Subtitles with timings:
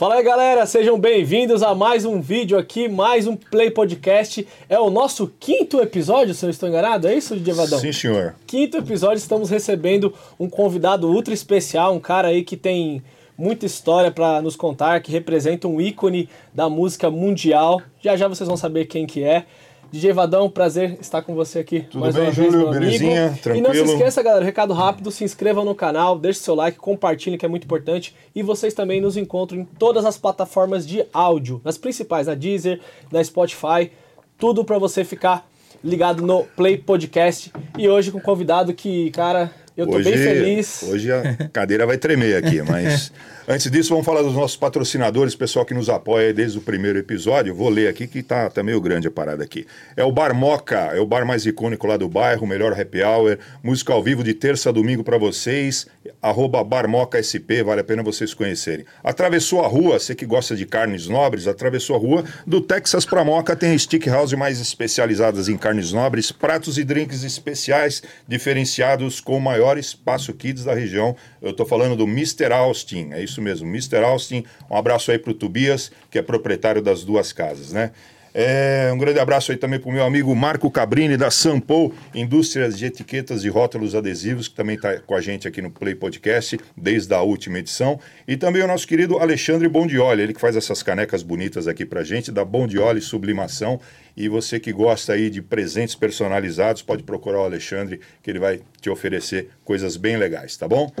[0.00, 4.48] Fala aí galera, sejam bem-vindos a mais um vídeo aqui, mais um Play Podcast.
[4.66, 7.78] É o nosso quinto episódio, se eu estou enganado, é isso, Devadão?
[7.78, 8.34] Sim, senhor.
[8.46, 13.02] Quinto episódio, estamos recebendo um convidado ultra especial, um cara aí que tem
[13.36, 17.82] muita história para nos contar, que representa um ícone da música mundial.
[18.00, 19.44] Já já vocês vão saber quem que é.
[19.92, 21.80] DJ Vadão, prazer estar com você aqui.
[21.80, 22.70] Tudo mais bem, uma Júlio?
[22.70, 23.26] Vez, Belezinha?
[23.26, 23.42] Amigo.
[23.42, 23.66] Tranquilo?
[23.66, 27.36] E não se esqueça, galera, recado rápido, se inscreva no canal, deixe seu like, compartilhe,
[27.36, 28.14] que é muito importante.
[28.34, 32.80] E vocês também nos encontram em todas as plataformas de áudio, nas principais, na Deezer,
[33.10, 33.90] na Spotify,
[34.38, 35.48] tudo para você ficar
[35.82, 37.52] ligado no Play Podcast.
[37.76, 40.82] E hoje com um convidado que, cara, eu tô hoje, bem feliz.
[40.82, 43.12] Hoje a cadeira vai tremer aqui, mas
[43.48, 47.54] antes disso vamos falar dos nossos patrocinadores, pessoal que nos apoia desde o primeiro episódio.
[47.54, 49.66] Vou ler aqui que tá, tá meio grande a parada aqui.
[49.96, 53.38] É o Bar Moca, é o bar mais icônico lá do bairro, melhor happy hour,
[53.62, 55.86] música ao vivo de terça a domingo para vocês,
[56.20, 58.84] arroba barmocasp, vale a pena vocês conhecerem.
[59.02, 63.24] Atravessou a rua, você que gosta de carnes nobres, atravessou a rua, do Texas pra
[63.24, 69.36] Moca tem stick house mais especializadas em carnes nobres, pratos e drinks especiais, diferenciados com
[69.36, 71.16] o maior maior espaço kids da região.
[71.40, 72.52] Eu estou falando do Mr.
[72.52, 73.98] Austin, é isso mesmo, Mr.
[74.04, 74.44] Austin.
[74.68, 77.92] Um abraço aí para o Tobias, que é proprietário das duas casas, né?
[78.32, 82.78] É, um grande abraço aí também para o meu amigo Marco Cabrini, da Sampo, Indústrias
[82.78, 86.58] de Etiquetas e Rótulos Adesivos, que também está com a gente aqui no Play Podcast,
[86.76, 87.98] desde a última edição.
[88.28, 92.04] E também o nosso querido Alexandre Bondioli, ele que faz essas canecas bonitas aqui para
[92.04, 93.80] gente, da Bondioli Sublimação.
[94.16, 98.60] E você que gosta aí de presentes personalizados, pode procurar o Alexandre, que ele vai
[98.80, 100.92] te oferecer coisas bem legais, tá bom?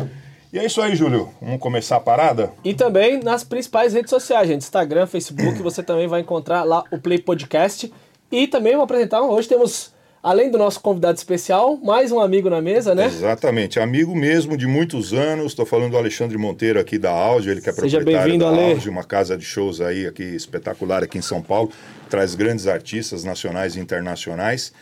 [0.52, 1.28] E é isso aí, Júlio.
[1.40, 2.52] Vamos começar a parada?
[2.64, 4.62] E também nas principais redes sociais, gente.
[4.62, 7.92] Instagram, Facebook, você também vai encontrar lá o Play Podcast.
[8.32, 12.60] E também vou apresentar, hoje temos, além do nosso convidado especial, mais um amigo na
[12.60, 13.06] mesa, né?
[13.06, 15.46] Exatamente, amigo mesmo de muitos anos.
[15.46, 18.72] Estou falando do Alexandre Monteiro aqui da Áudio, ele que é Seja proprietário da Ale.
[18.72, 21.70] Áudio, uma casa de shows aí aqui espetacular aqui em São Paulo.
[22.08, 24.72] Traz grandes artistas nacionais e internacionais.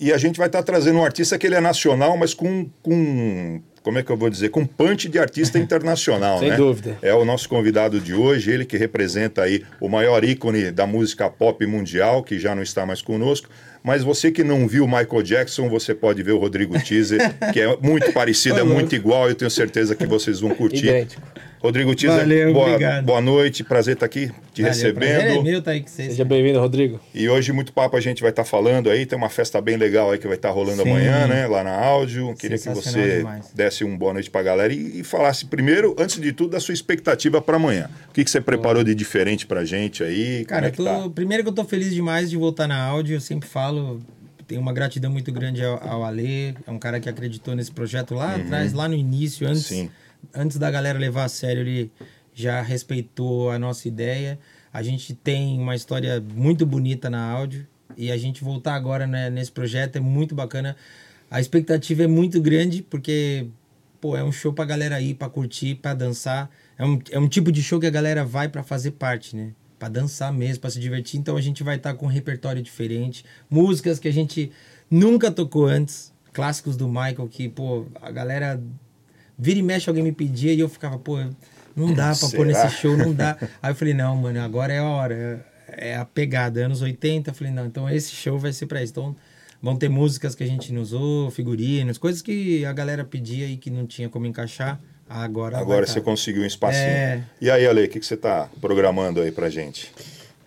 [0.00, 2.68] E a gente vai estar tá trazendo um artista que ele é nacional, mas com,
[2.82, 6.56] com como é que eu vou dizer, com punch de artista internacional, Sem né?
[6.56, 6.98] dúvida.
[7.00, 11.30] É o nosso convidado de hoje, ele que representa aí o maior ícone da música
[11.30, 13.48] pop mundial, que já não está mais conosco.
[13.82, 17.78] Mas você que não viu Michael Jackson, você pode ver o Rodrigo Teaser, que é
[17.80, 20.88] muito parecido, é muito igual, eu tenho certeza que vocês vão curtir.
[20.88, 21.22] Idêntico.
[21.60, 23.04] Rodrigo Teaser, Valeu, boa, obrigado.
[23.04, 25.20] boa noite, prazer estar aqui te Valeu, recebendo.
[25.20, 27.00] É meu, tá aí que Seja bem-vindo, Rodrigo.
[27.12, 30.12] E hoje muito papo a gente vai estar falando aí, tem uma festa bem legal
[30.12, 30.90] aí que vai estar rolando Sim.
[30.90, 32.32] amanhã, né, lá na áudio.
[32.36, 33.50] Queria que você demais.
[33.52, 36.74] desse um boa noite pra galera e, e falasse primeiro, antes de tudo, da sua
[36.74, 37.90] expectativa para amanhã.
[38.08, 40.44] O que, que você preparou de diferente pra gente aí?
[40.44, 41.10] Cara, é que tô, tá?
[41.12, 44.00] primeiro que eu tô feliz demais de voltar na áudio, eu sempre falo,
[44.46, 48.14] tenho uma gratidão muito grande ao, ao Ale, é um cara que acreditou nesse projeto
[48.14, 49.76] lá atrás, lá no início, antes, Uhum.
[49.78, 49.90] Sim.
[50.34, 51.90] Antes da galera levar a sério, ele
[52.34, 54.38] já respeitou a nossa ideia.
[54.72, 59.30] A gente tem uma história muito bonita na áudio e a gente voltar agora né,
[59.30, 60.76] nesse projeto é muito bacana.
[61.30, 63.48] A expectativa é muito grande porque
[64.00, 66.50] pô, é um show pra galera ir, pra curtir, pra dançar.
[66.76, 69.52] É um, é um tipo de show que a galera vai pra fazer parte, né?
[69.78, 71.18] Pra dançar mesmo, pra se divertir.
[71.18, 74.50] Então a gente vai estar com um repertório diferente, músicas que a gente
[74.90, 78.60] nunca tocou antes, clássicos do Michael que, pô, a galera
[79.38, 81.18] vira e mexe alguém me pedia e eu ficava, pô,
[81.76, 83.36] não dá pra pôr nesse show, não dá.
[83.62, 87.30] Aí eu falei, não, mano, agora é a hora, é a pegada, anos 80.
[87.30, 88.92] Eu falei, não, então esse show vai ser pra isso.
[88.92, 89.16] Então
[89.62, 93.56] vão ter músicas que a gente não usou, figurinos, coisas que a galera pedia e
[93.56, 94.80] que não tinha como encaixar.
[95.08, 95.92] Agora, Agora tá.
[95.92, 96.84] você conseguiu um espacinho.
[96.84, 97.22] É.
[97.40, 99.90] E aí, Ale, o que, que você tá programando aí pra gente?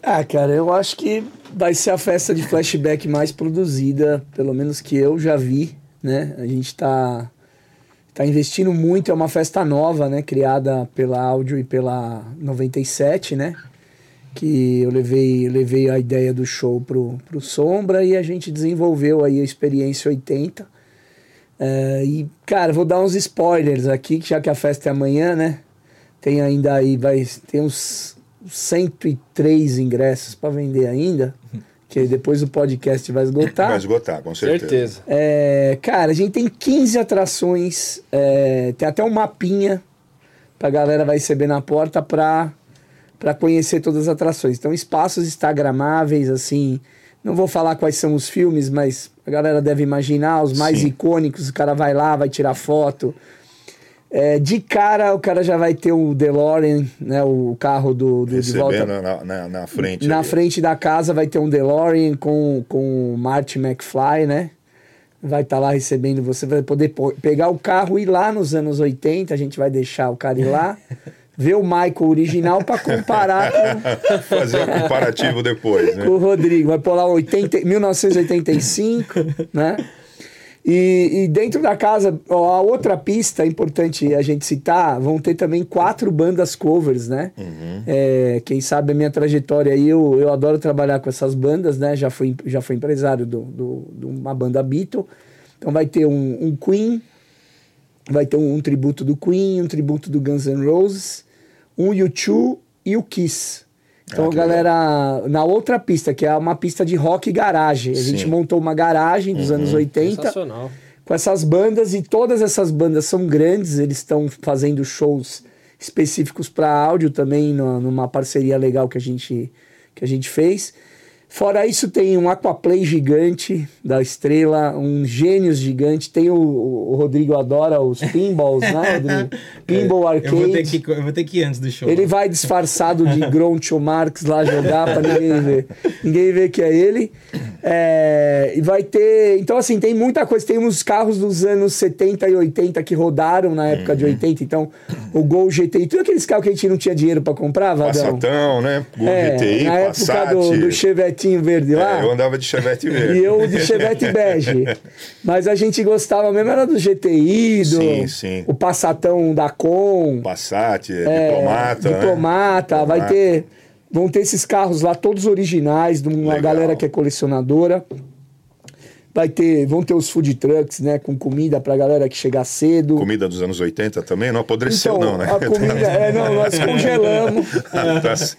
[0.03, 1.23] Ah, cara, eu acho que
[1.53, 6.35] vai ser a festa de flashback mais produzida, pelo menos que eu já vi, né?
[6.37, 7.29] A gente tá,
[8.21, 10.21] tá investindo muito, é uma festa nova, né?
[10.21, 13.55] Criada pela Áudio e pela 97, né?
[14.35, 19.25] Que eu levei, levei a ideia do show pro, pro Sombra e a gente desenvolveu
[19.25, 20.67] aí a experiência 80.
[21.59, 25.59] É, e, cara, vou dar uns spoilers aqui, já que a festa é amanhã, né?
[26.19, 28.15] Tem ainda aí, vai tem uns
[28.47, 31.33] 103 ingressos para vender ainda,
[31.91, 33.67] que depois o podcast vai esgotar.
[33.67, 34.69] Vai esgotar, com certeza.
[34.69, 35.01] Certeza.
[35.05, 39.83] É, cara, a gente tem 15 atrações, é, tem até um mapinha
[40.57, 42.53] pra galera vai receber na porta pra,
[43.19, 44.57] pra conhecer todas as atrações.
[44.57, 46.79] Então, espaços instagramáveis, assim,
[47.21, 50.87] não vou falar quais são os filmes, mas a galera deve imaginar os mais Sim.
[50.87, 53.13] icônicos, o cara vai lá, vai tirar foto.
[54.13, 58.41] É, de cara, o cara já vai ter o DeLorean, né, o carro do, do
[58.41, 60.05] de volta na, na, na frente.
[60.05, 60.27] na ali.
[60.27, 64.49] frente da casa vai ter um DeLorean com, com o Marty McFly, né?
[65.23, 68.81] Vai estar lá recebendo você, vai poder pegar o carro e ir lá nos anos
[68.81, 70.77] 80, a gente vai deixar o cara ir lá.
[71.37, 76.05] ver o Michael original para comparar com, Fazer o comparativo depois, né?
[76.05, 76.69] com o Rodrigo.
[76.69, 79.13] Vai pôr lá 80, 1985,
[79.53, 79.77] né?
[80.63, 85.63] E, e dentro da casa, a outra pista importante a gente citar, vão ter também
[85.63, 87.31] quatro bandas covers, né?
[87.87, 91.95] É, quem sabe a minha trajetória aí, eu, eu adoro trabalhar com essas bandas, né?
[91.95, 95.07] Já fui, já fui empresário de do, do, de uma banda Beatle.
[95.57, 97.01] Então vai ter um, um Queen,
[98.09, 101.25] vai ter um, um tributo do Queen, um tributo do Guns N' Roses,
[101.77, 103.65] um U2 e o Kiss.
[104.11, 107.93] Então, Ah, galera, na outra pista, que é uma pista de rock garagem.
[107.93, 108.29] A gente Sim.
[108.29, 110.69] montou uma garagem dos anos 80 Sensacional.
[111.05, 115.43] com essas bandas e todas essas bandas são grandes, eles estão fazendo shows
[115.79, 119.51] específicos para áudio também no- numa parceria legal que a gente
[119.95, 120.73] que a gente fez.
[121.33, 127.35] Fora isso tem um Aquaplay gigante da Estrela, um Gênios gigante, tem o, o Rodrigo
[127.37, 129.29] adora os pinballs, né, Rodrigo?
[129.65, 130.35] Pinball Arcade.
[130.35, 131.87] É, Eu vou, ter que, eu vou ter que ir antes do show.
[131.89, 135.65] Ele vai disfarçado de Groucho Marx lá jogar pra ninguém ver.
[136.03, 137.09] Ninguém vê que é ele.
[137.63, 139.37] É, e vai ter.
[139.39, 140.45] Então, assim, tem muita coisa.
[140.45, 143.97] Tem uns carros dos anos 70 e 80 que rodaram na época Uhum.
[143.97, 144.43] de 80.
[144.43, 144.69] Então,
[145.13, 148.17] o Gol GTI, tudo aqueles carros que a gente não tinha dinheiro pra comprar, Vadão.
[148.17, 148.85] Passatão, né?
[148.97, 150.17] Gol É, GTI, na Passat.
[150.17, 150.71] época do, do
[151.21, 151.99] Chevetinho verde lá.
[151.99, 153.19] É, eu andava de Chevette verde.
[153.19, 154.65] E eu de Chevette bege.
[155.23, 158.43] Mas a gente gostava mesmo, era do GTI, do Sim, sim.
[158.47, 160.21] o Passatão da Com.
[160.23, 161.89] Passat, É, diplomata.
[161.89, 161.99] né?
[161.99, 163.13] Diplomata, vai Diplomata.
[163.13, 163.45] ter.
[163.93, 166.41] Vão ter esses carros lá, todos originais, de uma Legal.
[166.53, 167.83] galera que é colecionadora.
[169.13, 170.97] Vai ter, vão ter os food trucks, né?
[170.97, 172.95] Com comida pra galera que chegar cedo.
[172.95, 174.31] Comida dos anos 80 também?
[174.31, 175.25] Não apodreceu, Então, não, né?
[175.25, 177.45] a comida, é, não, nós congelamos.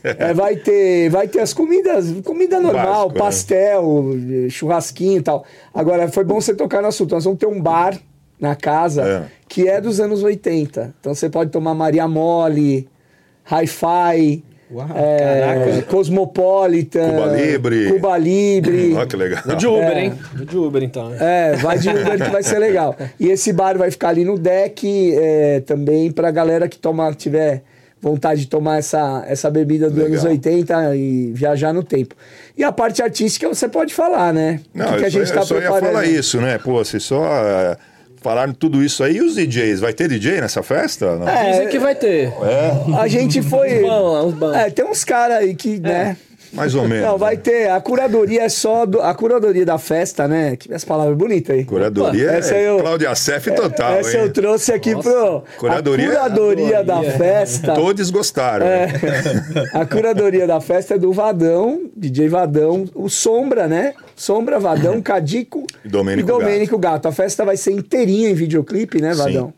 [0.02, 0.14] tá.
[0.18, 3.18] É, vai ter, vai ter as comidas, comida normal, Básico, né?
[3.20, 4.04] pastel,
[4.48, 5.44] churrasquinho e tal.
[5.74, 7.14] Agora, foi bom você tocar no assunto.
[7.14, 7.98] Nós vamos ter um bar
[8.40, 9.24] na casa É.
[9.48, 10.94] que é dos anos 80.
[11.00, 12.88] Então você pode tomar Maria Mole,
[13.44, 14.42] Hi-Fi,
[14.72, 17.92] Uau, é, Cosmopolitan, Cuba Libre.
[17.92, 18.94] Cuba Libre.
[18.96, 19.42] Olha que legal.
[19.44, 20.04] Vou de Uber, É.
[20.04, 20.12] hein?
[20.34, 21.12] Vou de Uber, então.
[21.20, 22.96] É, vai de Uber que vai ser legal.
[23.20, 27.62] E esse bar vai ficar ali no deck é, também pra galera que toma, tiver
[28.00, 32.14] vontade de tomar essa, essa bebida dos anos 80 e viajar no tempo.
[32.56, 34.60] E a parte artística você pode falar, né?
[34.74, 35.86] Não, o que, que a gente só, tá eu só ia preparando.
[35.92, 36.58] falar isso, né?
[36.58, 37.24] Pô, vocês só
[38.22, 39.16] falaram tudo isso aí.
[39.16, 39.80] E os DJs?
[39.80, 41.16] Vai ter DJ nessa festa?
[41.16, 41.28] Não?
[41.28, 42.32] É, Dizem que vai ter.
[42.98, 43.82] A gente foi.
[43.84, 44.54] Os bons.
[44.54, 46.16] É, tem uns caras aí que, né?
[46.52, 47.06] Mais ou menos.
[47.08, 47.40] Não, vai né?
[47.42, 47.70] ter.
[47.70, 48.84] A curadoria é só.
[48.84, 50.54] Do, a curadoria da festa, né?
[50.54, 51.64] Que as palavras bonitas aí.
[51.64, 54.22] Curadoria Opa, essa é eu- Cláudia Cef total, Essa hein?
[54.24, 55.42] eu trouxe aqui pro.
[55.58, 57.10] Curadoria- a curadoria da Curadoria.
[57.12, 57.72] festa.
[57.74, 58.66] Todos gostaram.
[58.66, 58.86] É.
[58.86, 59.70] né?
[59.72, 63.94] A curadoria da festa é do Vadão, DJ Vadão, o Sombra, né?
[64.22, 67.08] Sombra, Vadão, Cadico E Domênico e Domênico Gato.
[67.08, 69.52] A festa vai ser inteirinha em videoclipe, né, Vadão?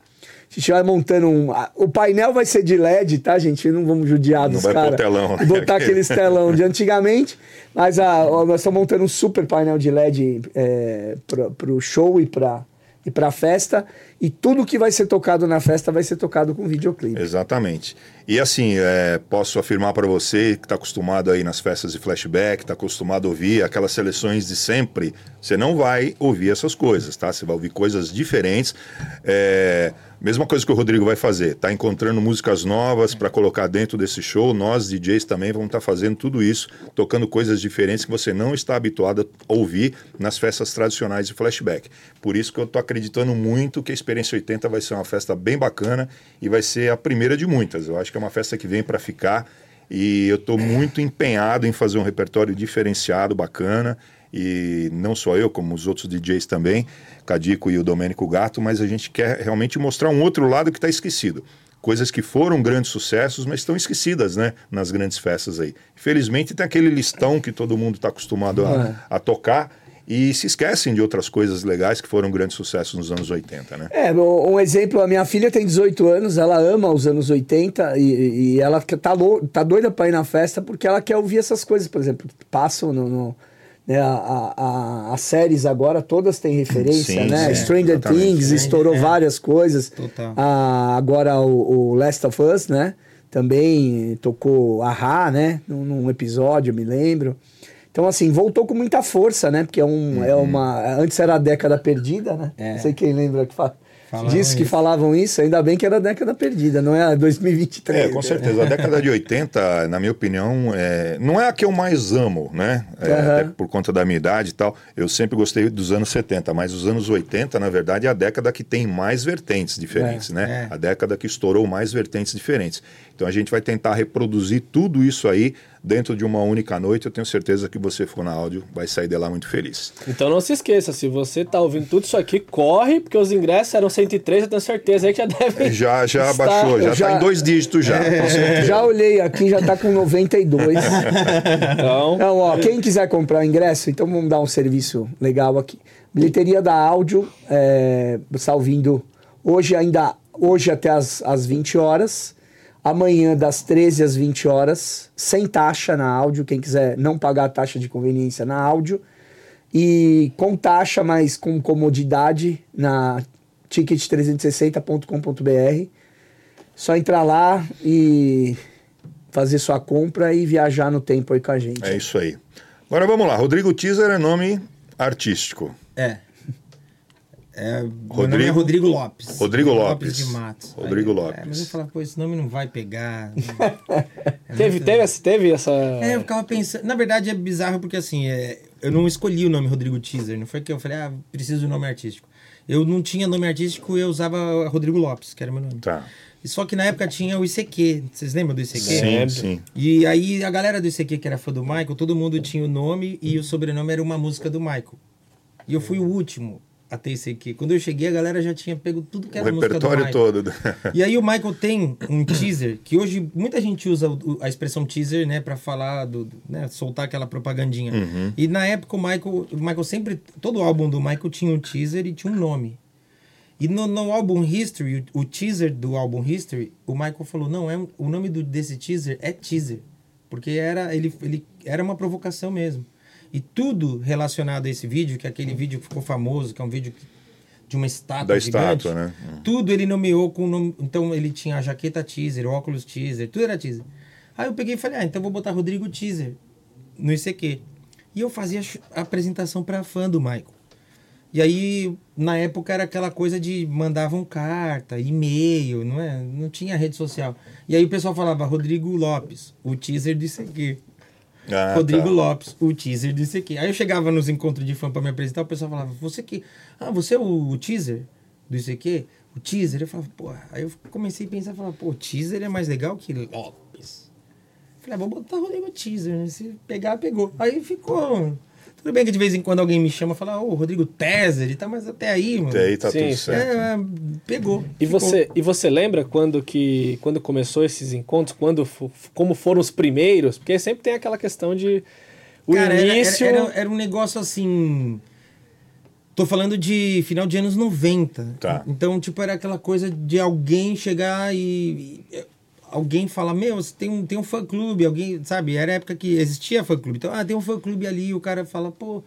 [0.51, 1.51] A gente vai montando um.
[1.53, 3.69] a- O painel vai ser de LED, tá, gente?
[3.71, 4.97] Não vamos judiar dos vai pôr caras.
[4.97, 5.45] telão, né?
[5.47, 7.37] Botar aqueles telão de antigamente.
[7.75, 12.21] Mas a, ó, nós estamos montando um super painel de LED é, pro, pro show
[12.21, 12.65] e pra,
[13.05, 13.85] e pra festa.
[14.21, 17.21] E tudo que vai ser tocado na festa vai ser tocado com videoclipe.
[17.21, 17.97] Exatamente.
[18.27, 22.63] E assim, é, posso afirmar para você que está acostumado aí nas festas de flashback,
[22.63, 25.15] está acostumado a ouvir aquelas seleções de sempre,
[25.45, 27.31] você não vai ouvir essas coisas, tá?
[27.31, 28.75] Você vai ouvir coisas diferentes.
[29.23, 29.93] É,
[30.25, 34.23] mesma coisa que o Rodrigo vai fazer, tá encontrando músicas novas para colocar dentro desse
[34.23, 34.55] show.
[34.55, 38.75] Nós, DJs, também vamos estar fazendo tudo isso, tocando coisas diferentes que você não está
[38.75, 41.91] habituado a ouvir nas festas tradicionais de flashback.
[42.23, 45.37] Por isso que eu estou acreditando muito que a Experiência 80 vai ser uma festa
[45.37, 46.09] bem bacana
[46.41, 47.87] e vai ser a primeira de muitas.
[47.87, 49.45] Eu acho que é uma festa que vem para ficar
[49.91, 53.99] e eu estou muito empenhado em fazer um repertório diferenciado, bacana.
[54.33, 56.87] E não só eu, como os outros DJs também,
[57.27, 60.79] Cadico e o Domênico Gato, mas a gente quer realmente mostrar um outro lado que
[60.79, 61.45] está esquecido.
[61.81, 64.55] Coisas que foram grandes sucessos, mas estão esquecidas, né?
[64.71, 65.75] Nas grandes festas aí.
[65.97, 69.71] Infelizmente tem aquele listão que todo mundo está acostumado a, a tocar
[70.07, 73.89] e se esquecem de outras coisas legais que foram grandes sucessos nos anos 80, né?
[73.91, 78.03] É, um exemplo, a minha filha tem 18 anos, ela ama os anos 80 e,
[78.57, 81.65] e ela tá, lou- tá doida pra ir na festa porque ela quer ouvir essas
[81.65, 83.09] coisas, por exemplo, passam no.
[83.09, 83.37] no-
[83.87, 87.55] né, a, a- a- as séries agora todas têm referência, Sim, né?
[87.55, 88.01] sim, Stranger.
[88.01, 88.99] Things estourou É.
[88.99, 89.91] várias coisas.
[89.91, 90.33] Total.
[90.39, 92.95] Ah, agora o, o Last of Us, né?
[93.31, 95.61] Também tocou Ahá, né?
[95.69, 97.37] Num, num episódio, eu me lembro.
[97.95, 99.63] Então, assim, voltou com muita força, né?
[99.63, 100.97] Porque é, um, é uma.
[100.99, 102.51] Antes era a década perdida, né?
[102.59, 102.73] É.
[102.73, 103.77] Não sei quem lembra que fala.
[104.11, 104.71] Falavam Diz que isso.
[104.71, 108.05] falavam isso, ainda bem que era década perdida, não é a 2023.
[108.05, 108.63] É, com certeza.
[108.63, 112.51] A década de 80, na minha opinião, é, não é a que eu mais amo,
[112.53, 112.85] né?
[113.01, 113.33] É, Aham.
[113.41, 114.77] até por conta da minha idade e tal.
[114.97, 118.53] Eu sempre gostei dos anos 70, mas os anos 80, na verdade, é a década
[118.53, 120.69] que tem mais vertentes diferentes, né?
[120.71, 120.75] é.
[120.75, 122.83] A década que estourou mais vertentes diferentes.
[123.15, 127.07] Então a gente vai tentar reproduzir tudo isso aí dentro de uma única noite.
[127.07, 129.93] Eu tenho certeza que você for na áudio, vai sair de lá muito feliz.
[130.09, 133.73] Então não se esqueça, se você tá ouvindo tudo isso aqui, corre, porque os ingressos
[133.75, 135.71] eram 103, eu tenho certeza aí que já devem.
[135.73, 138.03] Já, já estar- baixou, já, já- tá em dois dígitos já.
[138.03, 138.63] certeza.
[138.65, 140.77] Já olhei aqui, já tá com 92.
[141.75, 145.79] Então, Então, ó, quem quiser comprar o ingresso, então vamos dar um serviço legal aqui.
[146.13, 149.05] Bilheteria da áudio, é, você está ouvindo
[149.43, 152.34] hoje ainda, hoje até as, as 20 horas,
[152.85, 157.49] amanhã das 13 às 20 horas, sem taxa na áudio, quem quiser não pagar a
[157.49, 159.01] taxa de conveniência na áudio,
[159.73, 163.23] e com taxa, mas com comodidade na
[163.71, 165.89] ticket360.com.br.
[166.77, 168.57] Só entrar lá e
[169.31, 171.85] fazer sua compra e viajar no tempo aí com a gente.
[171.85, 172.37] É isso aí.
[172.87, 173.35] Agora vamos lá.
[173.35, 174.61] Rodrigo Teaser é nome
[174.97, 175.75] artístico.
[175.97, 176.19] É.
[177.57, 179.39] É, meu Rodrigo- é Rodrigo Lopes.
[179.39, 180.17] Rodrigo Lopes.
[180.17, 180.73] de Matos.
[180.73, 181.39] Rodrigo Aí, Lopes.
[181.41, 183.33] É, mas eu falava, pô, esse nome não vai pegar.
[184.57, 185.71] teve, teve, essa- teve essa.
[185.71, 186.85] É, eu ficava pensando.
[186.85, 190.39] Na verdade é bizarro porque assim, é, eu não escolhi o nome Rodrigo Teaser.
[190.39, 192.29] Não foi que eu falei, ah, preciso de um nome artístico.
[192.69, 195.75] Eu não tinha nome artístico e eu usava Rodrigo Lopes, que era meu nome.
[195.81, 196.07] Tá.
[196.45, 198.05] Só que na época tinha o ICQ.
[198.13, 198.81] Vocês lembram do ICQ?
[198.81, 199.61] Sim, sim.
[199.75, 202.69] E aí a galera do ICQ que era fã do Michael, todo mundo tinha o
[202.69, 204.93] nome e o sobrenome era uma música do Michael.
[205.67, 206.61] E eu fui o último
[206.91, 207.55] a ter ICQ.
[207.55, 210.53] Quando eu cheguei, a galera já tinha pego tudo que O era música do repertório
[210.53, 210.93] todo.
[210.95, 214.85] E aí o Michael tem um teaser, que hoje muita gente usa o- a expressão
[214.85, 217.93] teaser, né, para falar do, né, soltar aquela propagandinha.
[218.37, 222.07] E na época o Michael, o Michael sempre, todo álbum do Michael tinha um teaser
[222.07, 222.79] e tinha um nome.
[223.59, 227.71] E no, no álbum History, o, o teaser do álbum History, o Michael falou: "Não,
[227.71, 229.79] é o nome do, desse teaser é teaser",
[230.29, 232.85] porque era ele, ele era uma provocação mesmo.
[233.35, 236.65] E tudo relacionado a esse vídeo, que é aquele vídeo que ficou famoso, que é
[236.65, 236.95] um vídeo
[237.67, 239.15] de uma estátua Da gigante, estátua, né?
[239.43, 240.73] tudo ele nomeou com o nome.
[240.79, 243.83] Então ele tinha a jaqueta teaser, óculos teaser, tudo era teaser.
[244.39, 246.35] Aí eu peguei e falei, ah, então vou botar Rodrigo Teaser
[246.97, 247.61] no ICQ.
[248.15, 248.61] E eu fazia
[248.95, 250.47] a apresentação para fã do Michael.
[251.33, 256.23] E aí, na época, era aquela coisa de mandavam carta, e-mail, não é?
[256.23, 257.37] Não tinha rede social.
[257.69, 260.79] E aí o pessoal falava Rodrigo Lopes, o teaser do ICQ.
[261.51, 262.11] Ah, Rodrigo tá.
[262.11, 263.59] Lopes, o teaser disse aqui.
[263.59, 266.43] Aí eu chegava nos encontros de fã pra me apresentar, o pessoal falava, você que.
[266.81, 268.03] Ah, você é o, o teaser
[268.49, 269.07] do ICQ?
[269.37, 269.83] O teaser?
[269.83, 270.33] Eu falava, pô.
[270.51, 274.11] Aí eu comecei a pensar, falava, pô, teaser é mais legal que Lopes.
[274.85, 276.27] Falei, ah, vou botar Rodrigo Teaser, né?
[276.27, 277.33] Se pegar, pegou.
[277.39, 278.39] Aí ficou.
[278.85, 281.51] Tudo bem que de vez em quando alguém me chama e fala, ô, Rodrigo Teaser,
[281.51, 282.51] e tá, mas até aí, mano.
[282.51, 283.17] Até aí tá Sim, tudo sim.
[283.17, 283.57] certo.
[283.57, 283.79] É,
[284.27, 284.63] pegou.
[284.79, 285.01] E ficou.
[285.01, 288.69] você, e você lembra quando que quando começou esses encontros, quando
[289.15, 290.37] como foram os primeiros?
[290.37, 291.83] Porque sempre tem aquela questão de
[292.47, 293.25] o Cara, era- início.
[293.27, 295.01] Era, era, era um negócio assim.
[296.15, 298.37] Tô falando de final de anos 90.
[298.39, 298.63] Tá.
[298.67, 302.05] Então, tipo, era aquela coisa de alguém chegar e.
[302.75, 305.57] alguém falar, meu, tem um, tem um fã clube, alguém, sabe?
[305.57, 306.99] Era a época que existia fã clube.
[306.99, 309.03] Então, ah, tem um fã clube ali, o cara fala, pô.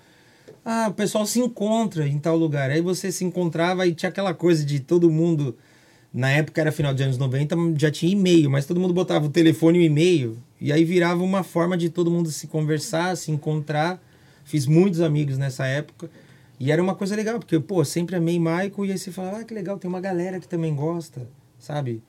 [0.63, 2.69] Ah, o pessoal se encontra em tal lugar.
[2.71, 5.57] Aí você se encontrava e tinha aquela coisa de todo mundo.
[6.13, 9.29] Na época era final de anos 90, já tinha e-mail, mas todo mundo botava o
[9.29, 10.37] telefone e o e-mail.
[10.59, 14.01] E aí virava uma forma de todo mundo se conversar, se encontrar.
[14.45, 16.09] Fiz muitos amigos nessa época.
[16.59, 18.85] E era uma coisa legal, porque, pô, sempre amei Michael.
[18.85, 21.27] E aí você fala, ah, que legal, tem uma galera que também gosta,
[21.59, 22.01] sabe?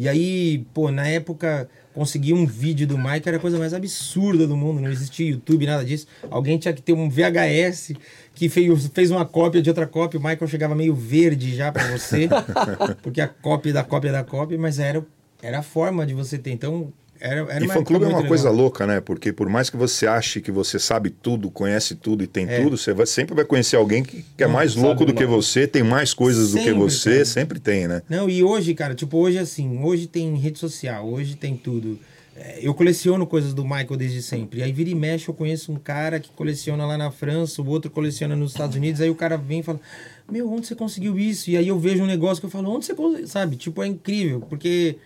[0.00, 4.46] E aí, pô, na época, conseguir um vídeo do Michael era a coisa mais absurda
[4.46, 4.80] do mundo.
[4.80, 6.06] Não existia YouTube, nada disso.
[6.30, 7.94] Alguém tinha que ter um VHS
[8.32, 10.20] que fez, fez uma cópia de outra cópia.
[10.20, 12.28] O Michael chegava meio verde já pra você,
[13.02, 15.04] porque a cópia da cópia da cópia, mas era,
[15.42, 16.52] era a forma de você ter.
[16.52, 18.62] Então, era, era E fã-clube é uma muito coisa legal.
[18.64, 19.00] louca, né?
[19.00, 22.62] Porque por mais que você ache que você sabe tudo, conhece tudo e tem É.
[22.62, 25.24] tudo, você vai- sempre vai conhecer alguém que, que é mais sabe louco do que
[25.26, 25.36] mais.
[25.46, 27.24] você, tem mais coisas do que Sempre, você, cara.
[27.24, 28.02] sempre tem, né?
[28.08, 31.98] Não, e hoje, cara, tipo, hoje assim, hoje tem rede social, hoje tem tudo.
[32.36, 34.62] É, Eu coleciono coisas do Michael desde sempre.
[34.62, 37.90] Aí vira e mexe, eu conheço um cara que coleciona lá na França, o outro
[37.90, 39.80] coleciona nos Estados Unidos, aí o cara vem e fala,
[40.30, 41.50] meu, onde você conseguiu isso?
[41.50, 43.26] E aí eu vejo um negócio que eu falo, onde você conseguiu?
[43.26, 43.56] Sabe?
[43.56, 44.96] Tipo, é incrível, porque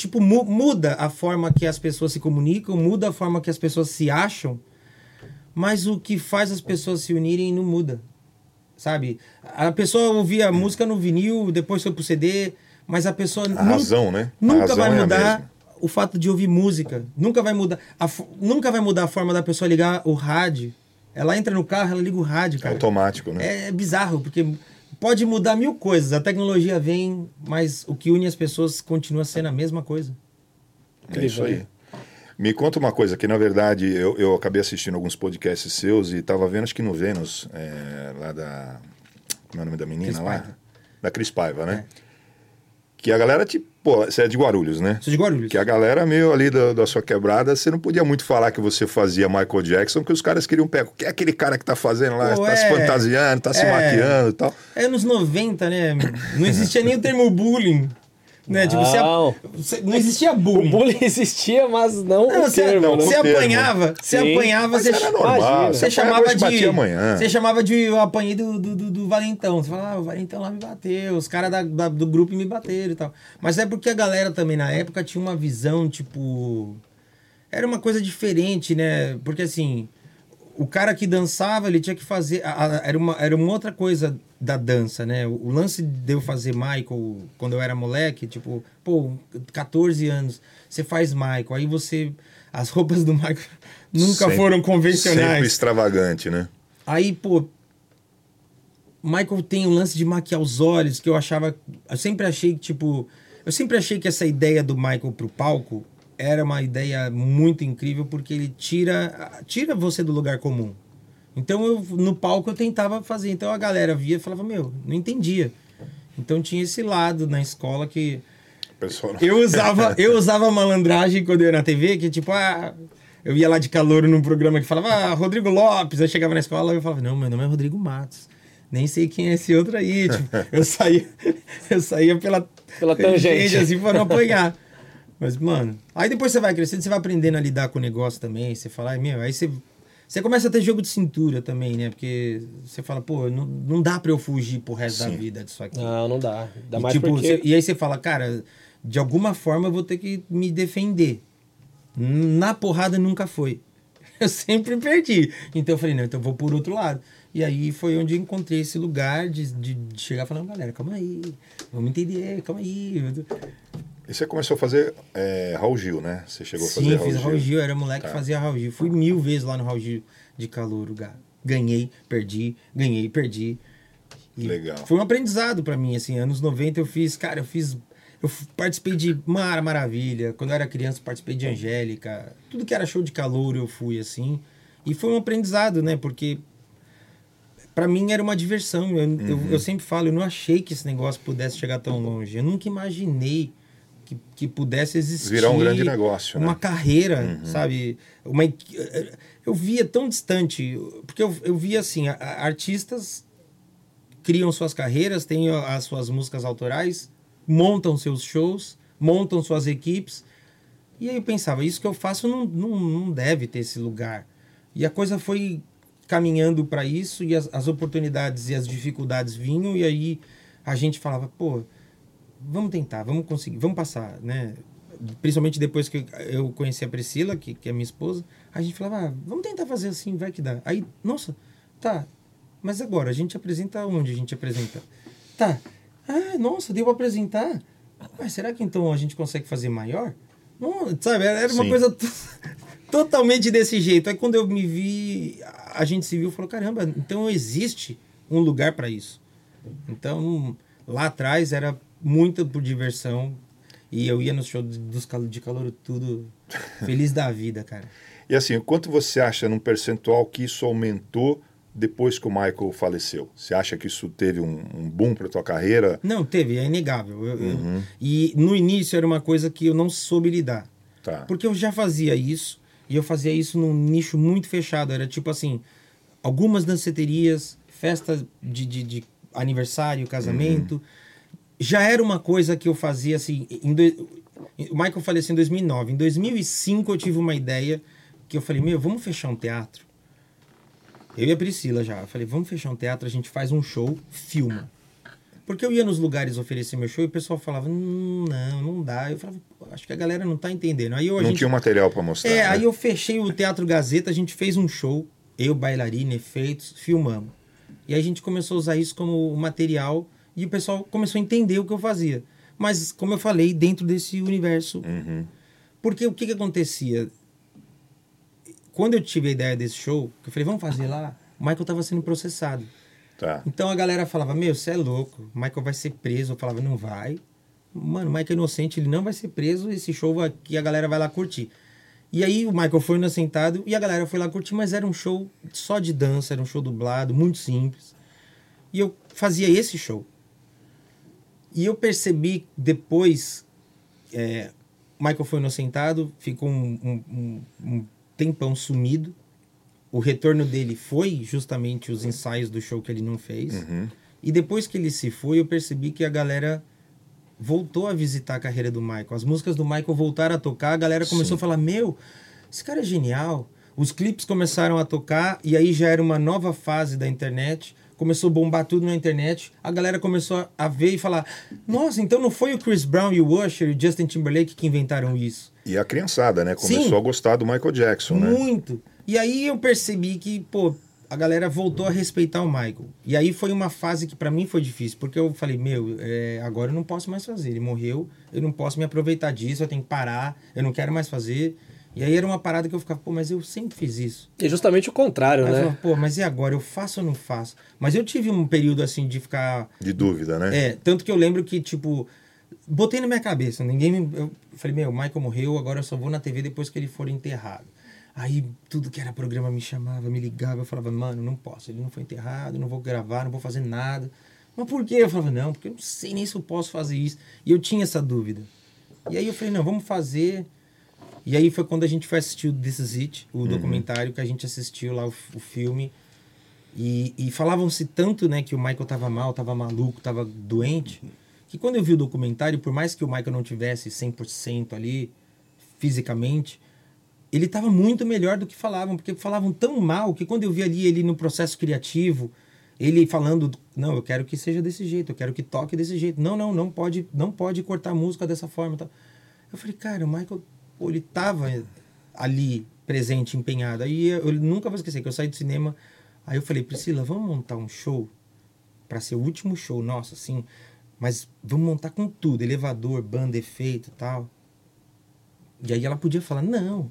[0.00, 3.58] tipo, mu- muda a forma que as pessoas se comunicam, muda a forma que as
[3.58, 4.58] pessoas se acham,
[5.54, 8.00] mas o que faz as pessoas se unirem não muda.
[8.76, 9.18] Sabe?
[9.54, 12.52] A pessoa ouvia música no vinil, depois foi pro CD,
[12.86, 14.32] mas a pessoa A nunca, razão, né?
[14.40, 15.50] A nunca razão vai é a mudar
[15.82, 17.04] o fato de ouvir música.
[17.16, 18.08] Nunca vai mudar a,
[18.40, 20.72] nunca vai mudar a forma da pessoa ligar o rádio.
[21.14, 22.74] Ela entra no carro, ela liga o rádio, cara.
[22.74, 23.68] Automático, né?
[23.68, 24.46] É bizarro, porque
[25.00, 29.48] pode mudar mil coisas, a tecnologia vem, mas o que une as pessoas continua sendo
[29.48, 30.14] a mesma coisa.
[31.16, 31.66] É isso aí.
[32.38, 36.18] Me conta uma coisa, que na verdade eu, eu acabei assistindo alguns podcasts seus e
[36.18, 38.80] estava vendo, acho que no Vênus, é, lá da.
[39.48, 40.38] Como é o nome da menina Cris lá?
[40.38, 40.58] Paiva.
[41.02, 41.84] Da Cris Paiva, né?
[42.06, 42.09] É.
[43.02, 44.98] Que a galera, tipo, pô, você é de Guarulhos, né?
[45.00, 45.50] Sou de Guarulhos.
[45.50, 48.60] Que a galera meio ali da, da sua quebrada, você não podia muito falar que
[48.60, 50.90] você fazia Michael Jackson, que os caras queriam pegar.
[50.96, 52.68] Que é aquele cara que tá fazendo lá, Pô, tá se é.
[52.68, 53.72] fantasiando, tá se É.
[53.72, 54.54] maquiando e tal.
[54.76, 55.94] É anos 90, né?
[56.36, 57.88] Não existia nem o termo bullying.
[58.48, 58.66] Né?
[58.66, 59.34] Tipo, você, Não.
[59.54, 60.70] você- não existia O bullying.
[60.70, 63.04] bullying existia, mas não, Não, o você, termo, né?
[63.04, 63.30] você termo.
[63.38, 64.32] apanhava, você Sim.
[64.34, 65.36] apanhava, Mas você, era normal.
[65.36, 65.72] Imagina.
[65.74, 66.64] você chamava de.
[66.66, 67.16] amanhã.
[67.16, 69.62] Você chamava de eu apanhei do, do, do, do Valentão.
[69.62, 72.44] Você falava, ah, o Valentão lá me bateu, os caras da- da- do grupo me
[72.44, 73.12] bateram e tal.
[73.40, 76.76] Mas é porque a galera também na época tinha uma visão, tipo.
[77.52, 79.16] Era uma coisa diferente, né?
[79.24, 79.88] Porque assim,
[80.56, 82.42] o cara que dançava, ele tinha que fazer.
[82.44, 85.26] a- a- era, uma, era uma outra coisa da dança, né?
[85.26, 89.12] O, o lance de eu fazer Michael quando eu era moleque, tipo, pô,
[89.52, 92.12] 14 anos, você faz Michael, aí você.
[92.52, 93.36] As roupas do Michael
[93.92, 95.30] nunca Sempre- foram convencionais.
[95.30, 96.48] Sempre extravagante, né?
[96.86, 97.44] Aí, pô,
[99.02, 101.54] Michael tem o lance de maquiar os olhos, que eu achava.
[101.88, 103.06] Eu sempre achei que, tipo.
[103.44, 105.84] Eu sempre achei que essa ideia do Michael pro palco
[106.18, 110.74] era uma ideia muito incrível, porque ele tira, tira você do lugar comum.
[111.36, 113.30] Então, eu, no palco eu tentava fazer.
[113.30, 115.52] Então a galera via e falava, meu, não entendia.
[116.18, 118.20] Então tinha esse lado na escola que.
[118.78, 122.74] Pessoal, Eu usava, eu usava malandragem quando eu ia na TV, que tipo, ah,
[123.24, 126.00] eu ia lá de calor num programa que falava, ah, Rodrigo Lopes.
[126.00, 128.28] Aí chegava na escola e eu falava, não, meu nome é Rodrigo Matos.
[128.72, 130.08] Nem sei quem é esse outro aí.
[130.08, 131.06] Tipo, eu saía,
[131.68, 133.56] eu saía pela, Pela tangente.
[133.56, 134.56] assim, pra não apanhar.
[135.18, 138.18] Mas, mano, aí depois você vai crescendo, você vai aprendendo a lidar com o negócio
[138.20, 138.54] também.
[138.54, 139.50] Você fala, ai, meu, aí você.
[140.10, 141.88] Você começa a ter jogo de cintura também, né?
[141.88, 145.16] Porque você fala, pô, não, não dá pra eu fugir pro resto da Sim.
[145.16, 145.78] vida disso aqui.
[145.78, 146.48] Não, não dá.
[146.64, 147.36] Ainda E, mais tipo, porque...
[147.36, 148.42] você- e aí você fala, cara,
[148.82, 151.22] de alguma forma eu vou ter que me defender.
[151.96, 153.60] Na porrada nunca foi.
[154.18, 155.32] Eu sempre perdi.
[155.54, 157.00] Então eu falei, não, então eu vou por outro lado.
[157.32, 160.94] E aí foi onde eu encontrei esse lugar de, de, de chegar falando, galera, calma
[160.94, 161.22] aí,
[161.72, 163.00] vamos entender, calma aí.
[164.10, 166.24] E você começou a fazer é, Raul Gil, né?
[166.26, 168.12] Você chegou a Sim, fazer fiz Raul Gil, eu era moleque que Tá.
[168.18, 168.72] fazia Raul Gil.
[168.72, 170.02] Fui mil vezes lá no Raul Gil
[170.36, 173.56] de calor, ga- ganhei, perdi, ganhei, perdi.
[174.36, 174.78] E Legal.
[174.84, 177.78] Foi um aprendizado pra mim, assim, anos 90 eu fiz, cara, eu fiz
[178.20, 182.84] eu participei de Mara Maravilha, quando eu era criança participei de Angélica, tudo que era
[182.84, 184.40] show de calor eu fui assim.
[184.84, 185.96] E foi um aprendizado, né?
[185.96, 186.38] Porque
[187.74, 188.90] pra mim era uma diversão.
[188.90, 189.48] Eu, eu, Uhum.
[189.52, 192.36] eu sempre falo, eu não achei que esse negócio pudesse chegar tão longe.
[192.36, 193.52] Eu nunca imaginei
[194.10, 196.58] que, que pudesse existir Virar um grande negócio, uma né?
[196.60, 197.96] carreira, sabe?
[198.24, 198.42] Uma,
[199.46, 203.24] eu via tão distante, porque eu, eu via assim, a- a- artistas
[204.22, 207.10] criam suas carreiras, têm as suas músicas autorais,
[207.46, 210.24] montam seus shows, montam suas equipes.
[210.98, 214.26] E aí eu pensava, isso que eu faço não, não, não deve ter esse lugar.
[214.74, 215.62] E a coisa foi
[216.06, 220.20] caminhando para isso e as, as oportunidades e as dificuldades vinham e aí
[220.66, 221.62] a gente falava, pô,
[222.40, 224.54] vamos tentar, vamos conseguir, vamos passar, né?
[225.22, 229.06] Principalmente depois que eu conheci a Priscila, que, que é minha esposa, a gente falava,
[229.08, 230.60] ah, vamos tentar fazer assim, vai que dá.
[230.64, 231.34] Aí, nossa,
[231.80, 232.06] tá,
[232.62, 234.82] mas agora, a gente apresenta onde a gente apresenta?
[235.38, 235.58] Tá,
[236.06, 237.62] ah, nossa, deu pra apresentar?
[238.18, 240.14] Mas será que então a gente consegue fazer maior?
[240.58, 241.68] Não, sabe, era uma Sim.
[241.70, 242.06] coisa to-
[242.90, 244.10] totalmente desse jeito.
[244.10, 245.40] Aí quando eu me vi,
[245.74, 247.98] a gente se viu e falou, caramba, então existe
[248.30, 249.20] um lugar para isso.
[249.88, 253.34] Então, lá atrás era muito por diversão.
[253.92, 256.26] E eu ia no show de- dos cal- de calor tudo
[256.86, 257.84] feliz da vida, cara.
[258.28, 261.42] E assim, quanto você acha num percentual que isso aumentou
[261.74, 263.28] depois que o Michael faleceu?
[263.34, 265.98] Você acha que isso teve um, um boom para tua carreira?
[266.02, 267.24] Não, teve, é inegável.
[267.26, 270.68] Eu- eu- e no início era uma coisa que eu não soube lidar.
[271.02, 271.24] Tá.
[271.26, 274.92] Porque eu já fazia isso, e eu fazia isso num nicho muito fechado.
[274.92, 275.60] Era tipo assim,
[276.22, 280.80] algumas danceterias, festa de, de, de aniversário, casamento.
[281.62, 283.46] Já era uma coisa que eu fazia assim.
[283.62, 284.08] Do-
[284.70, 285.92] O Michael faleceu em 2009.
[285.92, 287.80] Em 2005 eu tive uma ideia
[288.28, 289.84] que eu falei: Meu, vamos fechar um teatro.
[291.16, 292.00] Eu e a Priscila já.
[292.00, 294.70] Eu falei: Vamos fechar um teatro, a gente faz um show, filma.
[295.44, 298.82] Porque eu ia nos lugares oferecer meu show e o pessoal falava: "Hum, Não, não
[298.82, 299.10] dá.
[299.10, 300.94] Eu falava: "Pô, Acho que a galera não tá entendendo.
[300.94, 302.30] Aí eu, Não gente tinha material para mostrar.
[302.30, 302.46] é, né?
[302.46, 307.30] aí eu fechei o Teatro Gazeta, a gente fez um show, eu, bailarina, efeitos, filmamos.
[307.88, 310.08] E aí a gente começou a usar isso como material
[310.40, 312.24] e o pessoal começou a entender o que eu fazia.
[312.56, 314.82] Mas, como eu falei, dentro desse universo.
[314.86, 315.26] Uhum.
[315.82, 317.08] Porque o que, que acontecia?
[318.72, 321.62] Quando eu tive a ideia desse show, que eu falei, vamos fazer lá, o Michael
[321.62, 322.64] estava sendo processado.
[323.18, 323.42] Tá.
[323.46, 326.32] Então a galera falava, meu, você é louco, o Michael vai ser preso.
[326.32, 327.18] Eu falava, não vai.
[327.74, 330.88] Mano, o Michael é inocente, ele não vai ser preso, esse show aqui a galera
[330.88, 331.50] vai lá curtir.
[332.12, 334.92] E aí o Michael foi inocentado e a galera foi lá curtir, mas era um
[334.92, 337.94] show só de dança, era um show dublado, muito simples.
[338.72, 340.04] E eu fazia esse show.
[341.54, 343.44] E eu percebi depois,
[344.12, 344.50] é,
[344.98, 347.86] o Michael foi inocentado, ficou um, um, um, um
[348.16, 349.14] tempão sumido.
[349.90, 353.54] O retorno dele foi justamente os ensaios do show que ele não fez.
[353.62, 353.88] Uhum.
[354.22, 356.62] E depois que ele se foi, eu percebi que a galera
[357.38, 359.14] voltou a visitar a carreira do Michael.
[359.14, 361.38] As músicas do Michael voltaram a tocar, a galera começou Sim.
[361.38, 361.96] a falar: Meu,
[362.52, 363.48] esse cara é genial.
[363.76, 367.74] Os clipes começaram a tocar e aí já era uma nova fase da internet.
[368.00, 369.52] Começou a bombar tudo na internet.
[369.62, 371.22] A galera começou a ver e falar:
[371.68, 374.66] Nossa, então não foi o Chris Brown e o Usher e o Justin Timberlake que
[374.66, 375.52] inventaram isso.
[375.66, 376.54] E a criançada, né?
[376.54, 376.96] Começou Sim.
[376.96, 378.30] a gostar do Michael Jackson, né?
[378.30, 378.82] Muito.
[379.06, 380.74] E aí eu percebi que, pô,
[381.10, 382.88] a galera voltou a respeitar o Michael.
[383.04, 386.40] E aí foi uma fase que pra mim foi difícil, porque eu falei, meu, é,
[386.42, 387.50] agora eu não posso mais fazer.
[387.50, 390.90] Ele morreu, eu não posso me aproveitar disso, eu tenho que parar, eu não quero
[390.90, 391.54] mais fazer.
[391.94, 394.30] E aí era uma parada que eu ficava, pô, mas eu sempre fiz isso.
[394.38, 395.60] E justamente o contrário, Aí eu né?
[395.62, 396.54] falava, pô, mas e agora?
[396.54, 397.56] Eu faço ou não faço?
[397.80, 400.56] Mas eu tive um período assim de ficar De dúvida, né?
[400.56, 402.06] é, tanto que eu lembro que, tipo,
[402.66, 404.16] botei na minha cabeça, ninguém me.
[404.16, 406.86] Eu falei, meu, o Michael morreu, agora eu só vou na TV depois que ele
[406.86, 407.64] for enterrado.
[408.14, 411.80] Aí tudo que era programa me chamava, me ligava, eu falava, mano, não posso, ele
[411.80, 414.10] não foi enterrado, não vou gravar, não vou fazer nada.
[414.56, 414.96] Mas por quê?
[414.96, 417.16] Eu falava, não, porque eu não sei nem se eu posso fazer isso.
[417.44, 418.42] E eu tinha essa dúvida.
[419.10, 420.44] E aí eu falei, não, vamos fazer.
[421.24, 424.20] E aí foi quando a gente foi assistir o This Is It, o documentário que
[424.20, 425.92] a gente assistiu lá, o, o filme.
[426.76, 431.02] E, e falavam-se tanto, né, que o Michael tava mal, tava maluco, tava doente,
[431.48, 435.10] que quando eu vi o documentário, por mais que o Michael não tivesse 100% ali,
[435.78, 436.60] fisicamente,
[437.32, 440.62] ele tava muito melhor do que falavam, porque falavam tão mal que quando eu vi
[440.62, 442.30] ali ele no processo criativo,
[442.78, 446.20] ele falando, não, eu quero que seja desse jeito, eu quero que toque desse jeito.
[446.20, 448.90] Não, não, não pode, não pode cortar a música dessa forma, tal.
[449.52, 450.42] Eu falei, cara, o Michael,
[450.88, 451.50] ele tava
[452.14, 453.82] ali presente, empenhado.
[453.82, 455.76] Aí eu, eu nunca vou esquecer que eu saí do cinema,
[456.26, 458.08] aí eu falei, Priscila, vamos montar um show
[458.88, 460.44] para ser o último show nosso, assim,
[460.98, 464.28] mas vamos montar com tudo, elevador, banda, efeito, e tal.
[465.62, 466.90] E aí ela podia falar, não.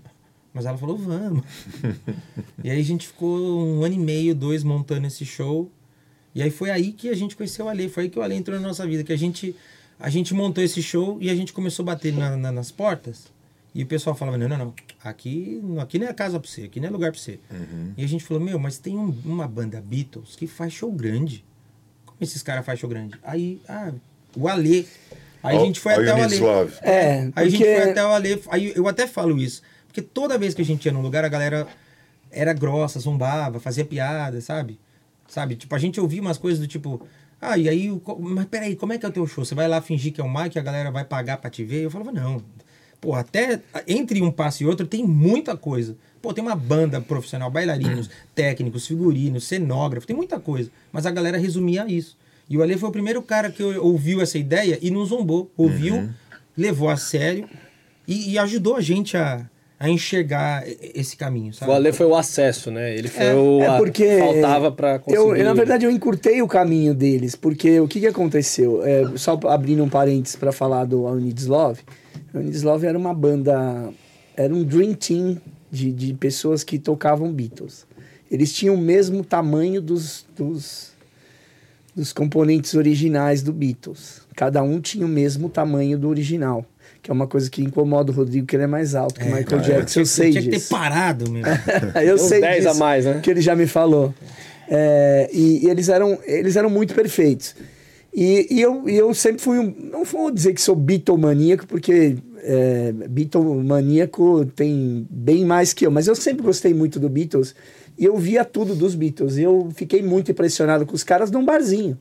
[0.54, 1.44] Mas ela falou, vamos.
[2.64, 5.72] e aí a gente ficou um ano e meio, dois, montando esse show.
[6.34, 7.90] E aí foi aí que a gente conheceu o Ale.
[7.90, 9.04] Foi aí que o Ale entrou na nossa vida.
[9.04, 9.56] Que a gente,
[10.00, 13.32] a gente montou esse show e a gente começou a bater na- na- nas portas.
[13.74, 14.74] E o pessoal falava, não, não, não.
[15.04, 17.40] Aqui, aqui não é casa pra você, aqui não é lugar pra você.
[17.96, 21.46] E a gente falou, meu, mas tem um- uma banda Beatles que faz show grande.
[22.06, 23.16] Como esses caras fazem show grande?
[23.24, 23.92] Aí, ah,
[24.36, 24.88] o Ale.
[25.44, 26.06] Aí a All- gente foi até
[26.38, 26.74] You o Love.
[26.82, 28.42] É, Aí a gente foi até o Ale.
[28.50, 29.62] Aí eu até falo isso.
[29.88, 31.68] Porque toda vez que a gente ia num lugar, a galera
[32.32, 34.80] era grossa, zombava, fazia piada, sabe?
[35.28, 35.56] Sabe?
[35.56, 37.08] Tipo, a gente ouvia umas coisas do tipo.
[37.40, 39.46] Ah, e aí, mas peraí, como é que é o teu show?
[39.46, 41.64] Você vai lá fingir que é o Mike e a galera vai pagar pra te
[41.64, 41.84] ver?
[41.86, 42.44] Eu falava, não.
[43.02, 45.96] Pô, até entre um passo e outro tem muita coisa.
[46.22, 50.70] Pô, tem uma banda profissional, bailarinos, técnicos, figurinos, cenógrafo, tem muita coisa.
[50.92, 52.18] Mas a galera resumia isso.
[52.50, 55.50] E o Ale foi o primeiro cara que ouviu essa ideia e não zombou.
[55.56, 56.10] Ouviu,
[56.58, 57.48] levou a sério
[58.08, 59.46] e, e ajudou a gente a,
[59.80, 61.72] a enxergar esse caminho, sabe?
[61.72, 62.94] O Ale foi o acesso, né?
[62.98, 63.62] Ele foi É, o.
[63.62, 65.24] É a- porque Faltava pra conseguir.
[65.24, 68.84] eu, eu, na verdade, eu encurtei o caminho deles, porque o que, que aconteceu?
[68.84, 71.80] É, só abrindo um parênteses para falar do All You Need Is Love.
[72.36, 73.90] Is Love era uma banda,
[74.36, 75.38] era um dream team
[75.72, 77.86] de, de pessoas que tocavam Beatles.
[78.32, 80.92] Eles tinham o mesmo tamanho dos, dos,
[81.96, 84.22] dos componentes originais do Beatles.
[84.36, 86.66] Cada um tinha o mesmo tamanho do original.
[87.02, 89.34] Que é uma coisa que incomoda o Rodrigo, que ele é mais alto que o
[89.34, 89.64] Michael é.
[89.64, 90.70] Jackson, eu sei Tinha que ter disso.
[90.70, 91.44] parado, meu.
[91.96, 93.20] eu Tem uns sei 10 a disso, mais, né?
[93.24, 94.14] Que ele já me falou.
[94.68, 97.56] É, e, e eles, eram, eles eram muito perfeitos.
[98.14, 99.74] E, e eu, eu sempre fui um.
[99.92, 106.08] Não vou dizer que sou Beatlemaníaco, porque é, Beatlemaníaco tem bem mais que eu, mas
[106.08, 107.56] eu sempre gostei muito do Beatles.
[107.98, 109.38] E eu via tudo dos Beatles.
[109.38, 111.98] E eu fiquei muito impressionado com os caras num barzinho.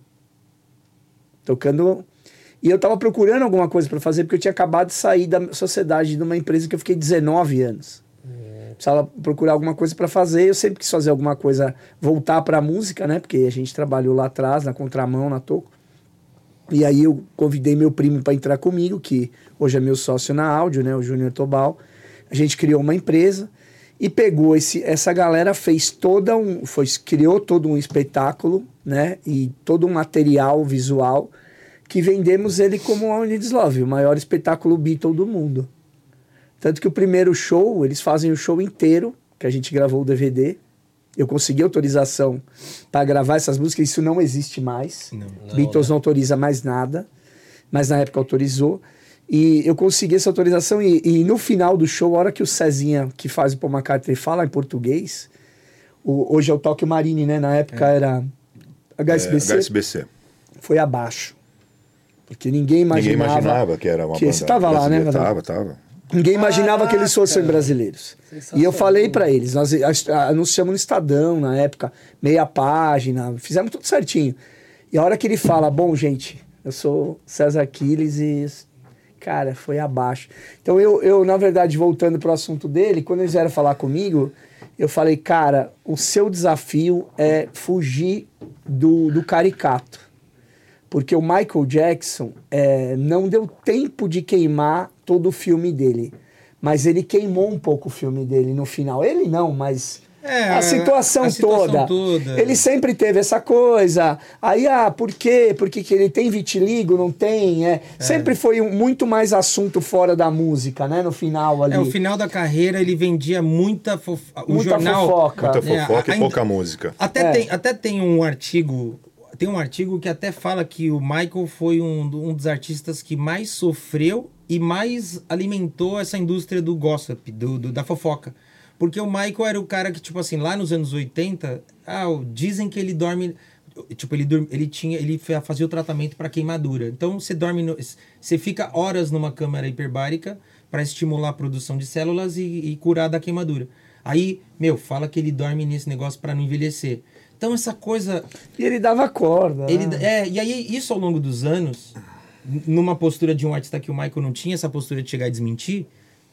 [1.44, 2.04] Tocando.
[2.62, 5.52] E eu tava procurando alguma coisa para fazer, porque eu tinha acabado de sair da
[5.52, 8.02] sociedade de uma empresa que eu fiquei 19 anos.
[8.78, 10.48] Precisava procurar alguma coisa para fazer.
[10.48, 13.18] Eu sempre quis fazer alguma coisa, voltar para a música, né?
[13.18, 15.70] Porque a gente trabalhou lá atrás, na contramão, na Toco.
[16.70, 20.46] E aí eu convidei meu primo para entrar comigo, que hoje é meu sócio na
[20.46, 20.94] áudio, né?
[20.94, 21.78] O Júnior Tobal.
[22.30, 23.48] A gente criou uma empresa
[23.98, 26.66] e pegou esse, essa galera, fez toda um.
[26.66, 29.18] Foi, criou todo um espetáculo, né?
[29.26, 31.30] E todo um material visual
[31.88, 35.66] que vendemos ele como o Unides Love, o maior espetáculo Beatle do mundo.
[36.60, 40.04] Tanto que o primeiro show, eles fazem o show inteiro, que a gente gravou o
[40.04, 40.58] DVD,
[41.16, 42.40] Eu consegui autorização
[42.92, 45.10] para gravar essas músicas, isso não existe mais.
[45.12, 45.26] Não.
[45.54, 47.06] Beatles não autoriza mais nada,
[47.72, 48.80] mas na época autorizou.
[49.28, 52.46] E eu consegui essa autorização e, e no final do show, a hora que o
[52.46, 55.28] Cezinha, que faz o Paul McCartney, fala em português,
[56.04, 57.38] o- hoje é o Tokyo Marine, né?
[57.40, 58.24] Na época era
[58.96, 60.06] HSBC, É, HSBC.
[60.60, 61.36] foi abaixo.
[62.26, 65.34] Porque ninguém Ninguém imaginava, imaginava que era uma que banda você tava lá, né, brasileira.
[65.34, 65.76] Vadão?
[66.12, 67.52] Ninguém imaginava que eles fossem Caraca.
[67.52, 68.16] brasileiros.
[68.54, 69.72] E eu falei pra eles, nós
[70.08, 74.34] anunciamos no Estadão na época, meia página, fizemos tudo certinho.
[74.90, 78.46] E a hora que ele fala, bom, gente, eu sou César Aquiles e.
[79.20, 80.28] Cara, foi abaixo.
[80.62, 84.32] Então eu, eu, na verdade, voltando pro assunto dele, quando eles vieram falar comigo,
[84.78, 88.28] eu falei, cara, o seu desafio é fugir
[88.64, 90.07] do, do caricato.
[90.90, 96.12] Porque o Michael Jackson é, não deu tempo de queimar todo o filme dele.
[96.60, 99.04] Mas ele queimou um pouco o filme dele no final.
[99.04, 101.86] Ele não, mas É, a, situação a situação toda.
[101.86, 102.40] toda.
[102.40, 104.18] Ele sempre teve essa coisa.
[104.42, 105.54] Aí, ah, por quê?
[105.56, 107.64] Porque que ele tem vitiligo, não tem?
[107.66, 107.80] É.
[108.00, 111.00] Sempre foi um- muito mais assunto fora da música, né?
[111.02, 111.74] No final ali.
[111.74, 114.20] É, o final da carreira ele vendia muita fof...
[114.46, 115.06] o Muita jornal.
[115.06, 115.42] fofoca.
[115.52, 116.94] Muita É, fofoca e ainda- pouca música.
[116.98, 117.30] Até, É.
[117.30, 118.98] tem, até tem um artigo.
[119.38, 123.16] Tem um artigo que até fala que o Michael foi um, um dos artistas que
[123.16, 128.34] mais sofreu e mais alimentou essa indústria do gossip, do, do- da fofoca.
[128.78, 132.68] Porque o Michael era o cara que, tipo assim, lá nos anos 80, ah, dizem
[132.68, 133.34] que ele dorme.
[133.96, 134.98] Tipo, ele, ele tinha.
[134.98, 136.88] Ele fa- fazia o tratamento para queimadura.
[136.88, 137.62] Então você dorme.
[137.62, 137.76] no-
[138.20, 140.38] você fica horas numa câmara hiperbárica
[140.70, 143.68] para estimular a produção de células e, e curar da queimadura.
[144.04, 147.02] Aí, meu, fala que ele dorme nesse negócio para não envelhecer.
[147.38, 148.24] Então essa coisa.
[148.58, 149.64] E ele dava corda.
[149.70, 149.98] Ele, né?
[150.02, 151.94] é, e aí, isso ao longo dos anos,
[152.66, 155.30] numa postura de um artista que o Michael não tinha, essa postura de chegar e
[155.30, 155.86] desmentir,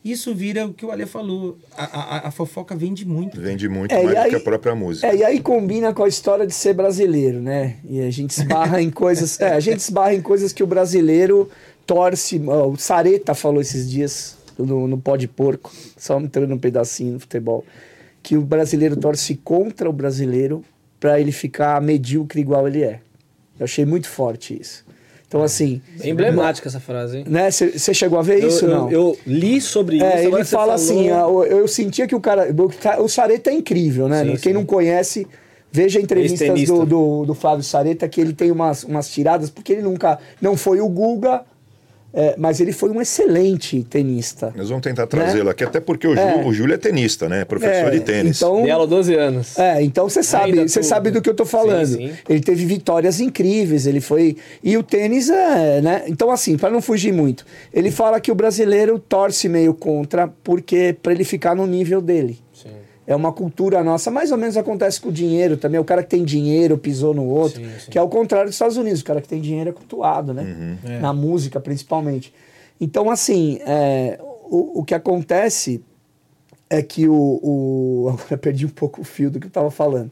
[0.03, 1.57] isso vira o que o Ale falou.
[1.77, 3.39] A, a, a fofoca vende muito.
[3.39, 5.07] Vende muito É, mais do aí- que a própria música.
[5.07, 7.77] É, e aí combina com a história de ser brasileiro, né?
[7.87, 9.39] E a gente esbarra em coisas.
[9.39, 11.49] É, a gente esbarra em coisas que o brasileiro
[11.85, 12.41] torce.
[12.47, 17.13] ó, o Sareta falou esses dias no, no pó de porco, só entrando um pedacinho
[17.13, 17.63] no futebol.
[18.23, 20.63] Que o brasileiro torce contra o brasileiro
[20.99, 22.99] para ele ficar medíocre igual ele é.
[23.59, 24.83] Eu achei muito forte isso.
[25.27, 25.81] Então, assim.
[25.99, 27.25] É emblemática essa frase, hein?
[27.27, 27.49] Né?
[27.51, 28.65] Você chegou a ver Eu, isso?
[28.65, 28.91] eu- não?
[28.91, 30.05] eu li sobre isso.
[30.05, 32.47] É, ele fala falou- assim, eu, eu sentia que o cara.
[32.99, 34.21] O Sareta é incrível, né?
[34.23, 34.53] Sim, Quem sim.
[34.53, 35.27] não conhece,
[35.71, 39.81] veja entrevistas do, do, do Flávio Sareta, que ele tem umas, umas tiradas, porque ele
[39.81, 40.19] nunca.
[40.41, 41.43] Não foi o Guga,
[42.15, 44.53] é, mas ele foi um excelente tenista.
[44.55, 46.43] Nós vamos tentar trazê-lo aqui, até porque o, Ju- É.
[46.45, 47.43] o Júlio é tenista, né?
[47.45, 48.37] Professor É, de tênis.
[48.37, 49.59] Então, aula há 12 anos.
[49.59, 51.85] é, então você sabe, você sabe do que eu tô falando.
[51.85, 52.13] Sim, sim.
[52.29, 56.03] Ele teve vitórias incríveis, ele foi e o tênis é, né?
[56.07, 60.95] Então assim, para não fugir muito, ele fala que o brasileiro torce meio contra porque
[61.03, 62.39] para ele ficar no nível dele.
[63.07, 65.79] É uma cultura nossa, mais ou menos acontece com o dinheiro também.
[65.79, 67.91] O cara que tem dinheiro pisou no outro, Sim, sim.
[67.91, 69.01] que é o contrário dos Estados Unidos.
[69.01, 70.41] O cara que tem dinheiro é cultuado, né?
[70.43, 70.91] Uhum.
[70.91, 70.99] É.
[70.99, 72.33] Na música, principalmente.
[72.81, 75.83] Então, assim, é, o, o que acontece
[76.69, 77.13] é que o,
[77.43, 78.09] o.
[78.17, 80.09] Agora perdi um pouco o fio do que eu tava falando.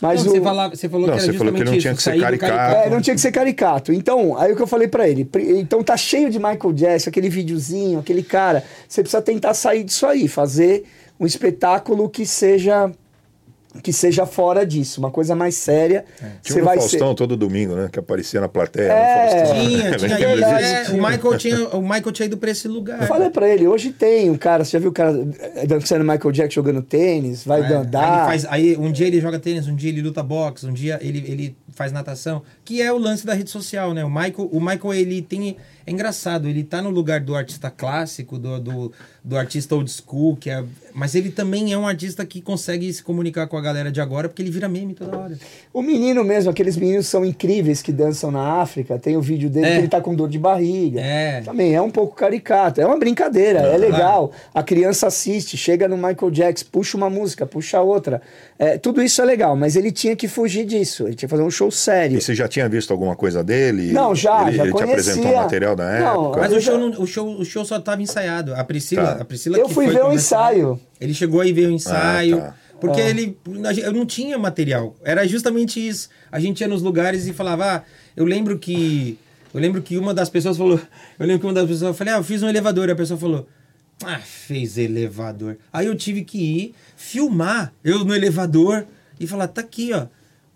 [0.00, 1.74] Mas Não, o, você, falava, você falou Não, que era você falou que justamente não
[1.74, 2.74] isso, tinha que ser sair do caricato.
[2.86, 3.92] é, não tinha que ser caricato.
[3.92, 5.28] Então, aí o que eu falei pra ele,
[5.60, 10.06] então tá cheio de Michael Jackson, aquele videozinho, aquele cara, você precisa tentar sair disso
[10.06, 10.84] aí, fazer
[11.20, 12.90] um espetáculo que seja
[13.84, 16.04] que seja fora disso, uma coisa mais séria.
[16.18, 17.88] Tinha Você um vai Faustão todo domingo, né?
[17.92, 18.90] Que aparecia na plateia.
[18.90, 19.24] É.
[19.24, 19.64] no Faustão.
[19.64, 19.90] Tinha?
[20.90, 22.98] É, o, Michael tinha, o Michael tinha ido pra esse lugar.
[22.98, 23.04] ser.
[23.04, 25.12] Eu falei pra ele, hoje tem um cara, você já viu o cara
[25.54, 28.26] eh, dançando Michael Jackson jogando tênis, vai É, Aí, andar.
[28.26, 31.18] faz, aí um dia ele joga tênis, um dia ele luta boxe, um dia ele,
[31.30, 34.04] ele faz natação, que é o lance da rede social, né?
[34.04, 35.56] O Michael, o Michael ele tem.
[35.86, 38.92] É engraçado, ele tá no lugar do artista clássico, do, do,
[39.24, 40.62] do artista old school, que é,
[40.94, 44.28] mas ele também é um artista que consegue se comunicar com a galera de agora,
[44.28, 45.38] porque ele vira meme toda hora.
[45.72, 49.66] O menino mesmo, aqueles meninos são incríveis que dançam na África, tem o vídeo dele
[49.66, 49.72] É.
[49.72, 51.00] que ele tá com dor de barriga.
[51.00, 51.40] É.
[51.40, 54.30] Também é um pouco caricato, é uma brincadeira, é legal.
[54.54, 58.22] A criança assiste, chega no Michael Jackson, puxa uma música, puxa outra.
[58.62, 61.42] É, tudo isso é legal, mas ele tinha que fugir disso, ele tinha que fazer
[61.42, 62.18] um show sério.
[62.18, 63.90] E você já tinha visto alguma coisa dele?
[63.90, 64.92] Não, já, ele, já Ele te conhecia.
[65.14, 66.40] apresentou material da Não, época?
[66.40, 68.54] Mas eu o show, não- o, show, o show só tava ensaiado.
[68.54, 69.22] A Priscila, Tá.
[69.22, 70.78] a Priscila Eu que fui foi ver o ensaio.
[71.00, 72.36] Ele chegou aí ver o ensaio.
[72.36, 72.54] Ah, tá.
[72.78, 73.08] Porque É.
[73.08, 73.34] ele.
[73.82, 74.94] Eu não tinha material.
[75.02, 76.10] Era justamente isso.
[76.30, 77.82] A gente ia nos lugares e falava, ah,
[78.14, 79.18] eu lembro que.
[79.54, 80.78] Eu lembro que uma das pessoas falou.
[81.18, 82.88] Eu lembro que uma das pessoas eu falei, ah, eu fiz um elevador.
[82.90, 83.46] E a pessoa falou,
[84.04, 85.56] ah, fez elevador.
[85.72, 88.86] Aí eu tive que ir filmar eu no elevador
[89.18, 90.06] e falar, tá aqui, ó.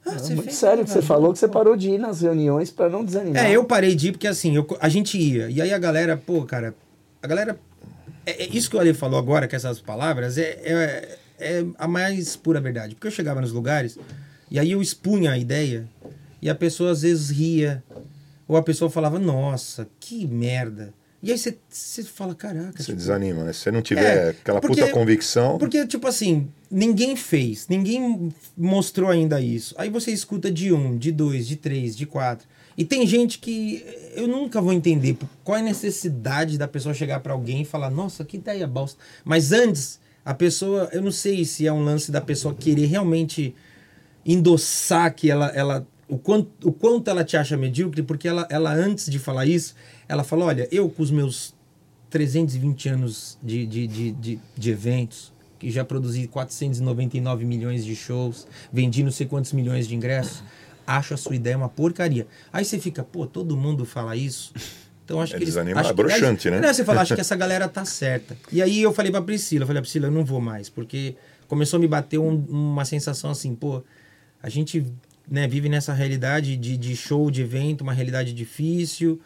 [0.07, 2.71] Ah, você Muito sério que você falou que você pô." parou de ir nas reuniões
[2.71, 3.45] pra não desanimar.
[3.45, 5.49] É, eu parei de ir porque assim, eu- a gente ia.
[5.49, 6.75] E aí a galera, pô, cara,
[7.23, 7.59] a galera.
[8.27, 11.87] É, é isso que o Ale falou agora, com essas palavras, é, é, é a
[11.89, 12.95] mais pura verdade.
[12.95, 13.99] Porque eu chegava nos lugares
[14.51, 15.87] e aí eu expunha a ideia
[16.41, 17.83] e a pessoa às vezes ria.
[18.47, 20.93] Ou a pessoa falava, nossa, que merda.
[21.25, 22.77] E aí você, você fala, caraca.
[22.77, 23.53] Você tipo, desanima, né?
[23.55, 25.57] Se você não tiver É, aquela porque- puta convicção.
[25.57, 29.75] Porque, tipo assim, ninguém fez, ninguém mostrou ainda isso.
[29.79, 32.47] Aí você escuta de um, de dois, de três, de quatro.
[32.77, 33.83] E tem gente que
[34.15, 37.89] eu nunca vou entender qual é a necessidade da pessoa chegar pra alguém e falar,
[37.89, 38.99] nossa, que ideia bosta.
[39.25, 43.55] Mas antes, a pessoa, eu não sei se é um lance da pessoa querer realmente
[44.27, 48.73] endossar que ela, ela o, quanto, o quanto ela te acha medíocre, porque ela, ela
[48.73, 49.75] antes de falar isso,
[50.09, 51.55] ela fala, olha, eu com os meus
[52.11, 58.47] 320 anos de, de, de, de, de eventos, que já produzi 499 milhões de shows,
[58.73, 60.43] vendi não sei quantos milhões de ingressos,
[60.87, 62.27] acho a sua ideia uma porcaria.
[62.53, 64.53] Aí você fica, pô, todo mundo fala isso.
[65.05, 66.61] Então acho É que eles, acho é broxante, né?
[66.61, 68.37] Não, você fala, acho que essa galera tá certa.
[68.53, 71.17] E aí eu falei pra Priscila, eu falei, Priscila, eu não vou mais, porque
[71.49, 73.83] começou a me bater um- uma sensação assim, pô,
[74.43, 74.85] a gente
[75.29, 79.21] né, vive nessa realidade de, de show, de evento, uma realidade difícil.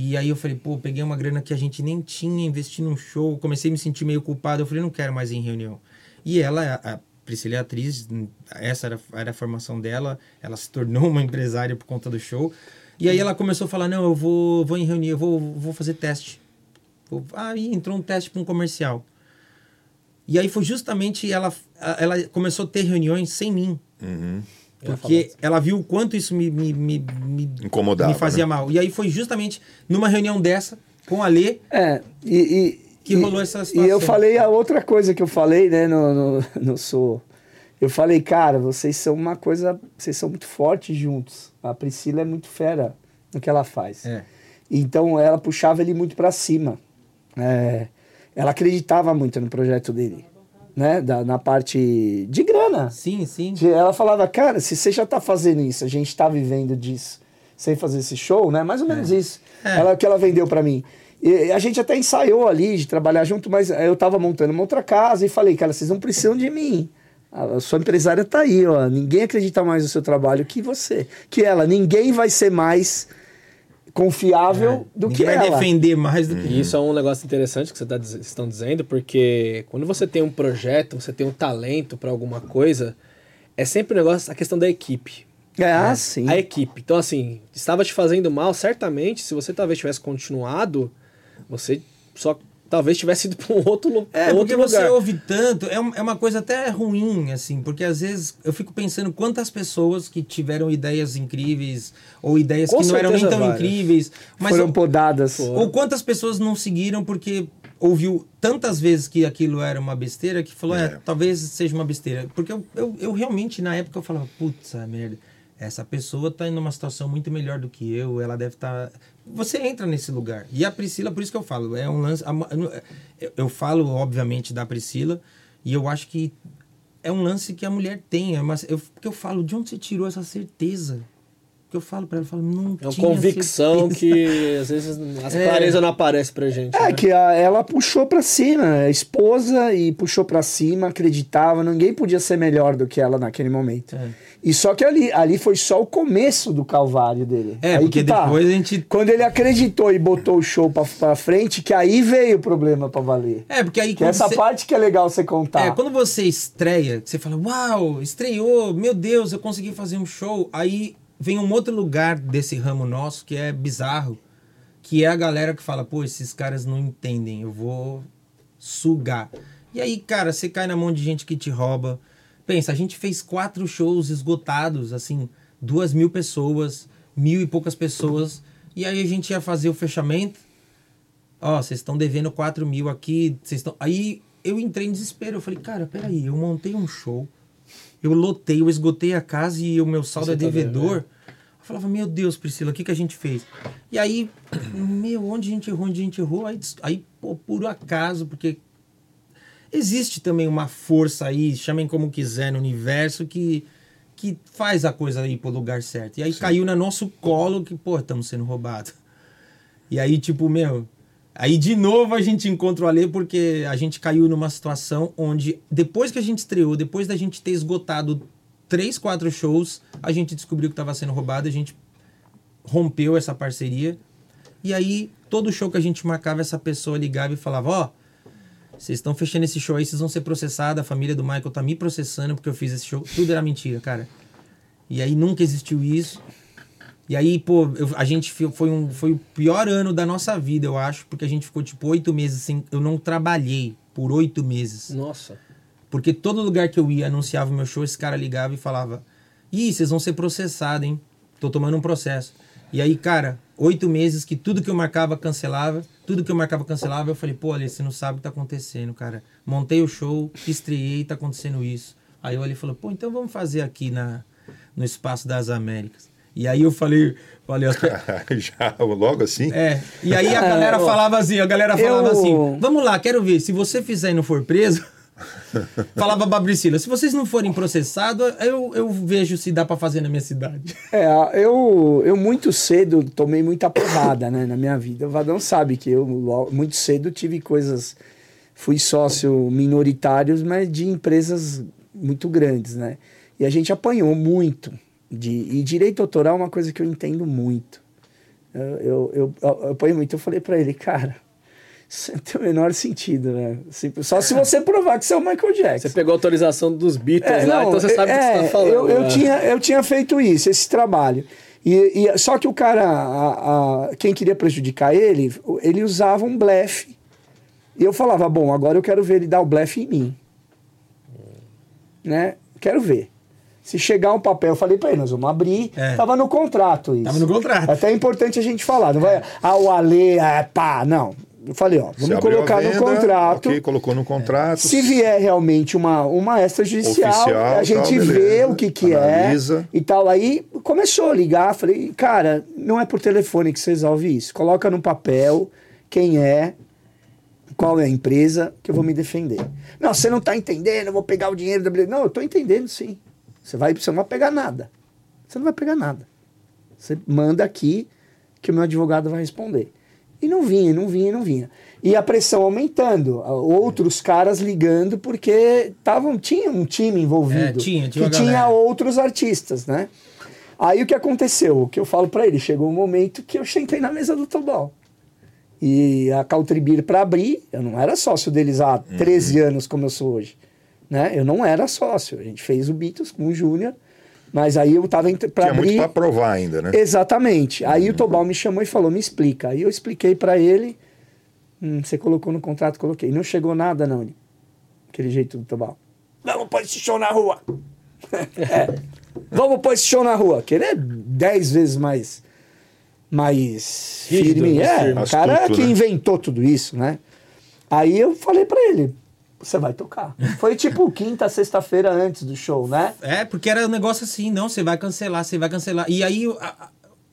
[0.00, 2.96] E aí eu falei, pô, peguei uma grana que a gente nem tinha, investi num
[2.96, 4.62] show, comecei a me sentir meio culpado.
[4.62, 5.80] Eu falei, não quero mais ir em reunião.
[6.24, 8.06] E ela, a Priscila é atriz,
[8.52, 12.52] essa era, era a formação dela, ela se tornou uma empresária por conta do show.
[12.96, 15.72] E aí ela começou a falar, não, eu vou, vou em reunião, eu vou, vou
[15.72, 16.40] fazer teste.
[17.32, 19.04] Aí entrou um teste para um comercial.
[20.28, 21.52] E aí foi justamente ela,
[21.98, 23.80] ela começou a ter reuniões sem mim.
[24.00, 24.42] Uhum.
[24.84, 28.48] Porque ela viu o quanto isso me, me, me, me, Incomodava, me fazia né?
[28.54, 28.70] mal.
[28.70, 33.16] E aí foi justamente numa reunião dessa, com a Lê, É, e, e- Que e-
[33.20, 33.90] rolou essa E situação.
[33.90, 37.20] eu falei a outra coisa que eu falei, né, no, no, no Sou.
[37.80, 41.52] Eu falei, cara, vocês são uma coisa, vocês são muito fortes juntos.
[41.62, 42.94] A Priscila é muito fera
[43.32, 44.04] no que ela faz.
[44.06, 44.24] É.
[44.70, 46.78] Então ela puxava ele muito pra cima.
[47.36, 47.86] É,
[48.34, 50.24] ela acreditava muito no projeto dele,
[50.78, 52.88] né, da, na parte de grana.
[52.90, 53.52] Sim, sim.
[53.52, 57.20] De- Ela falava, cara, se você já tá fazendo isso, a gente tá vivendo disso,
[57.56, 58.62] sem fazer esse show, né?
[58.62, 59.40] Mais ou menos isso.
[59.64, 59.78] É.
[59.78, 60.84] Ela que ela vendeu pra mim.
[61.20, 64.82] E a gente até ensaiou ali de trabalhar junto, mas eu tava montando uma outra
[64.84, 66.88] casa e falei, cara, vocês não precisam de mim.
[67.32, 68.86] A sua empresária tá aí, ó.
[68.88, 71.06] Ninguém acredita mais no seu trabalho que você.
[71.28, 71.66] Que ela.
[71.66, 73.08] Ninguém vai ser mais
[73.92, 75.58] confiável do Ninguém que vai ela.
[75.58, 76.46] defender mais do que.
[76.46, 80.22] E isso é um negócio interessante que você tá, estão dizendo, porque quando você tem
[80.22, 82.96] um projeto, você tem um talento para alguma coisa,
[83.56, 85.26] é sempre um negócio, a questão da equipe.
[85.58, 86.28] É, ah, sim.
[86.28, 86.80] A equipe.
[86.84, 90.90] Então, assim, estava te fazendo mal, certamente, se você talvez tivesse continuado,
[91.48, 91.80] você
[92.14, 92.38] só
[92.70, 94.90] talvez tivesse ido para um outro, lu- É, outro porque você lugar.
[94.92, 98.72] ouve tanto, é, um- é uma coisa até ruim, assim, porque às vezes eu fico
[98.72, 103.38] pensando quantas pessoas que tiveram ideias incríveis, ou ideias Com que não eram nem tão
[103.40, 103.54] várias.
[103.56, 105.38] incríveis, mas Foram ou, podadas.
[105.40, 107.46] ou quantas pessoas não seguiram porque
[107.80, 110.98] ouviu tantas vezes que aquilo era uma besteira que falou, é, É.
[111.04, 112.26] talvez seja uma besteira.
[112.34, 115.16] Porque eu, eu, eu realmente, na época, eu falava, putz, merda,
[115.58, 118.92] essa pessoa tá em uma situação muito melhor do que eu, ela deve estar.
[119.26, 120.46] Você entra nesse lugar.
[120.52, 122.22] E a Priscila, por isso que eu falo, é um lance.
[123.36, 125.20] Eu, falo, obviamente, da Priscila,
[125.64, 126.32] e eu acho que
[127.02, 128.36] é um lance que a mulher tem.
[128.36, 131.04] É uma, eu, porque eu falo, de onde você tirou essa certeza?
[131.70, 133.94] Que eu falo pra ela, eu falo, não É uma convicção certeza.
[134.00, 135.48] que às vezes essa É.
[135.48, 136.74] clareza não aparece pra gente.
[136.74, 136.92] É, né?
[136.94, 142.18] que a- ela puxou pra cima, a esposa, e puxou pra cima, acreditava, ninguém podia
[142.18, 143.94] ser melhor do que ela naquele momento.
[143.96, 144.08] É.
[144.42, 147.58] E só que ali, ali foi só o começo do calvário dele.
[147.60, 148.24] É, Aí porque que tá.
[148.24, 152.00] depois a gente Quando ele acreditou e botou o show pra, pra frente, que aí
[152.00, 153.44] veio o problema pra valer.
[153.46, 155.66] É, porque aí Que essa você- parte que é legal você contar.
[155.66, 160.48] É, quando você estreia, você fala, uau, estreou, meu Deus, eu consegui fazer um show.
[160.50, 164.18] Aí vem um outro lugar desse ramo nosso que é bizarro,
[164.82, 168.04] que é a galera que fala, pô, esses caras não entendem, eu vou
[168.58, 169.30] sugar.
[169.74, 172.00] E aí, cara, você cai na mão de gente que te rouba.
[172.46, 175.28] Pensa, a gente fez quatro shows esgotados, assim,
[175.60, 178.42] duas mil pessoas, mil e poucas pessoas.
[178.74, 180.40] E aí a gente ia fazer o fechamento.
[181.40, 183.76] Ó, vocês estão devendo 4 mil aqui, vocês estão.
[183.78, 185.36] Aí eu entrei em desespero.
[185.36, 187.28] Eu falei, cara, peraí, eu montei um show,
[188.02, 190.96] eu lotei, eu esgotei a casa e o meu saldo Você é tá devedor.
[190.96, 191.17] Eu
[191.68, 193.46] falava, meu Deus, Priscila, o que, que a gente fez?
[193.92, 194.30] E aí,
[194.72, 196.46] meu, onde a gente errou, onde a gente errou?
[196.46, 198.56] Aí, aí pô, por acaso, porque
[199.70, 203.66] existe também uma força aí, chamem como quiser, no universo que,
[204.16, 206.18] que faz a coisa ir pro lugar certo.
[206.18, 208.94] E aí caiu no nosso colo que, pô, estamos sendo roubados.
[209.90, 210.88] E aí, tipo, meu.
[211.34, 215.60] Aí de novo a gente encontra o Alê porque a gente caiu numa situação onde,
[215.70, 218.26] depois que a gente estreou, depois da gente ter esgotado
[218.68, 221.76] três, quatro shows, a gente descobriu que estava sendo roubado, a gente
[222.64, 223.98] rompeu essa parceria.
[224.62, 227.88] E aí, todo show que a gente marcava, essa pessoa ligava e falava: Ó,
[228.78, 230.80] Vocês estão fechando esse show aí, vocês vão ser processados.
[230.80, 233.04] A família do Michael tá me processando porque eu fiz esse show.
[233.14, 234.08] Tudo era mentira, cara.
[234.88, 236.22] E aí nunca existiu isso.
[237.08, 240.66] E aí, pô, eu- a gente foi, um, foi o pior ano da nossa vida,
[240.66, 242.62] eu acho, porque a gente ficou tipo oito meses sem.
[242.70, 244.90] Eu não trabalhei por oito meses.
[244.90, 245.38] Nossa.
[245.90, 249.02] Porque todo lugar que eu ia, anunciava o meu show, esse cara ligava e falava:
[249.50, 251.00] Ih, vocês vão ser processados, hein?
[251.40, 252.34] Tô tomando um processo.
[252.72, 256.64] E aí, cara, oito meses que tudo que eu marcava cancelava, tudo que eu marcava
[256.64, 259.22] cancelava, eu falei: pô, Ale, você não sabe o que tá acontecendo, cara.
[259.46, 261.96] Montei o show, estreiei, tá acontecendo isso.
[262.22, 264.22] Aí o Ali falou: pô, então vamos fazer aqui na,
[264.76, 266.10] no Espaço das Américas.
[266.36, 267.14] E aí eu falei:
[267.46, 267.70] falei,
[268.38, 269.50] Já, logo assim?
[269.52, 272.98] é, e aí a galera ó, falava assim, a galera falava eu- assim, vamos lá,
[272.98, 274.84] quero ver, se você fizer e não for preso,
[275.96, 280.08] falava pra se vocês não forem processados, eu, eu vejo se dá pra fazer na
[280.08, 280.76] minha cidade.
[280.92, 281.06] É,
[281.42, 285.06] eu, eu muito cedo tomei muita porrada, né, na minha vida.
[285.06, 286.06] O Vadão sabe que eu
[286.50, 287.96] muito cedo tive coisas,
[288.54, 291.64] fui sócio minoritários, mas de empresas
[291.94, 292.98] muito grandes, né?
[293.38, 294.72] E a gente apanhou muito.
[295.10, 297.82] De, e direito autoral é uma coisa que eu entendo muito.
[298.52, 300.12] Eu, eu, eu, eu apanhei muito.
[300.14, 301.16] Eu falei pra ele, cara,
[301.88, 303.58] isso não tem o menor sentido, né?
[303.70, 305.88] Assim, Só se você provar que você é o Michael Jackson.
[305.88, 308.36] Você pegou a autorização dos Beatles É, lá, não, então você sabe o que é,
[308.36, 308.68] você tá falando.
[308.72, 309.08] Eu, eu né?
[309.08, 311.24] tinha, eu tinha feito isso, esse trabalho.
[311.64, 316.36] E, e- só que o cara, a- a- quem queria prejudicar ele, ele usava um
[316.36, 316.96] blefe.
[317.76, 320.16] E eu falava, bom, agora eu quero ver ele dar o blefe em mim.
[322.04, 322.34] Né?
[322.60, 323.10] Quero ver.
[323.62, 325.70] Se chegar um papel, eu falei pra ele, nós vamos abrir.
[325.76, 325.94] É.
[325.94, 327.04] Tava no contrato isso.
[327.04, 327.70] Tava no contrato.
[327.70, 328.94] Até é importante a gente falar.
[328.94, 331.14] Não vai, ah, o Ale, é, pá, não.
[331.46, 333.48] Eu falei, ó, vamos colocar no venda, contrato.
[333.48, 334.58] Ok, colocou no contrato.
[334.58, 338.46] Se vier realmente uma, uma extrajudicial, Oficial, a gente tal, vê beleza.
[338.48, 339.68] o que, que Analisa.
[339.72, 340.08] é e tal.
[340.08, 344.34] Aí começou a ligar, falei, cara, não é por telefone que você resolve isso.
[344.34, 345.50] Coloca no papel
[345.88, 346.54] quem é,
[347.56, 349.40] qual é a empresa, que eu vou me defender.
[349.78, 352.68] Não, você não tá entendendo, eu vou pegar o dinheiro da Não, eu tô entendendo
[352.68, 352.98] sim.
[353.42, 354.70] Você, vai, você não vai pegar nada.
[355.26, 356.06] Você não vai pegar nada.
[356.76, 357.88] Você manda aqui
[358.42, 359.72] que o meu advogado vai responder.
[360.20, 361.48] E não vinha, não vinha, não vinha.
[361.82, 367.40] E a pressão aumentando, a- outros caras ligando porque tavam, tinha um time envolvido.
[367.40, 368.48] É, tinha, tinha que tinha galera.
[368.48, 369.88] outros artistas, né?
[370.58, 371.62] Aí o que aconteceu?
[371.62, 374.26] O que eu falo pra ele, chegou um momento que eu sentei na mesa do
[374.26, 374.72] Tobal.
[375.60, 378.96] E a Caltribir para abrir, eu não era sócio deles há Uhum.
[378.96, 380.36] 13 anos como eu sou hoje.
[380.90, 381.12] Né?
[381.14, 382.18] Eu não era sócio.
[382.18, 383.74] A gente fez o Beatles com o Júnior,
[384.32, 385.76] mas aí eu tava para Tinha muito abrir.
[385.76, 386.70] pra provar ainda, né?
[386.74, 387.64] Exatamente.
[387.64, 389.48] Aí o Tobal me chamou e falou: me explica.
[389.48, 390.76] Aí eu expliquei para ele.
[391.60, 393.10] Hum, você colocou no contrato, coloquei.
[393.10, 394.02] Não chegou nada, não.
[394.02, 394.14] Ele,
[394.88, 395.78] Aquele jeito do Tobal.
[396.24, 397.40] Vamos pôr esse show na rua.
[398.38, 398.74] É.
[399.30, 400.40] Vamos pôr esse show na rua.
[400.40, 402.22] Que ele é dez vezes mais.
[403.10, 404.54] Mais firme.
[404.54, 405.70] mais É, o cara que né?
[405.70, 406.98] inventou tudo isso, né?
[407.70, 408.94] Aí eu falei para ele:
[409.40, 410.14] você vai tocar.
[410.38, 412.94] Foi tipo quinta, sexta-feira antes do show, né?
[413.00, 415.86] É, porque era um negócio assim, não, você vai cancelar, você vai cancelar.
[415.88, 416.68] E aí, a-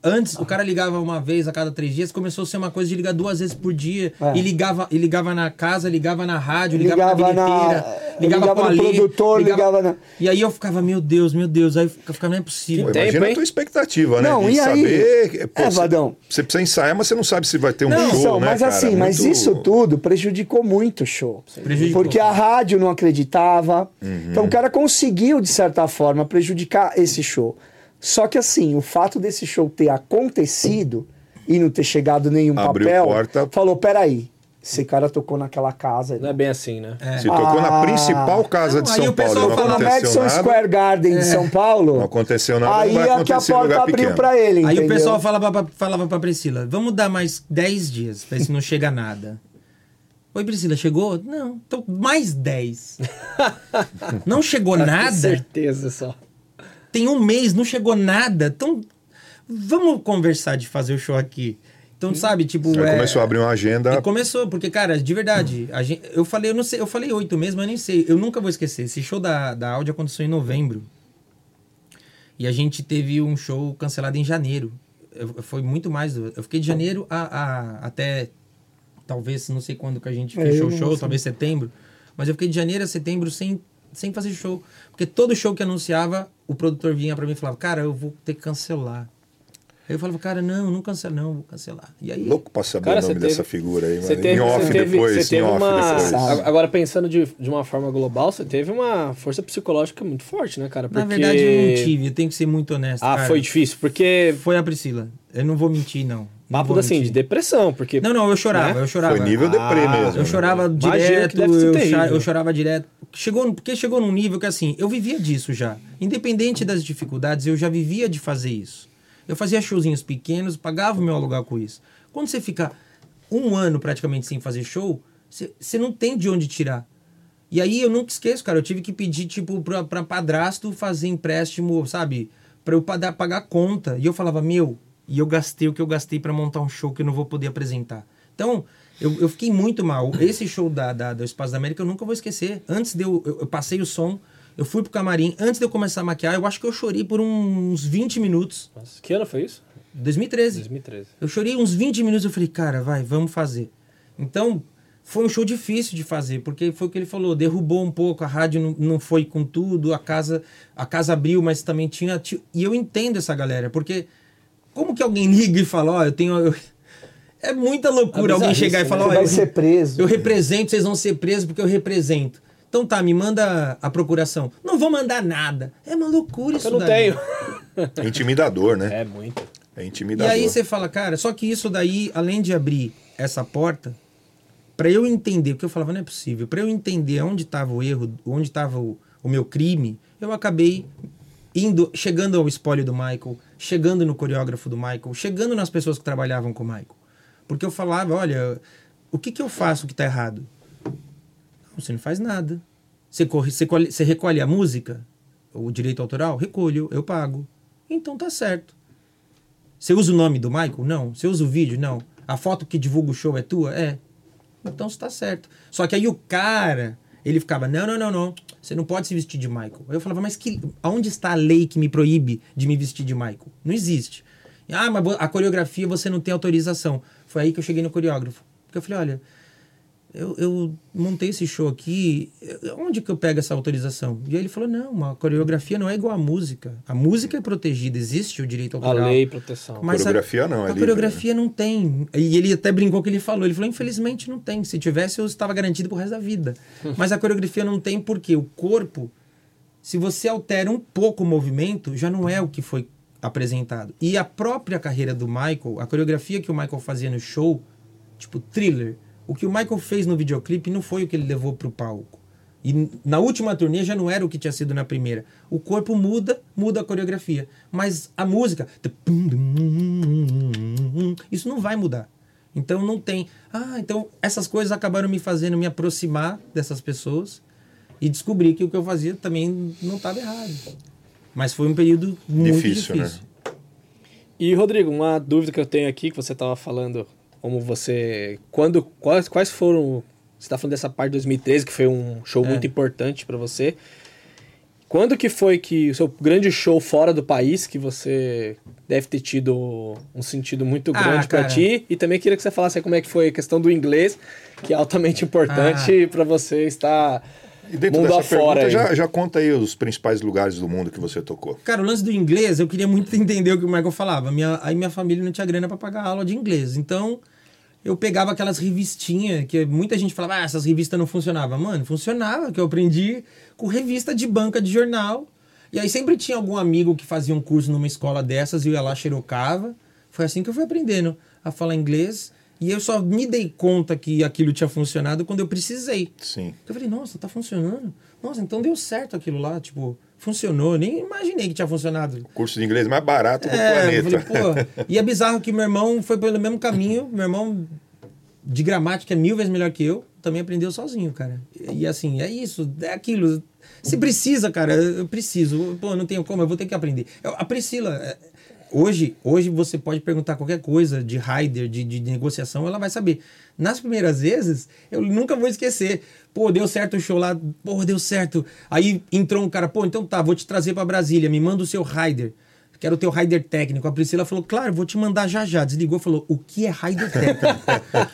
[0.05, 2.87] antes, o cara ligava uma vez a cada três dias, começou a ser uma coisa
[2.89, 4.13] de ligar duas vezes por dia.
[4.21, 4.37] É.
[4.37, 7.85] E, ligava, e ligava na casa, ligava na rádio, ligava, Ligava na na- bilheteira,
[8.21, 11.85] ligava, ligava no produtor, ligava na- E aí eu ficava, meu Deus, meu Deus, aí
[11.85, 12.85] eu ficava, não é possível.
[12.85, 13.31] Pô, tempo, imagina hein?
[13.31, 14.29] a tua expectativa, né?
[14.29, 14.81] Não, de e aí?
[14.81, 15.47] saber.
[15.47, 16.15] pô, É, você- Vadão.
[16.29, 18.45] Você precisa ensaiar, mas você não sabe se vai ter um Não, show, são, né,
[18.47, 18.71] mas cara?
[18.71, 21.43] assim, mas Muito- isso tudo prejudicou muito o show.
[21.63, 22.03] Prejudicou.
[22.03, 23.89] Porque a rádio não acreditava.
[24.01, 24.27] Uhum.
[24.31, 27.57] Então o cara conseguiu, de certa forma, prejudicar esse show.
[27.99, 31.07] Só que assim, o fato desse show ter acontecido
[31.47, 33.47] e não ter chegado nenhum Abriu papel, porta.
[33.51, 34.29] falou, peraí,
[34.61, 36.17] esse cara tocou naquela casa.
[36.19, 36.97] Não é bem assim, né?
[37.19, 37.81] Se tocou na Ah.
[37.81, 40.21] principal casa Não, de aí São o pessoal Paulo não fala Tocou na aconteceu Madison
[40.21, 40.49] nada.
[40.49, 41.97] Square Garden de São Paulo.
[41.97, 44.59] Não aconteceu nada, Aí não vai é que a porta abriu pra ele.
[44.59, 44.87] Aí o entendeu?
[44.87, 48.61] pessoal falava pra, falava pra Priscila, vamos dar mais 10 dias, pra ver se não
[48.61, 49.39] chega nada.
[50.33, 51.17] Oi, Priscila, chegou?
[51.23, 52.97] Não, então mais 10.
[54.25, 55.11] Não chegou Com nada?
[55.15, 56.13] certeza só.
[56.95, 58.47] Tem um mês, não chegou nada.
[58.55, 58.79] Então,
[59.45, 61.57] vamos conversar de fazer o show aqui.
[61.97, 62.69] Então, sabe, tipo.
[62.79, 63.93] Aí é- começou a abrir uma agenda.
[63.95, 67.11] E começou, porque, cara, de verdade, a gente, eu falei, eu não sei, eu falei
[67.11, 68.05] oito meses, mas nem sei.
[68.07, 68.83] Eu nunca vou esquecer.
[68.83, 70.83] Esse show da, da Audi aconteceu em novembro.
[72.39, 74.71] E a gente teve um show cancelado em janeiro.
[75.13, 76.15] Eu- foi muito mais.
[76.15, 78.29] Eu fiquei de janeiro a, a- até.
[79.05, 80.99] Talvez, não sei quando que a gente É, fechou eu o show, sei.
[80.99, 81.69] talvez setembro.
[82.15, 83.59] Mas eu fiquei de janeiro a setembro sem,
[83.93, 84.63] sem fazer show.
[84.95, 88.13] Porque todo show que anunciava, o produtor vinha pra mim e falava, cara, eu vou
[88.23, 89.09] ter que cancelar.
[89.87, 91.93] Aí eu falava, cara, não, não cancela, não, vou cancelar.
[92.01, 92.23] E aí.
[92.27, 94.21] Louco pra saber Cara, o nome teve- dessa figura aí, Você mano.
[94.21, 95.81] teve, em off você teve, depois, você teve em off uma.
[95.81, 96.13] depois.
[96.47, 100.69] Agora, pensando de, de uma forma global, você teve uma força psicológica muito forte, né,
[100.69, 100.87] cara?
[100.91, 103.03] Na Porque- verdade, eu não tive, eu tenho que ser muito honesto.
[103.03, 103.27] Ah, cara.
[103.27, 104.33] foi difícil, porque.
[104.39, 105.07] Foi a Priscila.
[105.33, 106.27] Eu não vou mentir, não.
[106.49, 107.99] Papo assim, de depressão, porque.
[107.99, 108.81] Não, não, eu chorava, Né?
[108.81, 109.17] eu chorava.
[109.17, 110.19] Foi nível deprê Ah, mesmo.
[110.19, 110.25] Eu né?
[110.25, 112.05] chorava Imagino direto, que deve ser eu, terrível.
[112.05, 112.87] eu chorava direto.
[113.13, 115.77] Chegou, porque chegou num nível que assim, eu vivia disso já.
[115.99, 118.87] Independente das dificuldades, eu já vivia de fazer isso.
[119.27, 121.81] Eu fazia showzinhos pequenos, pagava o meu aluguel com isso.
[122.13, 122.71] Quando você fica
[123.31, 126.85] um ano praticamente sem fazer show, você, você não tem de onde tirar.
[127.49, 131.07] E aí eu nunca esqueço, cara, eu tive que pedir, tipo, pra, pra padrasto fazer
[131.07, 132.29] empréstimo, sabe?
[132.63, 133.97] Pra eu pagar, pagar conta.
[133.97, 134.77] E eu falava, meu,
[135.07, 137.25] e eu gastei o que eu gastei pra montar um show que eu não vou
[137.25, 138.05] poder apresentar.
[138.33, 138.65] Então,
[138.99, 140.11] eu, eu fiquei muito mal.
[140.19, 142.61] Esse show da, da- do Espaço da América eu nunca vou esquecer.
[142.67, 144.19] Antes de eu, eu, eu passei o som,
[144.57, 147.03] eu fui pro camarim, antes de eu começar a maquiar, eu acho que eu chorei
[147.03, 148.71] por uns 20 minutos.
[148.75, 149.63] Nossa, que ano foi isso?
[149.93, 150.59] 2013.
[150.59, 151.07] 2013.
[151.21, 153.71] Eu chorei uns 20 minutos, eu falei, cara, vai, vamos fazer.
[154.19, 154.61] Então,
[155.03, 158.23] foi um show difícil de fazer, porque foi o que ele falou, derrubou um pouco,
[158.23, 160.41] a rádio não, não foi com tudo, a casa,
[160.75, 164.07] a casa abriu, mas também tinha, ti- E eu entendo essa galera, porque
[164.76, 166.38] como que alguém liga e fala, ó, eu tenho.
[166.38, 166.55] eu-
[167.41, 168.89] É muita loucura É alguém chegar e né?
[168.89, 170.01] falar, Você ó, vai eu, ser preso.
[170.01, 172.41] eu represento, vocês vão ser presos porque eu represento.
[172.69, 174.51] Então tá, me manda a procuração.
[174.63, 175.71] Não vou mandar nada.
[175.86, 177.13] É uma loucura isso Eu não daí.
[177.13, 177.19] tenho.
[178.03, 179.01] É intimidador, né?
[179.01, 179.41] É muito.
[179.76, 180.32] É E intimidador.
[180.34, 183.95] aí você fala, cara, só que isso daí, além de abrir essa porta,
[184.76, 187.84] pra eu entender, porque eu falava, não é possível, pra eu entender onde estava o
[187.84, 190.86] erro, onde estava o, o meu crime, eu acabei
[191.53, 196.03] indo, chegando ao espólio do Michael, chegando no coreógrafo do Michael, chegando nas pessoas que
[196.03, 196.95] trabalhavam com o Michael.
[197.47, 198.59] Porque eu falava, olha,
[199.11, 200.45] o que que eu faço que tá errado?
[200.83, 200.93] Não,
[201.79, 202.61] você não faz nada.
[203.09, 205.05] Você, corre, você, colhe- você recolhe a música,
[205.53, 206.35] o direito autoral?
[206.37, 207.47] Recolho, eu pago.
[207.89, 208.75] Então tá certo.
[209.79, 210.83] Você usa o nome do Michael?
[210.83, 211.13] Não.
[211.13, 211.79] Você usa o vídeo?
[211.79, 212.01] Não.
[212.27, 213.73] A foto que divulga o show é tua?
[213.75, 213.99] É.
[214.65, 215.47] Então está certo.
[215.69, 218.36] Só que aí o cara, ele ficava, não, não, não, não.
[218.61, 219.86] Você não pode se vestir de Michael.
[219.89, 223.03] Aí eu falava, mas que, aonde está a lei que me proíbe de me vestir
[223.03, 223.47] de Michael?
[223.63, 224.23] Não existe.
[224.71, 227.01] Ah, mas a coreografia você não tem autorização.
[227.26, 228.43] Foi aí que eu cheguei no coreógrafo.
[228.65, 229.21] Porque eu falei, olha,
[230.16, 232.32] eu, eu montei esse show aqui,
[232.78, 234.22] onde que eu pego essa autorização?
[234.28, 236.78] E aí ele falou, não, a coreografia não é igual à música.
[236.88, 239.09] A música é protegida, existe o direito A autoral.
[239.09, 239.80] lei e proteção.
[239.84, 242.07] Mas Coreografia não, é A livre, coreografia não tem.
[242.16, 243.45] E ele até brincou que ele falou.
[243.45, 244.63] Ele falou, infelizmente não tem.
[244.63, 246.53] Se tivesse, eu estava garantido pro resto da vida.
[246.97, 249.11] Mas a coreografia não tem porque o corpo,
[249.82, 252.88] se você altera um pouco o movimento, já não é o que foi
[253.22, 253.93] apresentado.
[253.99, 257.61] E a própria carreira do Michael, a coreografia que o Michael fazia no show,
[258.18, 258.95] tipo thriller,
[259.28, 262.19] o que o Michael fez no videoclipe não foi o que ele levou pro palco.
[262.63, 265.23] E na última turnê já não era o que tinha sido na primeira.
[265.51, 267.47] O corpo muda, muda a coreografia.
[267.71, 268.67] Mas a música.
[271.32, 272.09] Isso não vai mudar.
[272.55, 273.28] Então não tem.
[273.51, 277.41] Ah, então essas coisas acabaram me fazendo me aproximar dessas pessoas
[277.99, 280.53] e descobrir que o que eu fazia também não estava errado.
[281.34, 283.19] Mas foi um período muito Difícil, difícil.
[283.19, 283.53] né?
[284.39, 287.05] E, Rodrigo, uma dúvida que eu tenho aqui, que você estava falando,
[287.45, 288.39] como você.
[288.49, 288.81] Quando.
[288.99, 290.01] Quais, quais foram.
[290.39, 292.47] Você está falando dessa parte de 2013, que foi um show É.
[292.49, 293.75] muito importante para você.
[294.89, 298.55] Quando que foi que o seu grande show fora do país, que você
[298.87, 301.53] deve ter tido um sentido muito Ah, grande para cara.
[301.53, 301.85] ti?
[301.87, 304.17] E também queria que você falasse aí como é que foi a questão do inglês,
[304.63, 307.23] que é altamente importante para você estar
[307.71, 308.59] E dentro mundo dessa afora.
[308.61, 308.71] pergunta, aí.
[308.89, 311.55] já, já conta aí os principais lugares do mundo que você tocou.
[311.63, 314.31] Cara, o lance do inglês, eu queria muito entender o que o Michael falava.
[314.31, 316.77] Minha, aí minha família não tinha grana para pagar aula de inglês.
[316.77, 317.19] Então,
[317.86, 321.59] eu pegava aquelas revistinhas que muita gente falava, ah, essas revistas não funcionavam.
[321.59, 323.23] Mano, funcionava, que eu aprendi
[323.55, 325.27] com revista de banca de jornal.
[325.71, 328.73] E aí sempre tinha algum amigo que fazia um curso numa escola dessas e eu
[328.73, 329.75] ia lá, xerocava.
[330.09, 332.33] Foi assim que eu fui aprendendo a falar inglês.
[332.59, 336.11] E eu só me dei conta que aquilo tinha funcionado quando eu precisei.
[336.17, 336.55] Sim.
[336.67, 337.93] Eu falei, nossa, tá funcionando.
[338.23, 340.78] Nossa, então deu certo aquilo lá, tipo, funcionou.
[340.78, 342.26] Nem imaginei que tinha funcionado.
[342.34, 344.22] Curso de inglês mais barato do É, planeta.
[344.22, 344.84] falei, pô.
[344.89, 347.09] E é bizarro que meu irmão foi pelo mesmo caminho.
[347.11, 347.68] Meu irmão
[348.43, 350.03] de gramática é mil vezes melhor que eu.
[350.22, 351.39] Também aprendeu sozinho, cara.
[351.72, 353.43] E, e assim, é isso, é aquilo.
[353.84, 355.78] Se precisa, cara, eu preciso.
[355.80, 357.05] Pô, não tenho como, eu vou ter que aprender.
[357.24, 358.18] Eu- A Priscila, é,
[358.76, 363.19] hoje, hoje você pode perguntar qualquer coisa de rider, de, de negociação, ela vai saber.
[363.57, 366.01] Nas primeiras vezes, eu nunca vou esquecer.
[366.34, 368.45] Pô, deu certo o show lá, pô, deu certo.
[368.69, 371.65] Aí entrou um cara, pô, então tá, vou te trazer pra Brasília, me manda o
[371.65, 372.34] seu rider.
[372.80, 373.88] Quero o teu rider técnico.
[373.88, 375.63] A Priscila falou, claro, vou te mandar já já.
[375.63, 377.45] Desligou, falou, o que é rider técnico?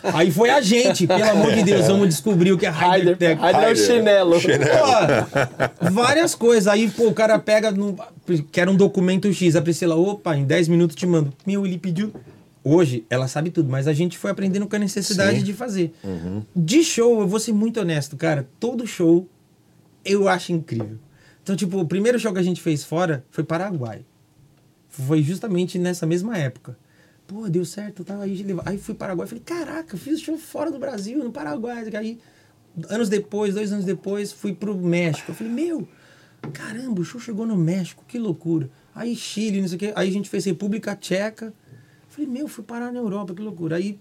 [0.14, 3.18] Aí foi a gente, pelo amor de Deus, vamos descobrir o que é rider, Raider,
[3.18, 3.42] técnico.
[3.42, 3.86] Raider é o Raider.
[3.86, 4.36] chinelo.
[5.80, 6.68] Pô, várias coisas.
[6.68, 7.96] Aí, pô, o cara pega, no,
[8.52, 9.56] quer um documento X.
[9.56, 11.34] A Priscila, opa, em 10 minutos te mando.
[11.46, 12.14] Meu, ele pediu.
[12.64, 15.44] Hoje, ela sabe tudo, mas a gente foi aprendendo com a necessidade Sim.
[15.44, 15.94] de fazer.
[16.56, 18.48] De show, eu vou ser muito honesto, cara.
[18.60, 19.28] Todo show
[20.06, 20.98] eu acho incrível.
[21.44, 24.06] Então, tipo, o primeiro show que a gente fez fora foi Paraguai.
[24.92, 26.78] Foi justamente nessa mesma época.
[27.26, 28.20] pô, deu certo, tá?
[28.20, 31.86] Aí, aí fui para Paraguai, falei, caraca, fiz show fora do Brasil, no Paraguai.
[31.98, 32.20] Aí,
[32.90, 35.32] anos depois, dois anos depois, fui pro México.
[35.32, 35.88] Eu falei, meu,
[36.52, 38.70] caramba, o show chegou no México, que loucura.
[38.94, 39.94] Aí Chile, não sei o quê.
[39.96, 41.54] Aí a gente fez República Tcheca.
[42.10, 43.78] Falei, meu, fui parar na Europa, que loucura.
[43.78, 43.98] Aí,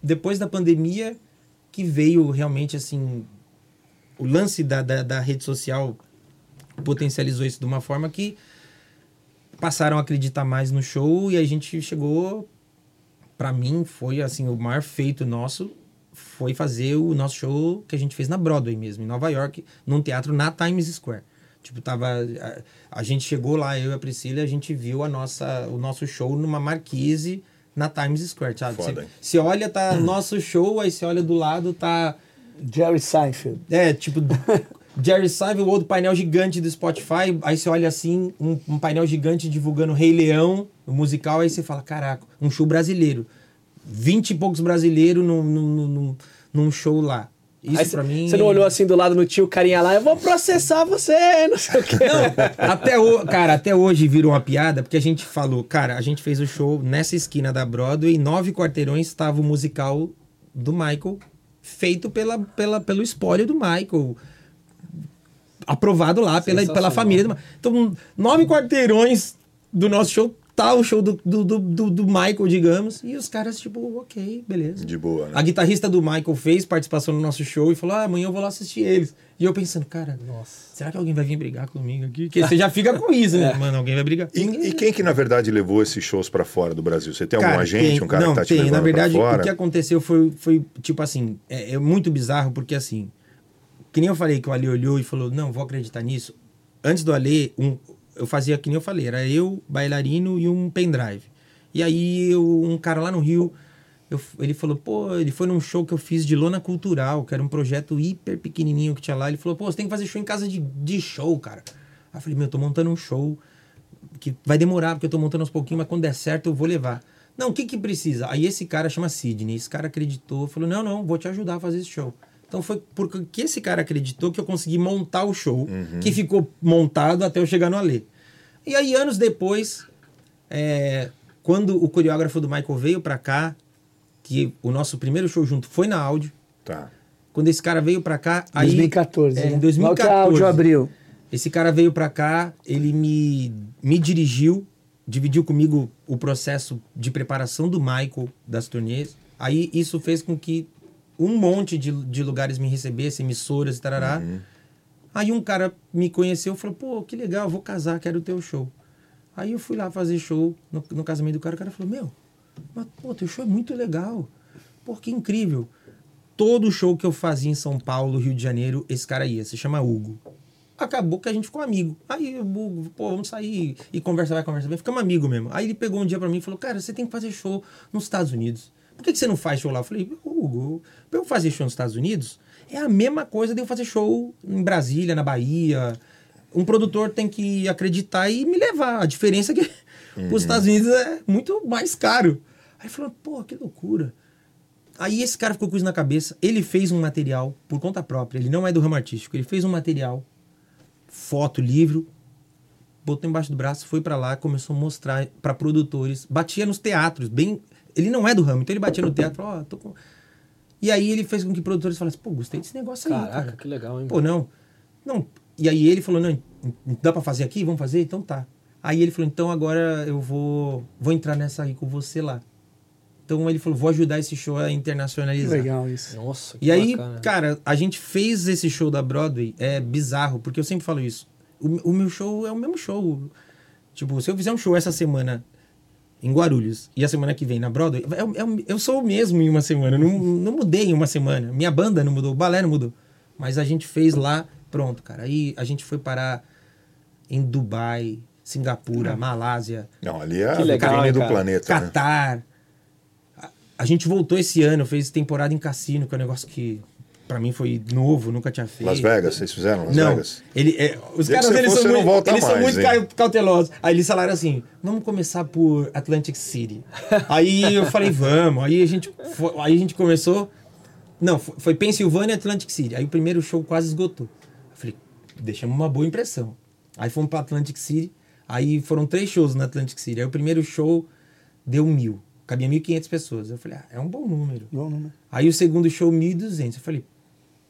[0.00, 1.16] depois da pandemia,
[1.72, 3.26] que veio realmente, assim,
[4.16, 5.96] o lance da, da, da rede social
[6.84, 8.36] potencializou isso de uma forma que
[9.60, 12.48] passaram a acreditar mais no show e a gente chegou
[13.40, 15.70] Pra mim foi assim o maior feito nosso
[16.12, 19.64] foi fazer o nosso show que a gente fez na Broadway mesmo em Nova York
[19.86, 21.22] num teatro na Times Square.
[21.62, 25.08] Tipo tava a, a gente chegou lá eu e a Priscila a gente viu a
[25.08, 27.42] nossa o nosso show numa marquise
[27.74, 28.76] na Times Square sabe?
[28.76, 32.16] Foda, você olha tá nosso show aí você olha do lado tá
[32.70, 33.58] Jerry Seinfeld.
[33.70, 34.20] é, tipo,
[35.02, 35.28] Jerry
[35.60, 39.92] o outro painel gigante do Spotify, aí você olha assim, um, um painel gigante divulgando
[39.92, 43.26] Rei Leão, o musical, aí você fala, caraca, um show brasileiro.
[43.84, 46.16] Vinte e poucos brasileiros num, num, num,
[46.52, 47.28] num show lá.
[47.62, 48.28] Isso cê- mim...
[48.28, 51.58] Você não olhou assim do lado no tio, carinha lá, eu vou processar você, não
[51.58, 51.96] sei o quê.
[52.58, 56.22] até o, cara, até hoje virou uma piada, porque a gente falou, cara, a gente
[56.22, 60.10] fez o show nessa esquina da Broadway, nove quarteirões estava o musical
[60.54, 61.18] do Michael,
[61.62, 64.16] feito pela, pela, pelo espólio do Michael.
[65.72, 67.46] Aprovado lá pela, pela família do Michael.
[67.60, 69.34] Então, nove quarteirões
[69.72, 73.28] do nosso show tá o show do, do, do, do- do Michael, digamos, e os
[73.28, 74.84] caras, tipo, ok, beleza.
[74.84, 75.32] De boa, né?
[75.34, 78.42] A guitarrista do Michael fez participação no nosso show e falou: ah, amanhã eu vou
[78.42, 79.14] lá assistir eles.
[79.38, 80.74] E eu pensando, cara, Nossa.
[80.74, 82.24] será que alguém vai vir brigar comigo aqui?
[82.24, 83.54] Porque você já fica com isso, né?
[83.58, 84.28] Mano, alguém vai brigar.
[84.34, 87.14] E, e quem que, na verdade, levou esses shows pra fora do Brasil?
[87.14, 88.58] Você tem algum agente, tem- um cara não, que tá te tem.
[88.58, 89.40] levando Na verdade, pra fora?
[89.40, 93.10] o que aconteceu foi, foi tipo assim, é, é muito bizarro, porque assim,
[93.92, 96.34] que nem eu falei que o Ali olhou e falou, não, vou acreditar nisso.
[96.82, 97.76] Antes do Ali, um,
[98.16, 101.22] eu fazia que nem eu falei, era eu, bailarino e um pendrive.
[101.74, 103.52] E aí eu- um cara lá no Rio,
[104.10, 107.32] eu- ele falou, pô, ele foi num show que eu fiz de lona cultural, que
[107.34, 109.28] era um projeto hiper pequenininho que tinha lá.
[109.28, 111.62] Ele falou, pô, você tem que fazer show em casa de, de show, cara.
[112.12, 113.38] Aí eu falei, meu, eu tô montando um show
[114.18, 116.66] que vai demorar, porque eu tô montando aos pouquinhos, mas quando der certo eu vou
[116.66, 117.00] levar.
[117.36, 118.28] Não, o que que precisa?
[118.28, 121.60] Aí esse cara chama Sidney, esse cara acreditou, falou, não, não, vou te ajudar a
[121.60, 122.12] fazer esse show.
[122.50, 125.68] Então foi porque esse cara acreditou que eu consegui montar o show,
[126.00, 128.02] que ficou montado até eu chegar no Alê.
[128.66, 129.86] E aí, anos depois,
[130.50, 131.10] é,
[131.44, 133.54] quando o coreógrafo do Michael veio pra cá,
[134.24, 136.32] que o nosso primeiro show junto foi na áudio,
[136.64, 136.90] Tá.
[137.32, 138.44] quando esse cara veio pra cá...
[138.52, 139.38] Aí, 2014.
[139.38, 139.46] É, né?
[139.46, 140.08] em Logo 2014.
[140.08, 140.88] que a áudio abriu.
[141.32, 144.66] Esse cara veio pra cá, ele me, me dirigiu,
[145.06, 149.16] dividiu comigo o processo de preparação do Michael das turnês.
[149.38, 150.66] Aí isso fez com que
[151.20, 154.22] um monte de, de lugares me recebessem, emissoras e tarará.
[155.14, 158.40] Aí um cara me conheceu e falou: pô, que legal, vou casar, quero o teu
[158.40, 158.72] show.
[159.36, 161.54] Aí eu fui lá fazer show no, no casamento do cara.
[161.54, 162.12] O cara falou: meu,
[162.74, 164.26] mas pô, teu show é muito legal.
[164.82, 165.68] Pô, que incrível.
[166.36, 169.44] Todo show que eu fazia em São Paulo, Rio de Janeiro, esse cara ia.
[169.44, 170.18] Se chama Hugo.
[170.78, 171.94] Acabou que a gente ficou amigo.
[172.08, 174.78] Aí Hugo, pô, vamos sair e conversar, vai, conversar, vai.
[174.78, 175.50] Ficamos amigo mesmo.
[175.52, 177.62] Aí ele pegou um dia pra mim e falou: cara, você tem que fazer show
[177.92, 178.72] nos Estados Unidos.
[179.00, 179.80] Por que, que você não faz show lá?
[179.80, 182.38] Eu falei: Hugo, pra eu fazer show nos Estados Unidos
[182.70, 185.94] é a mesma coisa de eu fazer show em Brasília, na Bahia.
[186.54, 189.00] Um produtor tem que acreditar e me levar.
[189.00, 189.70] A diferença é que
[190.30, 192.42] os Estados Unidos é muito mais caro.
[192.78, 194.12] Aí ele falou: pô, que loucura.
[194.98, 196.36] Aí esse cara ficou com isso na cabeça.
[196.42, 198.38] Ele fez um material por conta própria.
[198.38, 199.34] Ele não é do ramo artístico.
[199.34, 200.22] Ele fez um material,
[201.08, 202.06] foto, livro,
[203.02, 206.26] botou embaixo do braço, foi pra lá, começou a mostrar pra produtores.
[206.28, 207.62] Batia nos teatros, bem.
[207.96, 209.94] Ele não é do ramo, então ele batia no teatro, falou, ó, tô com.
[210.82, 213.56] E aí ele fez com que produtores falassem, pô, gostei desse negócio aí, Caraca, cara.
[213.56, 214.06] que legal, hein?
[214.06, 214.48] Pô, não.
[215.04, 215.26] Não.
[215.58, 216.38] E aí ele falou, não,
[217.02, 217.64] dá pra fazer aqui?
[217.64, 218.00] Vamos fazer?
[218.00, 218.46] Então tá.
[218.82, 222.40] Aí ele falou, então agora eu vou, vou entrar nessa aí com você lá.
[223.26, 225.52] Então ele falou, vou ajudar esse show a Que internacionalizar.
[225.58, 226.16] legal isso.
[226.16, 227.20] Nossa, que E aí, bacana.
[227.20, 231.28] cara, a gente fez esse show da Broadway, é bizarro, porque eu sempre falo isso.
[231.60, 233.22] O, o meu show é o mesmo show.
[233.94, 235.44] Tipo, se eu fizer um show essa semana
[236.22, 239.02] em Guarulhos e a semana que vem na Broadway, é o- é eu sou o
[239.06, 239.96] mesmo em uma semana.
[239.96, 241.50] Não, não mudei em uma semana.
[241.52, 242.92] Minha banda não mudou, o balé não mudou.
[243.38, 245.22] Mas a gente fez lá, pronto, cara.
[245.22, 246.44] Aí a gente foi parar
[247.28, 251.80] em Dubai, Singapura, Malásia, Não, ali é Que a legal, hein, do planeta, né?
[251.80, 252.42] Catar.
[253.38, 253.48] A,
[253.78, 256.80] a gente voltou esse ano, fez temporada em cassino, que é um negócio que
[257.30, 258.88] pra mim foi novo, nunca tinha feito.
[258.88, 260.42] Las Vegas, vocês fizeram Las Não, Vegas?
[260.54, 262.84] ele, é, os Dia caras eles for, são muito, eles são mais, muito hein?
[262.84, 263.70] cau- cautelosos.
[263.82, 266.82] Aí eles falaram assim: vamos começar por Atlantic City.
[267.28, 268.64] aí eu falei, vamos.
[268.64, 270.50] Aí a gente, foi- aí a gente começou.
[271.20, 272.94] Não, foi, foi Pensilvânia e Atlantic City.
[272.96, 274.26] Aí o primeiro show quase esgotou.
[274.70, 274.96] Eu falei,
[275.40, 276.56] deixamos uma boa impressão.
[276.96, 278.10] Aí fomos para Atlantic City.
[278.48, 280.18] Aí foram três shows na Atlantic City.
[280.20, 281.06] Aí o primeiro show
[281.64, 282.20] deu mil.
[282.46, 283.50] cabia 1.500 pessoas.
[283.50, 284.66] Eu falei, ah, é um bom número.
[284.72, 285.12] Bom número.
[285.30, 286.74] Aí o segundo show, 1.200.
[286.74, 287.04] Eu falei,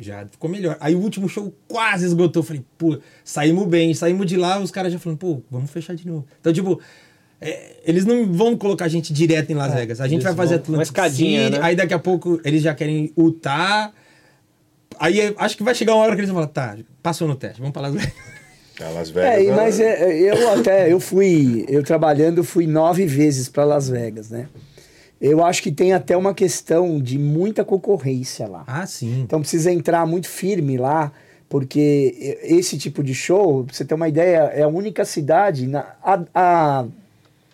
[0.02, 0.76] já ficou melhor.
[0.80, 2.40] Aí o último show quase esgotou.
[2.42, 3.92] Eu falei, pô, saímos bem.
[3.94, 6.26] Saímos de lá, os caras já falando, pô, vamos fechar de novo.
[6.40, 6.80] Então, tipo,
[7.40, 10.00] é, eles não vão colocar a gente direto em Las Vegas.
[10.00, 11.64] A gente vai fazer vão- uma Atlantic escadinha, City, né?
[11.64, 13.92] aí daqui a pouco eles já querem Utah.
[14.98, 17.34] Aí é, acho que vai chegar uma hora que eles vão falar, tá, passou no
[17.34, 18.12] teste, vamos pra Las Vegas.
[18.80, 19.30] É, Las Vegas.
[19.30, 23.64] É, e- é- mas é, eu até, eu fui, eu trabalhando, fui nove vezes para
[23.64, 24.48] Las Vegas, né?
[25.20, 28.64] Eu acho que tem até uma questão de muita concorrência lá.
[28.66, 29.20] Ah, sim.
[29.20, 31.12] Então precisa entrar muito firme lá,
[31.48, 35.66] porque esse tipo de show, pra você ter uma ideia, é a única cidade.
[35.66, 36.84] Na, há, há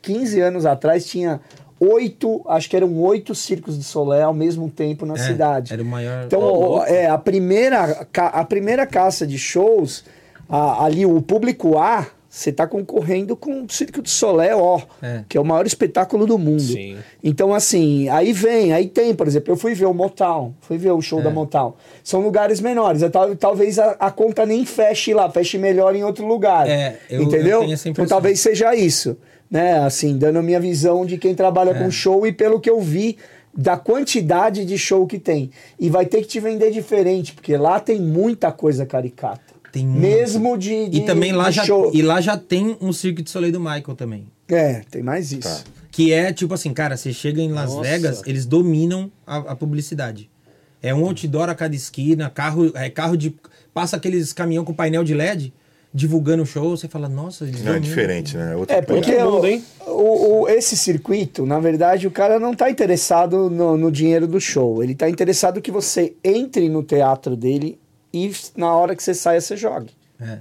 [0.02, 1.40] 15 anos atrás tinha
[1.80, 5.72] oito, acho que eram oito circos de Solé ao mesmo tempo na É, cidade.
[5.72, 6.24] Era o maior.
[6.24, 6.84] Então, Ô, louco.
[6.86, 10.04] é, a primeira, a primeira caça de shows,
[10.48, 12.06] a- ali o público A,
[12.36, 15.22] você está concorrendo com o Circo de Solé, ó, É.
[15.26, 16.60] que é o maior espetáculo do mundo.
[16.60, 16.96] Sim.
[17.24, 20.90] Então, assim, aí vem, aí tem, por exemplo, eu fui ver o Motown, fui ver
[20.90, 21.22] o show É.
[21.22, 21.72] da Motown.
[22.04, 26.04] São lugares menores, é, tal- talvez a, a conta nem feche lá, feche melhor em
[26.04, 26.68] outro lugar.
[26.68, 27.62] É, eu- entendeu?
[27.62, 29.16] eu então talvez seja isso,
[29.50, 29.78] né?
[29.78, 31.74] Assim, dando a minha visão de quem trabalha É.
[31.82, 33.16] com show e pelo que eu vi
[33.58, 35.50] da quantidade de show que tem.
[35.80, 39.40] E vai ter que te vender diferente, porque lá tem muita coisa caricata.
[39.76, 40.00] Tem muito.
[40.00, 41.90] Mesmo de, de E também lá de já, show.
[41.92, 44.26] e lá já tem um Cirque de Soleil do Michael também.
[44.48, 45.42] É, tem mais isso.
[45.42, 45.60] Tá.
[45.90, 47.82] Que é tipo assim, cara, você chega em Las Nossa.
[47.88, 50.30] Vegas, eles dominam a, a publicidade.
[50.82, 53.34] É um outdoor a cada esquina, carro, é carro de.
[53.74, 55.52] Passa aqueles caminhão com painel de LED
[55.92, 58.54] divulgando o show, você fala, nossa, eles Não, é diferente, né?
[58.54, 59.64] Outro É, porque Outro mundo, o- hein?
[59.86, 64.38] o, o- esse circuito, na verdade, o cara não tá interessado no, no dinheiro do
[64.38, 64.82] show.
[64.82, 67.78] Ele tá interessado que você entre no teatro dele
[68.24, 69.90] e na hora que você saia, você jogue.
[70.20, 70.38] É.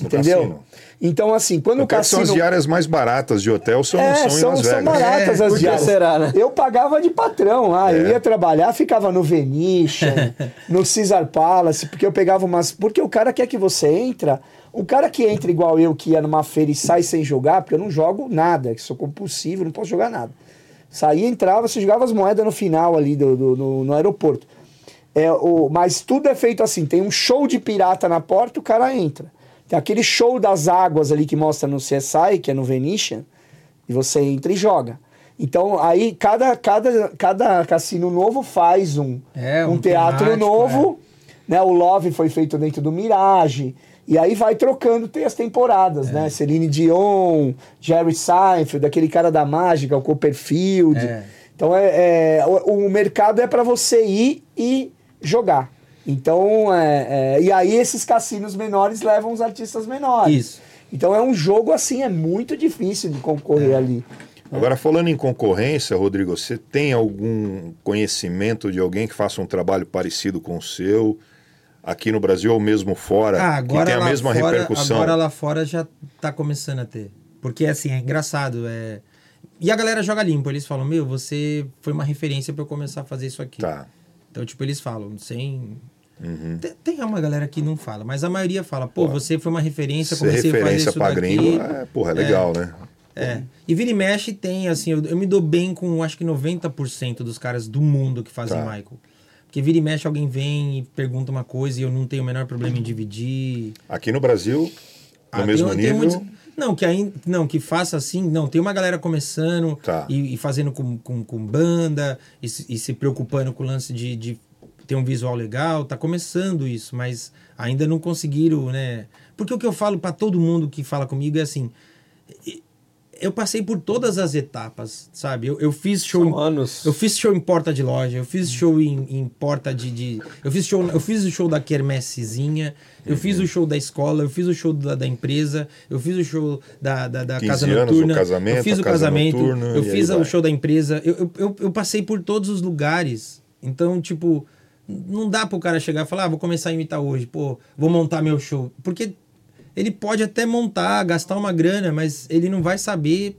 [0.00, 0.38] Entendeu?
[0.38, 0.66] cassino.
[1.00, 2.32] Então, assim, quando o Até que são cassino.
[2.34, 5.44] as diárias mais baratas de hotel, são, É, são, são, em Las são baratas É,
[5.44, 5.82] as diárias.
[5.82, 6.32] será, né?
[6.34, 8.10] Eu pagava de patrão lá, eu É.
[8.10, 10.34] ia trabalhar, ficava no Venetian,
[10.68, 12.72] no Caesar Palace, porque eu pegava umas.
[12.72, 14.40] Porque o cara quer que você entra.
[14.72, 17.74] O cara que entra igual eu, que ia numa feira e sai sem jogar, porque
[17.74, 20.30] eu não jogo nada, que sou compulsivo, não posso jogar nada.
[20.90, 24.46] Saía, entrava, você jogava as moedas no final ali do, do- no, no aeroporto.
[25.16, 28.62] É, o, mas tudo é feito assim: tem um show de pirata na porta, o
[28.62, 29.32] cara entra.
[29.66, 33.24] Tem aquele show das águas ali que mostra no CSI, que é no Venetian,
[33.88, 35.00] e você entra e joga.
[35.38, 41.00] Então, aí cada, cada, cada cassino novo faz um, É, um, um teatro temático, novo.
[41.48, 41.60] Né?
[41.62, 43.74] O Love foi feito dentro do Mirage.
[44.08, 46.12] E aí vai trocando, tem as temporadas, É.
[46.12, 46.28] né?
[46.30, 50.98] Celine Dion, Jerry Seinfeld, aquele cara da mágica, o Copperfield.
[50.98, 51.24] É.
[51.54, 55.72] Então é, é, o, o mercado é para você ir e jogar.
[56.06, 60.34] Então, é, é, e aí esses cassinos menores levam os artistas menores.
[60.34, 60.62] Isso.
[60.92, 64.04] Então é um jogo assim, é muito difícil de concorrer ali.
[64.52, 69.84] Agora, falando em concorrência, Rodrigo, você tem algum conhecimento de alguém que faça um trabalho
[69.84, 71.18] parecido com o seu,
[71.82, 74.96] aqui no Brasil ou mesmo fora, Ah, agora que tem a lá mesma fora, repercussão?
[74.96, 75.86] Agora lá fora já
[76.20, 77.10] tá começando a ter.
[77.40, 78.64] Porque assim, é engraçado.
[78.66, 79.00] É...
[79.60, 80.50] E a galera joga limpo.
[80.50, 83.60] Eles falam, meu, você foi uma referência pra eu começar a fazer isso aqui.
[83.60, 83.86] Tá.
[84.36, 85.78] Então, tipo, eles falam, sem.
[86.22, 86.58] Uhum.
[86.60, 89.60] Tem, tem uma galera que não fala, mas a maioria fala, pô, você foi uma
[89.62, 91.20] referência, a fazer referência isso pra daqui.
[91.22, 92.74] gringo, é, porra, é legal, né?
[93.14, 93.42] É.
[93.66, 97.18] E vira e mexe tem, assim, eu, eu me dou bem com acho que 90%
[97.22, 98.62] dos caras do mundo que fazem Tá.
[98.64, 99.00] Michael.
[99.46, 102.26] Porque vira e mexe alguém vem e pergunta uma coisa e eu não tenho o
[102.26, 103.72] menor problema em dividir.
[103.88, 104.70] Aqui no Brasil, no
[105.32, 106.20] Ah, tem- mesmo tem nível, muitos-
[106.56, 110.06] não, que ainda, não, que faça assim, não, tem uma galera começando Tá.
[110.08, 113.92] e, e fazendo com, com, com banda e se, e se preocupando com o lance
[113.92, 114.38] de, de
[114.86, 119.06] ter um visual legal, tá começando isso, mas ainda não conseguiram, né?
[119.36, 121.70] Porque o que eu falo pra todo mundo que fala comigo é assim,
[123.18, 125.46] eu passei por todas as etapas, sabe?
[125.46, 126.84] Eu, eu fiz show São em- anos.
[126.84, 130.22] eu fiz show em porta de loja, eu fiz show em, em porta de, de-
[130.44, 130.86] Eu fiz show.
[130.88, 132.74] Eu fiz o show da quermessezinha,
[133.06, 136.16] eu fiz o show da escola, eu fiz o show da, da empresa, eu fiz
[136.16, 138.14] o show da, da, da 15 casa anos, o noturna.
[138.14, 141.00] casamento, eu fiz o casa casamento, noturna, eu fiz o show da empresa.
[141.04, 143.42] Eu, eu, eu, eu passei por todos os lugares.
[143.62, 144.46] Então, tipo,
[144.88, 147.88] não dá pro cara chegar e falar, ah, vou começar a imitar hoje, pô, vou
[147.90, 148.70] montar meu show.
[148.82, 149.14] Porque
[149.74, 153.38] ele pode até montar, gastar uma grana, mas ele não vai saber.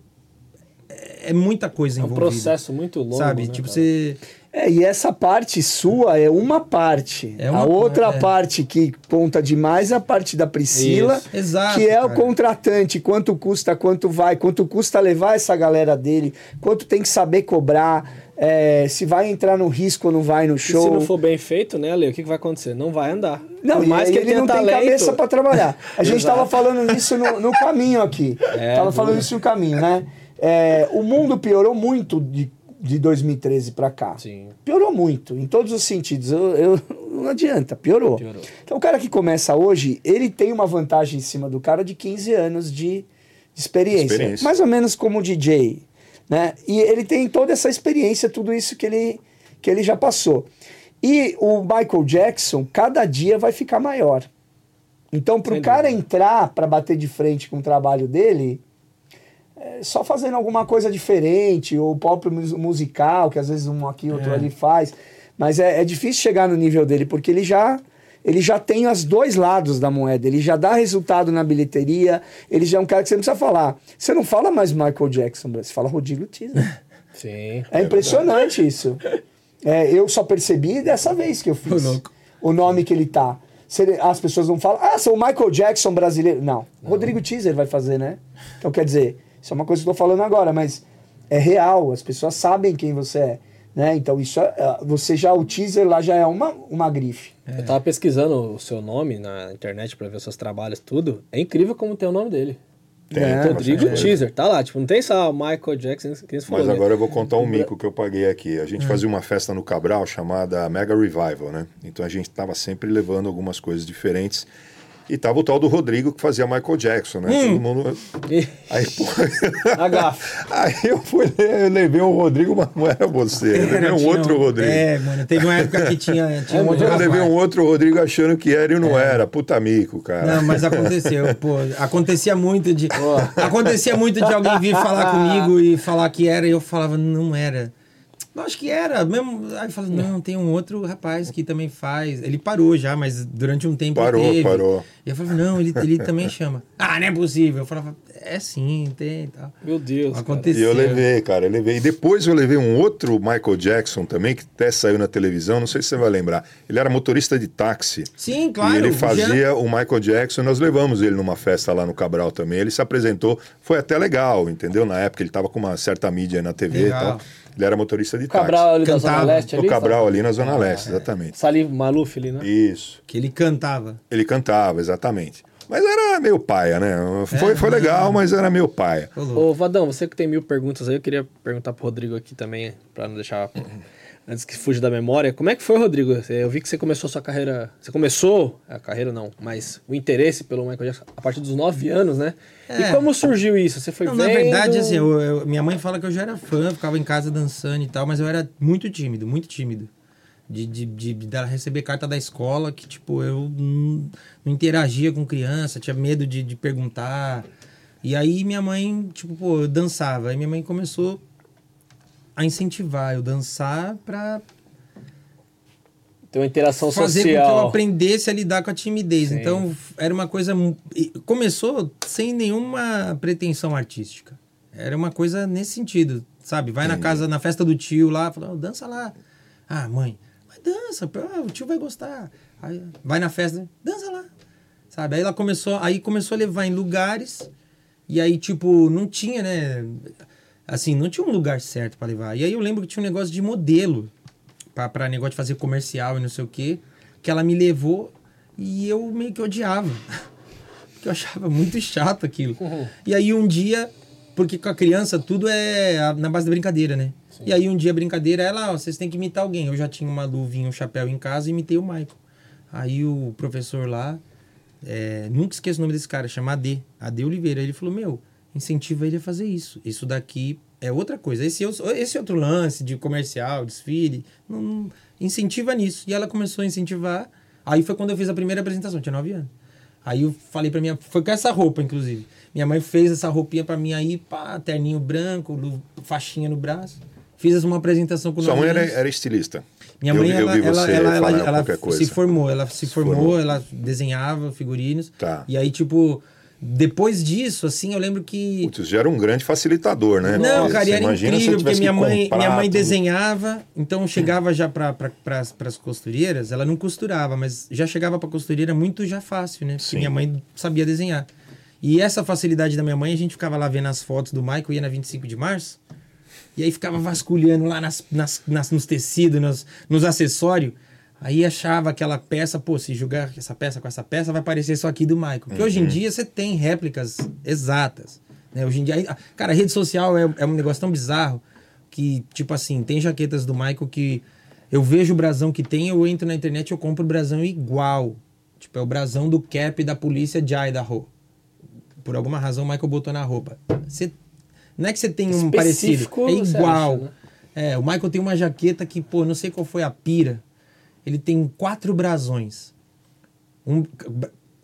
[0.90, 2.30] É é muita coisa É um envolvida.
[2.32, 3.18] processo muito longo.
[3.18, 3.42] Sabe?
[3.44, 3.74] né, tipo, cara?
[3.74, 4.16] você.
[4.60, 7.36] É, e essa parte sua é uma parte.
[7.38, 8.14] É uma- a outra é.
[8.20, 11.22] parte que conta demais é a parte da Priscila.
[11.32, 12.20] Exato, que é o cara.
[12.20, 17.44] contratante, quanto custa, quanto vai, quanto custa levar essa galera dele, quanto tem que saber
[17.44, 20.84] cobrar, é, se vai entrar no risco ou não vai no E show.
[20.86, 22.74] se não for bem feito, né, Ale, o que, que vai acontecer?
[22.74, 23.40] Não vai andar.
[23.64, 24.80] Não, Por e mais que ele tenha não tem talento.
[24.80, 25.78] cabeça para trabalhar.
[25.98, 26.36] A gente Exato.
[26.36, 28.38] tava falando isso no, no caminho aqui.
[28.58, 29.20] É, tava falando boa.
[29.20, 30.04] isso no caminho, né?
[30.40, 34.18] é, o mundo piorou muito de, de 2013 para cá.
[34.18, 34.50] Sim.
[34.64, 36.32] Piorou muito, em todos os sentidos.
[36.32, 38.18] Eu, eu- não adianta, piorou.
[38.18, 38.42] Piorou.
[38.64, 41.96] Então o cara que começa hoje, ele tem uma vantagem em cima do cara de
[41.96, 43.04] 15 anos de
[43.56, 44.06] experiência.
[44.14, 44.44] Experiência.
[44.44, 45.82] Mais ou menos como DJ.
[46.30, 46.54] Né?
[46.68, 49.20] E ele tem toda essa experiência, tudo isso que ele,
[49.62, 50.46] que ele já passou.
[51.02, 54.24] E o Michael Jackson, cada dia vai ficar maior.
[55.12, 58.60] Então, para o cara entrar para bater de frente com o trabalho dele,
[59.60, 64.12] é só fazendo alguma coisa diferente, ou próprio mus- musical, que às vezes um aqui,
[64.12, 64.36] outro É.
[64.36, 64.94] ali faz.
[65.38, 67.80] Mas é, é difícil chegar no nível dele, porque ele já,
[68.26, 70.28] ele já tem os dois lados da moeda.
[70.28, 73.38] Ele já dá resultado na bilheteria, ele já é um cara que você não precisa
[73.38, 73.78] falar.
[73.98, 76.82] Você não fala mais Michael Jackson, você fala Rodrigo Teaser.
[77.14, 77.64] Sim.
[77.72, 78.96] É impressionante isso.
[79.66, 81.84] É, eu só percebi dessa vez que eu fiz.
[81.84, 82.12] Louco.
[82.42, 83.38] O nome que ele tá.
[84.02, 86.42] As pessoas não falam, ah, sou o Michael Jackson brasileiro.
[86.42, 86.66] Não.
[86.84, 88.18] Rodrigo Teaser vai fazer, né?
[88.60, 89.18] Então, quer dizer,
[89.48, 90.84] isso é uma coisa que eu tô falando agora, mas
[91.30, 93.40] é real, as pessoas sabem quem você é.
[93.74, 93.96] Né?
[93.96, 97.32] Então, isso é, é, você já, o teaser lá já é uma, uma grife.
[97.48, 101.24] Eu tava pesquisando o seu nome na internet pra ver os seus trabalhos, tudo.
[101.32, 102.60] É incrível como tem o nome dele.
[103.08, 104.04] Tem, É, tem Rodrigo bastante coisa.
[104.04, 104.62] Teaser, tá lá.
[104.62, 106.60] Tipo, não tem só Michael Jackson, que você falou.
[106.60, 106.74] Mas né?
[106.74, 108.60] agora eu vou contar um mico que eu paguei aqui.
[108.60, 111.68] A gente fazia uma festa no Cabral chamada Mega Revival, né?
[111.86, 114.46] Então a gente estava sempre levando algumas coisas diferentes.
[115.10, 117.30] E tava o tal do Rodrigo que fazia Michael Jackson, né?
[117.30, 117.98] Todo mundo.
[118.70, 119.06] Aí, pô,
[120.52, 123.58] aí eu fui, eu levei o Rodrigo, mas não era você.
[123.58, 124.70] Eu levei um outro Rodrigo.
[124.70, 128.36] É, mano, teve uma época que tinha, tinha um Eu levei um outro Rodrigo achando
[128.36, 129.26] que era e não era.
[129.26, 130.36] Puta mico, cara.
[130.36, 131.56] Não, mas aconteceu, pô.
[131.78, 132.90] Acontecia muito de.
[133.36, 137.34] Acontecia muito de alguém vir falar comigo e falar que era, e eu falava, não
[137.34, 137.72] era.
[138.38, 139.04] Eu acho que era.
[139.04, 142.22] Mesmo, aí eu falava, não, tem um outro rapaz que também faz.
[142.22, 144.44] Ele parou já, mas durante um tempo Parou, teve.
[144.44, 144.86] parou.
[145.04, 146.62] E eu falava, não, ele, ele também chama.
[146.80, 147.62] Ah, não é possível.
[147.64, 149.52] Eu falava, é sim, tem e tal.
[149.64, 150.10] Meu Deus.
[150.14, 150.18] cara.
[150.20, 150.64] E Aconteceu.
[150.70, 151.78] eu levei, cara, eu levei.
[151.78, 155.66] E depois eu levei um outro Michael Jackson também, que até saiu na televisão, não
[155.66, 156.48] sei se você vai lembrar.
[156.70, 158.04] Ele era motorista de táxi.
[158.16, 158.76] Sim, claro.
[158.76, 162.32] e ele já- fazia o Michael Jackson, nós levamos ele numa festa lá no Cabral
[162.32, 162.60] também.
[162.60, 164.86] Ele se apresentou, foi até legal, entendeu?
[164.86, 167.00] Na época ele tava com uma certa mídia aí na TV Legal.
[167.00, 167.22] e tal.
[167.58, 169.26] Ele era motorista de Cabral ali da Zona Cantava.
[169.26, 169.56] Leste táxi.
[169.58, 169.64] ali?
[169.66, 170.92] No Cabral ali na Zona Ah, Leste, é.
[170.92, 171.38] exatamente.
[171.38, 172.46] Salif Maluf ali, né?
[172.46, 173.02] Isso.
[173.08, 174.00] Que ele cantava.
[174.12, 175.44] Ele cantava, exatamente.
[175.68, 176.96] Mas era meio paia, né?
[177.26, 179.10] Foi, É, foi legal, mas era meio paia.
[179.18, 182.74] Ô, Vadão, você que tem mil perguntas aí, eu queria perguntar pro Rodrigo aqui também,
[182.94, 183.50] pra não deixar.
[184.30, 185.32] Antes que fuja da memória.
[185.32, 186.12] Como é que foi, Rodrigo?
[186.30, 187.72] Eu vi que você começou a sua carreira.
[187.80, 188.60] Você começou.
[188.68, 192.34] A carreira não, mas o interesse pelo Michael Jackson a partir dos 9 anos, né?
[192.68, 192.82] É.
[192.82, 193.80] E como surgiu isso?
[193.80, 194.28] Você foi Não, vendo...
[194.28, 197.04] na verdade, assim, eu- eu- minha mãe fala que eu já era fã, ficava em
[197.04, 199.88] casa dançando e tal, mas eu era muito tímido, muito tímido.
[200.50, 204.10] De, de, de, de receber carta da escola, que, tipo, eu não,
[204.46, 207.46] não interagia com criança, tinha medo de, de perguntar.
[208.04, 210.30] E aí minha mãe, tipo, pô, eu dançava.
[210.30, 211.22] Aí minha mãe começou
[212.38, 214.40] a incentivar eu dançar pra
[216.32, 217.68] Tem uma interação fazer com que eu social.
[217.70, 219.30] aprendesse a lidar com a timidez.
[219.30, 219.40] Sim.
[219.40, 220.54] Então, era uma coisa.
[221.26, 224.38] Começou sem nenhuma pretensão artística.
[224.72, 226.72] Era uma coisa nesse sentido, sabe?
[226.72, 229.12] Vai na casa, na festa do tio lá, fala, "Oh, dança lá.
[229.68, 232.30] Ah, mãe, mas dança, pô, o tio vai gostar.
[232.62, 234.26] Aí, vai na festa, dança lá.
[234.88, 235.16] Sabe?
[235.16, 237.50] Aí ela começou, aí começou a levar em lugares,
[238.08, 239.84] e aí, tipo, não tinha, né?
[240.68, 242.36] Assim, não tinha um lugar certo pra levar.
[242.36, 244.12] E aí eu lembro que tinha um negócio de modelo
[244.74, 246.80] pra negócio de fazer comercial e não sei o quê,
[247.22, 248.12] que ela me levou
[248.58, 249.90] e eu meio que odiava.
[250.94, 252.58] Porque eu achava muito chato aquilo.
[253.06, 253.90] E aí um dia,
[254.36, 257.14] porque com a criança tudo é na base da brincadeira, né?
[257.46, 259.68] E aí um dia a brincadeira, ela, ó, vocês têm que imitar alguém.
[259.68, 262.08] Eu já tinha uma luvinha, um chapéu em casa e imitei o Michael.
[262.74, 264.18] Aí o professor lá,
[264.86, 267.62] é, nunca esqueço o nome desse cara, chama AD, AD Oliveira.
[267.62, 268.20] Ele falou, meu,
[268.58, 269.80] incentiva ele a fazer isso.
[269.86, 271.46] Isso daqui é outra coisa.
[271.46, 276.04] Esse, eu- esse outro lance de comercial, desfile, não, não- incentiva nisso.
[276.08, 277.30] E ela começou a incentivar.
[277.66, 279.48] Aí foi quando eu fiz a primeira apresentação, tinha 9 anos.
[280.06, 280.98] Aí eu falei pra minha...
[281.10, 282.26] Foi com essa roupa, inclusive.
[282.56, 287.00] Minha mãe fez essa roupinha pra mim aí, pá, terninho branco, faixinha no braço.
[287.38, 289.64] Fiz uma apresentação com Sua mãe era, era estilista.
[290.02, 291.98] Minha Eu- mãe, eu ela, vi ela, ela, ela, ela coisa.
[291.98, 293.40] se formou, ela se, formou, formou.
[293.40, 295.12] ela desenhava figurinos.
[295.18, 295.44] Tá.
[295.48, 296.24] E aí, tipo,
[296.60, 298.64] depois disso, assim, eu lembro que.
[298.64, 300.38] Putz, já era um grande facilitador, né?
[300.38, 304.68] Não, Porque cara, era incrível, porque minha mãe, comprar minha mãe desenhava, então chegava já
[304.68, 309.68] para pra, as costureiras, ela não costurava, mas já chegava pra costureira muito já fácil,
[309.68, 309.74] né?
[309.74, 309.98] Porque Sim.
[309.98, 311.28] minha mãe sabia desenhar.
[311.82, 314.66] E essa facilidade da minha mãe, a gente ficava lá vendo as fotos do Michael,
[314.74, 315.80] ia na 25 de março,
[316.58, 320.74] e aí ficava vasculhando lá nas, nas, nas- nos tecidos, nos, nos acessórios.
[321.20, 324.88] Aí achava aquela peça, pô, se jogar essa peça com essa peça, vai parecer só
[324.88, 325.40] aqui do Michael.
[325.40, 325.88] Porque hoje em Uhum.
[325.88, 328.22] dia você tem réplicas exatas.
[328.54, 328.66] Né?
[328.66, 331.42] Hoje em dia, a- cara, a rede social é, é um negócio tão bizarro
[331.90, 334.22] que, tipo assim, tem jaquetas do Michael que
[334.72, 337.44] eu vejo o brasão que tem, eu entro na internet e eu compro o brasão
[337.44, 338.16] igual.
[338.60, 341.08] Tipo, é o brasão do cap da polícia de Idaho.
[342.04, 343.58] Por alguma razão, o Michael botou na roupa.
[343.88, 344.12] Você,
[344.78, 346.94] não é que você tem um parecido, é igual.
[346.96, 347.10] acha, né?
[347.56, 350.44] É, o Michael tem uma jaqueta que, pô, não sei qual foi a pira.
[351.08, 352.74] Ele tem quatro brasões.
[353.66, 353.84] Um,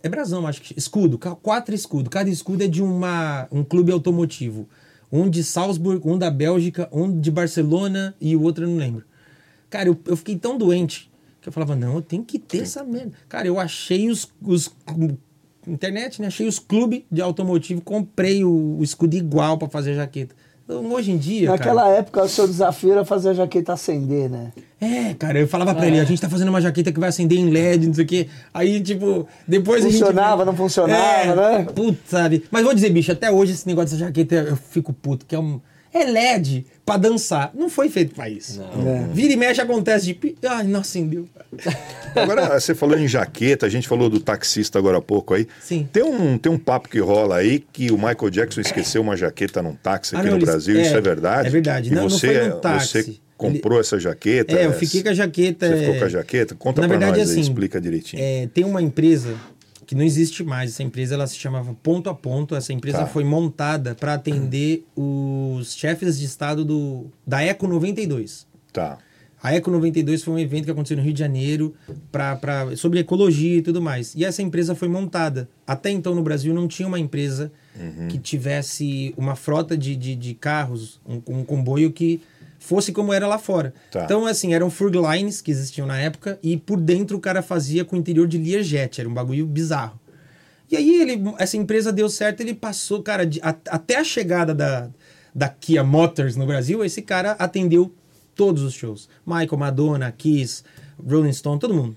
[0.03, 0.77] é brasão, acho que.
[0.77, 2.09] Escudo, quatro escudos.
[2.09, 4.67] Cada escudo é de uma, um clube automotivo.
[5.09, 9.05] Um de Salzburg, um da Bélgica, um de Barcelona e o outro eu não lembro.
[9.69, 12.83] Cara, eu, eu fiquei tão doente que eu falava, não, eu tenho que ter essa
[12.83, 13.13] merda.
[13.29, 14.29] Cara, eu achei os.
[14.41, 14.69] os
[15.65, 16.27] internet, né?
[16.27, 20.35] Achei os clubes de automotivo, comprei o, o escudo igual pra fazer jaqueta.
[20.65, 21.47] Então, hoje em dia.
[21.47, 24.51] cara, Naquela época, o seu desafio era fazer a jaqueta acender, né?
[24.83, 27.37] É, cara, eu falava pra ele, a gente tá fazendo uma jaqueta que vai acender
[27.37, 28.27] em LED, não sei o quê.
[28.53, 30.45] Aí, tipo, depois Funcionava, a gente...
[30.47, 31.65] não funcionava, é, né?
[31.73, 32.43] Puta, sabe?
[32.51, 35.39] Mas vou dizer, bicho, até hoje esse negócio dessa jaqueta eu fico puto, que é
[35.39, 35.59] um...
[35.95, 37.51] É LED pra dançar.
[37.53, 38.59] Não foi feito pra isso.
[38.63, 39.13] É.
[39.13, 40.15] Vira e mexe acontece de...
[40.15, 41.27] pi- Ai, não acendeu.
[42.15, 45.47] Agora, você falou em jaqueta, a gente falou do taxista agora há pouco aí.
[45.61, 45.87] Sim.
[45.93, 49.61] Tem um, tem um papo que rola aí que o Michael Jackson esqueceu uma jaqueta
[49.61, 50.77] num táxi Ah, aqui não, no Brasil.
[50.79, 51.47] é, Isso é verdade?
[51.47, 51.89] é verdade.
[51.91, 53.03] E Não, não você, foi num táxi.
[53.03, 53.15] você
[53.51, 54.55] comprou essa jaqueta?
[54.57, 55.67] É, eu fiquei com a jaqueta...
[55.67, 56.55] Você é, ficou com a jaqueta?
[56.55, 58.21] Conta Na pra verdade, nós aí, assim, explica direitinho.
[58.21, 59.35] É, tem uma empresa
[59.85, 60.71] que não existe mais.
[60.71, 62.55] Essa empresa ela se chamava Ponto a Ponto.
[62.55, 63.07] Essa empresa Tá.
[63.07, 68.47] foi montada para atender os chefes de estado do, da Eco 92.
[68.71, 68.97] Tá.
[69.41, 71.73] A Eco 92 foi um evento que aconteceu no Rio de Janeiro
[72.09, 74.15] pra, pra, sobre ecologia e tudo mais.
[74.15, 75.49] E essa empresa foi montada.
[75.67, 77.51] Até então no Brasil não tinha uma empresa
[78.09, 82.21] que tivesse uma frota de, de, de carros, um, um comboio que
[82.63, 83.73] fosse como era lá fora.
[83.91, 84.05] Tá.
[84.05, 87.95] Então, assim, eram Furglines que existiam na época e por dentro o cara fazia com
[87.95, 88.99] o interior de Learjet.
[89.01, 89.99] Era um bagulho bizarro.
[90.71, 94.55] E aí ele, essa empresa deu certo, ele passou, cara, de- a- até a chegada
[94.55, 94.89] da,
[95.35, 97.93] da Kia Motors no Brasil, esse cara atendeu
[98.33, 99.09] todos os shows.
[99.25, 100.63] Michael, Madonna, Kiss,
[101.05, 101.95] Rolling Stone, todo mundo.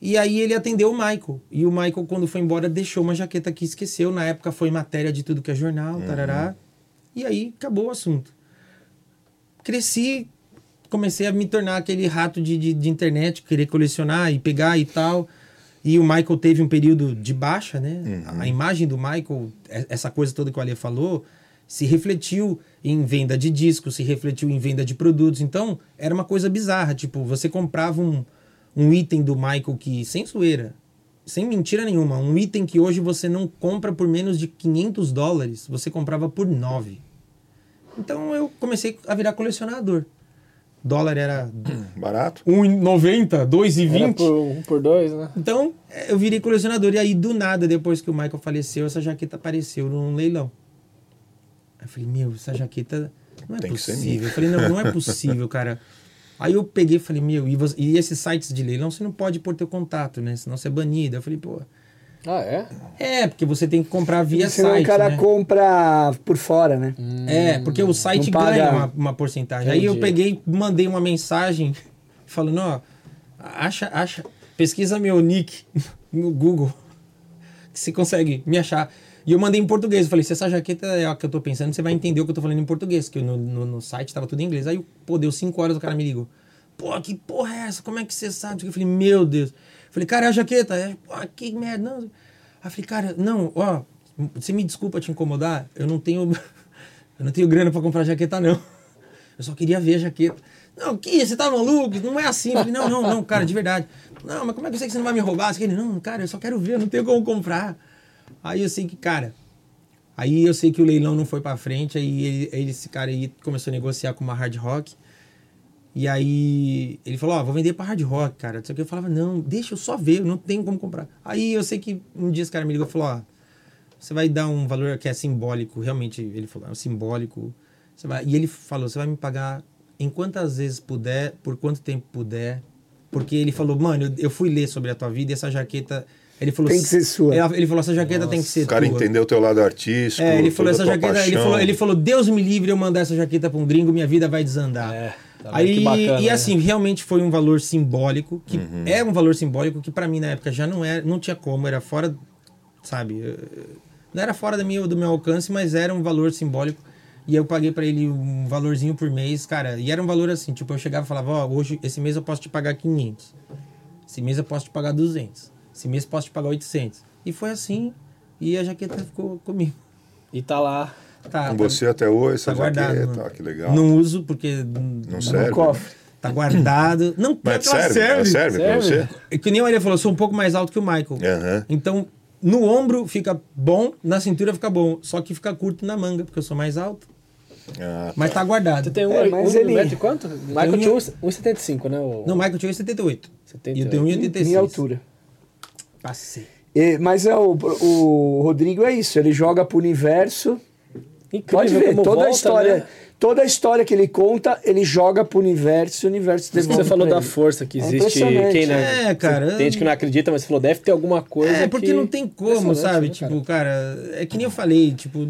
[0.00, 1.40] E aí ele atendeu o Michael.
[1.50, 4.10] E o Michael, quando foi embora, deixou uma jaqueta que esqueceu.
[4.10, 6.54] Na época foi matéria de tudo que é jornal, tarará.
[7.14, 8.34] E aí acabou o assunto.
[9.66, 10.28] Cresci,
[10.88, 14.84] comecei a me tornar aquele rato de, de, de internet, querer colecionar e pegar e
[14.84, 15.26] tal.
[15.84, 18.22] E o Michael teve um período de baixa, né?
[18.40, 21.24] A imagem do Michael, e- essa coisa toda que o Ale falou,
[21.66, 25.40] se refletiu em venda de discos, se refletiu em venda de produtos.
[25.40, 26.94] Então, era uma coisa bizarra.
[26.94, 28.24] Tipo, você comprava um,
[28.76, 30.76] um item do Michael que, sem zoeira,
[31.24, 35.66] sem mentira nenhuma, um item que hoje você não compra por menos de 500 dólares,
[35.68, 37.00] você comprava por 9.
[37.98, 40.04] Então, eu comecei a virar colecionador.
[40.84, 41.50] Dólar era
[41.96, 42.42] Barato?
[42.46, 44.14] 1,90, Era 2,20.
[44.14, 45.30] por um por dois, né?
[45.36, 46.92] Então, é, eu virei colecionador.
[46.94, 50.50] E aí, do nada, depois que o Michael faleceu, essa jaqueta apareceu num leilão.
[51.78, 53.10] Aí eu falei, meu, essa jaqueta
[53.48, 54.28] não é Tem que ser possível.
[54.28, 55.80] Eu falei, não, não é possível, cara.
[56.38, 59.10] Aí eu peguei e falei, meu, e, você- e esses sites de leilão, você não
[59.10, 60.36] pode pôr teu contato, né?
[60.36, 61.16] Senão você é banido.
[61.16, 61.60] Eu falei, pô.
[62.26, 62.66] Ah, é?
[62.98, 64.82] É, porque você tem que comprar via Senão site.
[64.82, 65.16] o cara né?
[65.16, 66.94] compra por fora, né?
[67.28, 69.70] É, porque o site ganha uma, uma porcentagem.
[69.70, 70.00] Aí eu Entendi.
[70.00, 71.74] peguei, mandei uma mensagem
[72.26, 72.80] falando, ó,
[73.38, 74.24] acha, acha,
[74.56, 75.64] pesquisa meu nick
[76.12, 76.72] no Google,
[77.72, 78.90] que você consegue me achar.
[79.24, 80.06] E eu mandei em português.
[80.06, 82.24] Eu falei, se essa jaqueta é a que eu tô pensando, você vai entender o
[82.24, 84.66] que eu tô falando em português, que no, no, no site tava tudo em inglês.
[84.66, 86.28] Aí, pô, deu cinco horas, o cara me ligou.
[86.76, 87.82] Pô, que porra é essa?
[87.82, 88.64] Como é que você sabe?
[88.64, 89.52] Eu falei, meu Deus.
[89.96, 90.76] Falei, cara, é a jaqueta.
[90.76, 90.94] É,
[91.34, 91.82] que merda.
[91.82, 92.10] Não.
[92.62, 93.80] Aí falei, cara, não, ó,
[94.34, 96.30] você me desculpa te incomodar, eu não tenho.
[97.18, 98.60] Eu não tenho grana pra comprar jaqueta, não.
[99.38, 100.36] Eu só queria ver a jaqueta.
[100.76, 101.98] Não, que você tá maluco?
[102.00, 102.52] Não é assim.
[102.52, 103.88] Falei, não, não, não, cara, de verdade.
[104.22, 105.54] Não, mas como é que eu sei que você não vai me roubar?
[105.54, 107.74] Você, não, cara, eu só quero ver, eu não tenho como comprar.
[108.44, 109.34] Aí eu sei que, cara,
[110.14, 113.32] aí eu sei que o leilão não foi pra frente, aí ele, esse cara aí
[113.42, 114.94] começou a negociar com uma hard rock.
[115.98, 118.60] E aí ele falou, ó, vou vender pra hard rock, cara.
[118.62, 121.08] Só que eu falava, não, deixa eu só ver, eu não tenho como comprar.
[121.24, 123.20] Aí eu sei que um dia esse cara me ligou e falou, ó,
[123.98, 127.50] você vai dar um valor que é simbólico, realmente, ele falou, é simbólico.
[127.96, 129.62] Você vai, e ele falou, você vai me pagar
[129.98, 132.62] em quantas vezes puder, por quanto tempo puder.
[133.10, 136.06] Porque ele falou, mano, eu, eu fui ler sobre a tua vida e essa jaqueta.
[136.38, 137.34] Ele falou, Tem que ser sua.
[137.56, 138.94] Ele, falou, essa jaqueta tem que ser O cara tua.
[138.94, 140.28] entendeu o teu lado artístico.
[140.28, 143.00] É, ele falou essa tua jaqueta, ele falou, ele falou, Deus me livre eu mandar
[143.00, 144.92] essa jaqueta pra um gringo, minha vida vai desandar.
[144.92, 145.14] É,
[145.50, 146.30] tá Aí, que bacana, e né?
[146.30, 148.82] assim, realmente foi um valor simbólico, que Uhum.
[148.86, 151.66] é um valor simbólico que pra mim na época já não era, não tinha como,
[151.66, 152.16] era fora,
[152.82, 153.36] sabe, eh,
[154.14, 156.82] não era fora da minha, do meu alcance, mas era um valor simbólico.
[157.28, 160.52] E eu paguei pra ele um valorzinho por mês, cara, e era um valor assim,
[160.52, 163.34] tipo, eu chegava e falava, ó, hoje, esse mês eu posso te pagar 500.
[164.08, 165.50] Esse mês eu posso te pagar 200.
[165.74, 167.04] Esse mês eu posso te pagar 800.
[167.24, 167.92] E foi assim,
[168.40, 169.72] e a jaqueta ficou comigo.
[170.32, 170.94] E tá lá.
[171.30, 173.74] Tá, Com tá- você até hoje, essa tá guardado, ó, que legal.
[173.74, 174.64] Não uso porque
[175.10, 175.46] Não serve.
[175.50, 175.94] No cofre.
[176.20, 177.14] tá guardado.
[177.18, 179.06] Não, Mas serve, ela serve pra Serve.
[179.06, 179.08] você?
[179.30, 181.18] É que nem o Maria falou, eu sou um pouco mais alto que o Michael.
[181.68, 182.06] Então,
[182.42, 184.98] no ombro fica bom, na cintura fica bom.
[185.02, 187.08] Só que fica curto na manga, porque eu sou mais alto.
[187.80, 188.84] Ah, Mas tá guardado.
[188.84, 190.28] Você tem um, É, mas um ele- metro e quanto?
[190.28, 191.98] Michael tenho- tinha um- 1,75, né?
[191.98, 192.24] O...
[192.24, 193.28] Não, o Michael tinha 78.
[193.44, 193.76] 78.
[193.76, 194.46] E eu tenho 1,86.
[194.46, 195.00] Minha altura.
[196.00, 196.46] Passei.
[196.74, 200.60] E- mas é o, o Rodrigo é isso, ele joga pro universo.
[201.32, 202.82] Incrível Pode ver, toda a volta, história, né?
[203.18, 206.88] toda a história que ele conta, ele joga pro universo e o universo devolve Você
[206.88, 207.96] falou da força que É existe.
[208.22, 208.52] impressionante.
[208.52, 209.10] quem, né?
[209.10, 211.52] É, cara, Tem gente que não acredita, mas você falou, deve ter alguma coisa.
[211.52, 213.08] É, porque que- não tem como, sabe?
[213.08, 213.98] né, tipo, cara?
[214.14, 215.26] é que nem eu falei, tipo,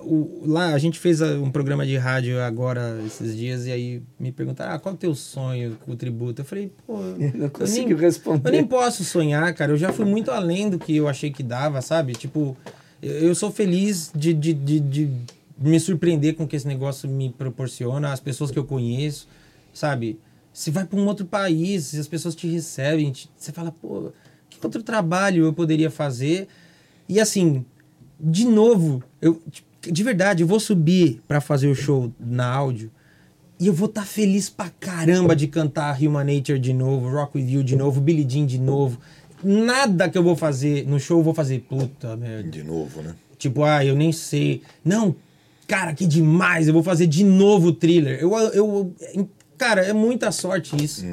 [0.00, 4.02] o- lá a gente fez a- um programa de rádio agora, esses dias, e aí
[4.20, 6.42] me perguntaram, ah, qual é o teu sonho com o tributo?
[6.42, 8.48] Eu falei, pô, Ele não eu conseguiu nem, responder.
[8.48, 9.72] eu nem posso sonhar, cara.
[9.72, 12.12] Eu já fui muito além do que eu achei que dava, sabe?
[12.12, 12.56] Tipo,
[13.02, 15.10] eu sou feliz de, de, de, de
[15.58, 19.28] me surpreender com o que esse negócio me proporciona, as pessoas que eu conheço,
[19.72, 20.18] sabe?
[20.52, 24.10] Você vai para um outro país, as pessoas te recebem, te- você fala, pô,
[24.48, 26.48] que outro trabalho eu poderia fazer?
[27.08, 27.64] E assim,
[28.18, 29.40] de novo, eu
[29.88, 32.90] de verdade, eu vou subir para fazer o show na áudio
[33.60, 37.48] e eu vou estar feliz pra caramba de cantar Human Nature de novo, Rock With
[37.48, 38.98] You de novo, Billie Jean de novo.
[39.42, 42.48] Nada que eu vou fazer no show eu vou fazer, puta merda.
[42.48, 43.14] de novo, né?
[43.38, 44.62] Tipo, ah, eu nem sei.
[44.84, 45.14] Não,
[45.66, 48.18] cara, que demais, eu vou fazer de novo o thriller.
[48.20, 48.92] Eu, eu,
[49.58, 51.04] cara, é muita sorte isso.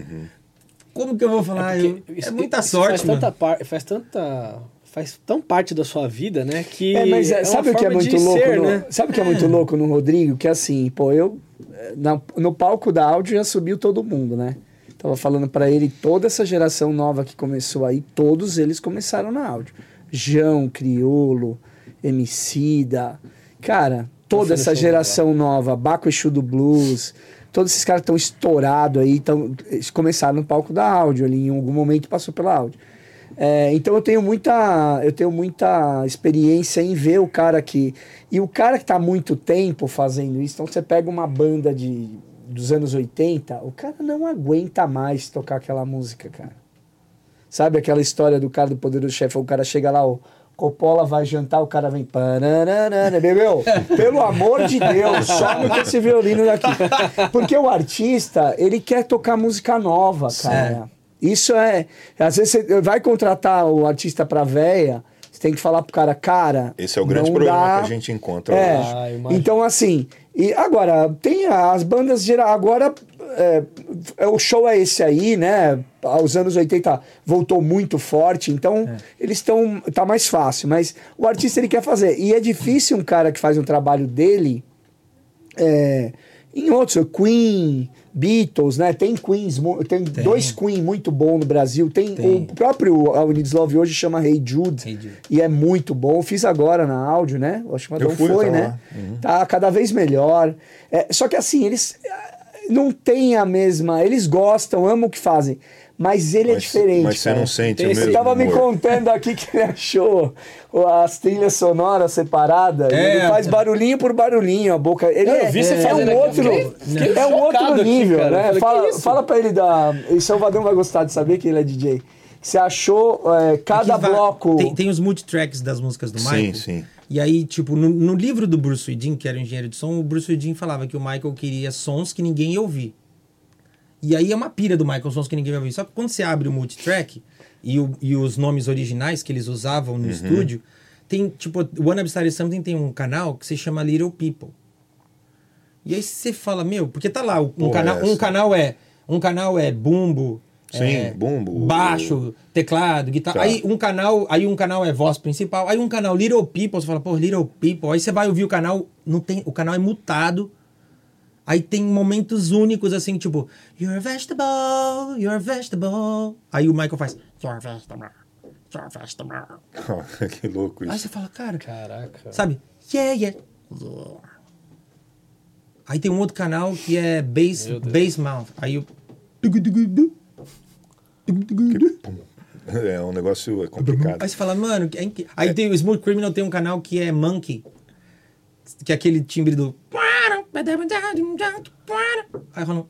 [0.93, 1.74] Como que eu vou falar?
[1.78, 3.19] porque Eu- isso- é muita isso sorte, faz mano.
[3.19, 4.59] tanta, par- faz tanta.
[4.86, 6.63] Faz tão parte da sua vida, né?
[6.63, 6.95] Que.
[6.95, 8.39] É, mas é, uma sabe o que é muito louco?
[8.39, 8.86] ser, no, né?
[8.91, 10.38] Sabe o que é muito louco no Rodrigo?
[10.38, 11.39] Que assim, pô, eu
[11.74, 14.55] eh, na- no palco da áudio já subiu todo mundo, né?
[15.04, 19.45] Tava falando pra ele, toda essa geração nova que começou aí, todos eles começaram na
[19.45, 19.76] áudio.
[20.10, 21.60] João, Criolo,
[22.01, 23.20] Emicida,
[23.60, 27.14] cara, toda essa geração nova, Baco Exu do Blues,
[27.51, 31.49] todos esses caras estão estourados aí, tão, eles começaram no palco da áudio ali, em
[31.49, 32.80] algum momento passou pela áudio.
[33.36, 37.93] É, então eu tenho muita eu tenho muita experiência em ver o cara que
[38.32, 41.74] e o cara que tá há muito tempo fazendo isso então você pega uma banda
[41.74, 42.12] de
[42.54, 46.51] dos anos 80 o cara não aguenta mais tocar aquela música cara
[47.49, 50.20] sabe aquela história do cara do poderoso chefe o cara chega lá o
[50.56, 53.64] Coppola vai jantar o cara vem pananana, bebeu
[53.97, 56.68] pelo amor de Deus some com esse violino daqui
[57.32, 60.89] porque o artista ele quer tocar música nova cara
[61.26, 61.86] isso é.
[62.20, 65.01] Às vezes você vai contratar o artista pra véia,
[65.32, 66.74] você tem que falar pro cara, cara.
[66.78, 68.78] Esse é o grande problema dá- que a gente encontra É.
[68.78, 68.89] hoje.
[68.93, 70.06] Ah, então, assim.
[70.36, 72.49] E agora, tem as bandas geral.
[72.49, 72.93] Agora,
[73.38, 73.63] é,
[74.17, 75.84] é, o show é esse aí, né?
[76.01, 78.97] Aos anos 80 voltou muito forte, então É.
[79.19, 79.79] eles estão.
[79.93, 80.67] tá mais fácil.
[80.67, 82.17] Mas o artista ele quer fazer.
[82.17, 84.63] E é difícil um cara que faz um trabalho dele.
[85.55, 86.11] é,
[86.55, 88.93] em outros, Queen, Beatles, né?
[88.93, 91.89] Tem Queens, mu- tem, dois Queen muito bom no Brasil.
[91.89, 92.43] Tem, Tem.
[92.49, 95.14] o próprio Need Is Love hoje chama Hey Jude, Hey Jude.
[95.30, 96.22] e é muito bom.
[96.22, 97.64] Fiz agora na áudio, né?
[97.74, 98.80] Acho que Eu fui, foi, tava né?
[98.95, 99.18] Uhum.
[99.20, 100.53] Tá cada vez melhor.
[100.91, 102.09] É, só que assim, eles eh,
[102.70, 104.03] não têm a mesma.
[104.03, 105.57] Eles gostam, amam o que fazem.
[105.97, 107.03] Mas ele é Mas- diferente.
[107.03, 107.39] mas você cara.
[107.39, 110.33] não sente Tem o mesmo Ele tava me contando aqui que ele achou
[111.03, 112.91] as trilhas sonoras separadas.
[112.91, 113.49] É, ele faz é.
[113.49, 115.05] barulhinho por barulhinho, a boca.
[115.11, 117.63] Ele Não, é, eu vi você é fazendo um aqui, outro, fiquei é um outro
[117.73, 118.19] aqui, nível.
[118.19, 118.43] Eu né?
[118.43, 119.93] falei, fala, fala pra ele da.
[120.09, 122.01] E Salvador vai gostar de saber que ele é DJ.
[122.41, 124.55] Você achou é, cada Aqui vai- bloco.
[124.57, 126.55] Tem, tem os multitracks das músicas do Sim, Michael.
[126.55, 126.86] sim.
[127.09, 129.99] E aí, tipo, no, no livro do Bruce Widin, que era o engenheiro de som,
[129.99, 132.95] o Bruce Widin falava que o Michael queria sons que ninguém ia ouvir.
[134.05, 135.71] E aí é uma pira do Michael, sons que ninguém vai ouvir.
[135.71, 137.24] Só que quando você abre o multitrack
[137.63, 140.01] e, o- e os nomes originais que eles usavam Uhum.
[140.01, 140.62] no estúdio,
[141.08, 144.50] tem, tipo, o One Upside Something tem um canal que se chama Little People.
[145.86, 148.75] E aí você fala, meu, porque tá lá, um, Porra, canal, é um canal é
[149.08, 151.66] um canal é bumbo, Sim, é, bumbo.
[151.66, 153.39] baixo, teclado, guitarra.
[153.39, 153.43] Tá.
[153.43, 156.88] Aí um canal, aí um canal é voz principal, aí um canal Little People, você
[156.88, 157.89] fala, pô, Little People.
[157.92, 160.50] Aí você vai ouvir o canal, não tem, o canal é mutado.
[161.45, 163.49] Aí tem momentos únicos assim, tipo,
[163.79, 166.37] You're a vegetable, you're a vegetable.
[166.51, 168.09] Aí o Michael faz, You're a vegetable,
[168.74, 169.57] you're a vegetable.
[170.41, 170.99] que louco Aí isso.
[170.99, 172.32] você fala, cara, Caraca.
[172.32, 172.59] sabe?
[172.93, 173.37] Yeah, yeah.
[175.87, 178.47] Aí tem um outro canal que é Bass, bass Mouth.
[178.57, 178.86] Aí o.
[182.67, 184.21] É um negócio complicado.
[184.24, 187.11] Aí você fala, mano, é aí tem o Smooth Criminal tem um canal que é
[187.11, 187.63] Monkey,
[188.86, 189.75] que é aquele timbre do.
[192.55, 192.88] Aí rola um-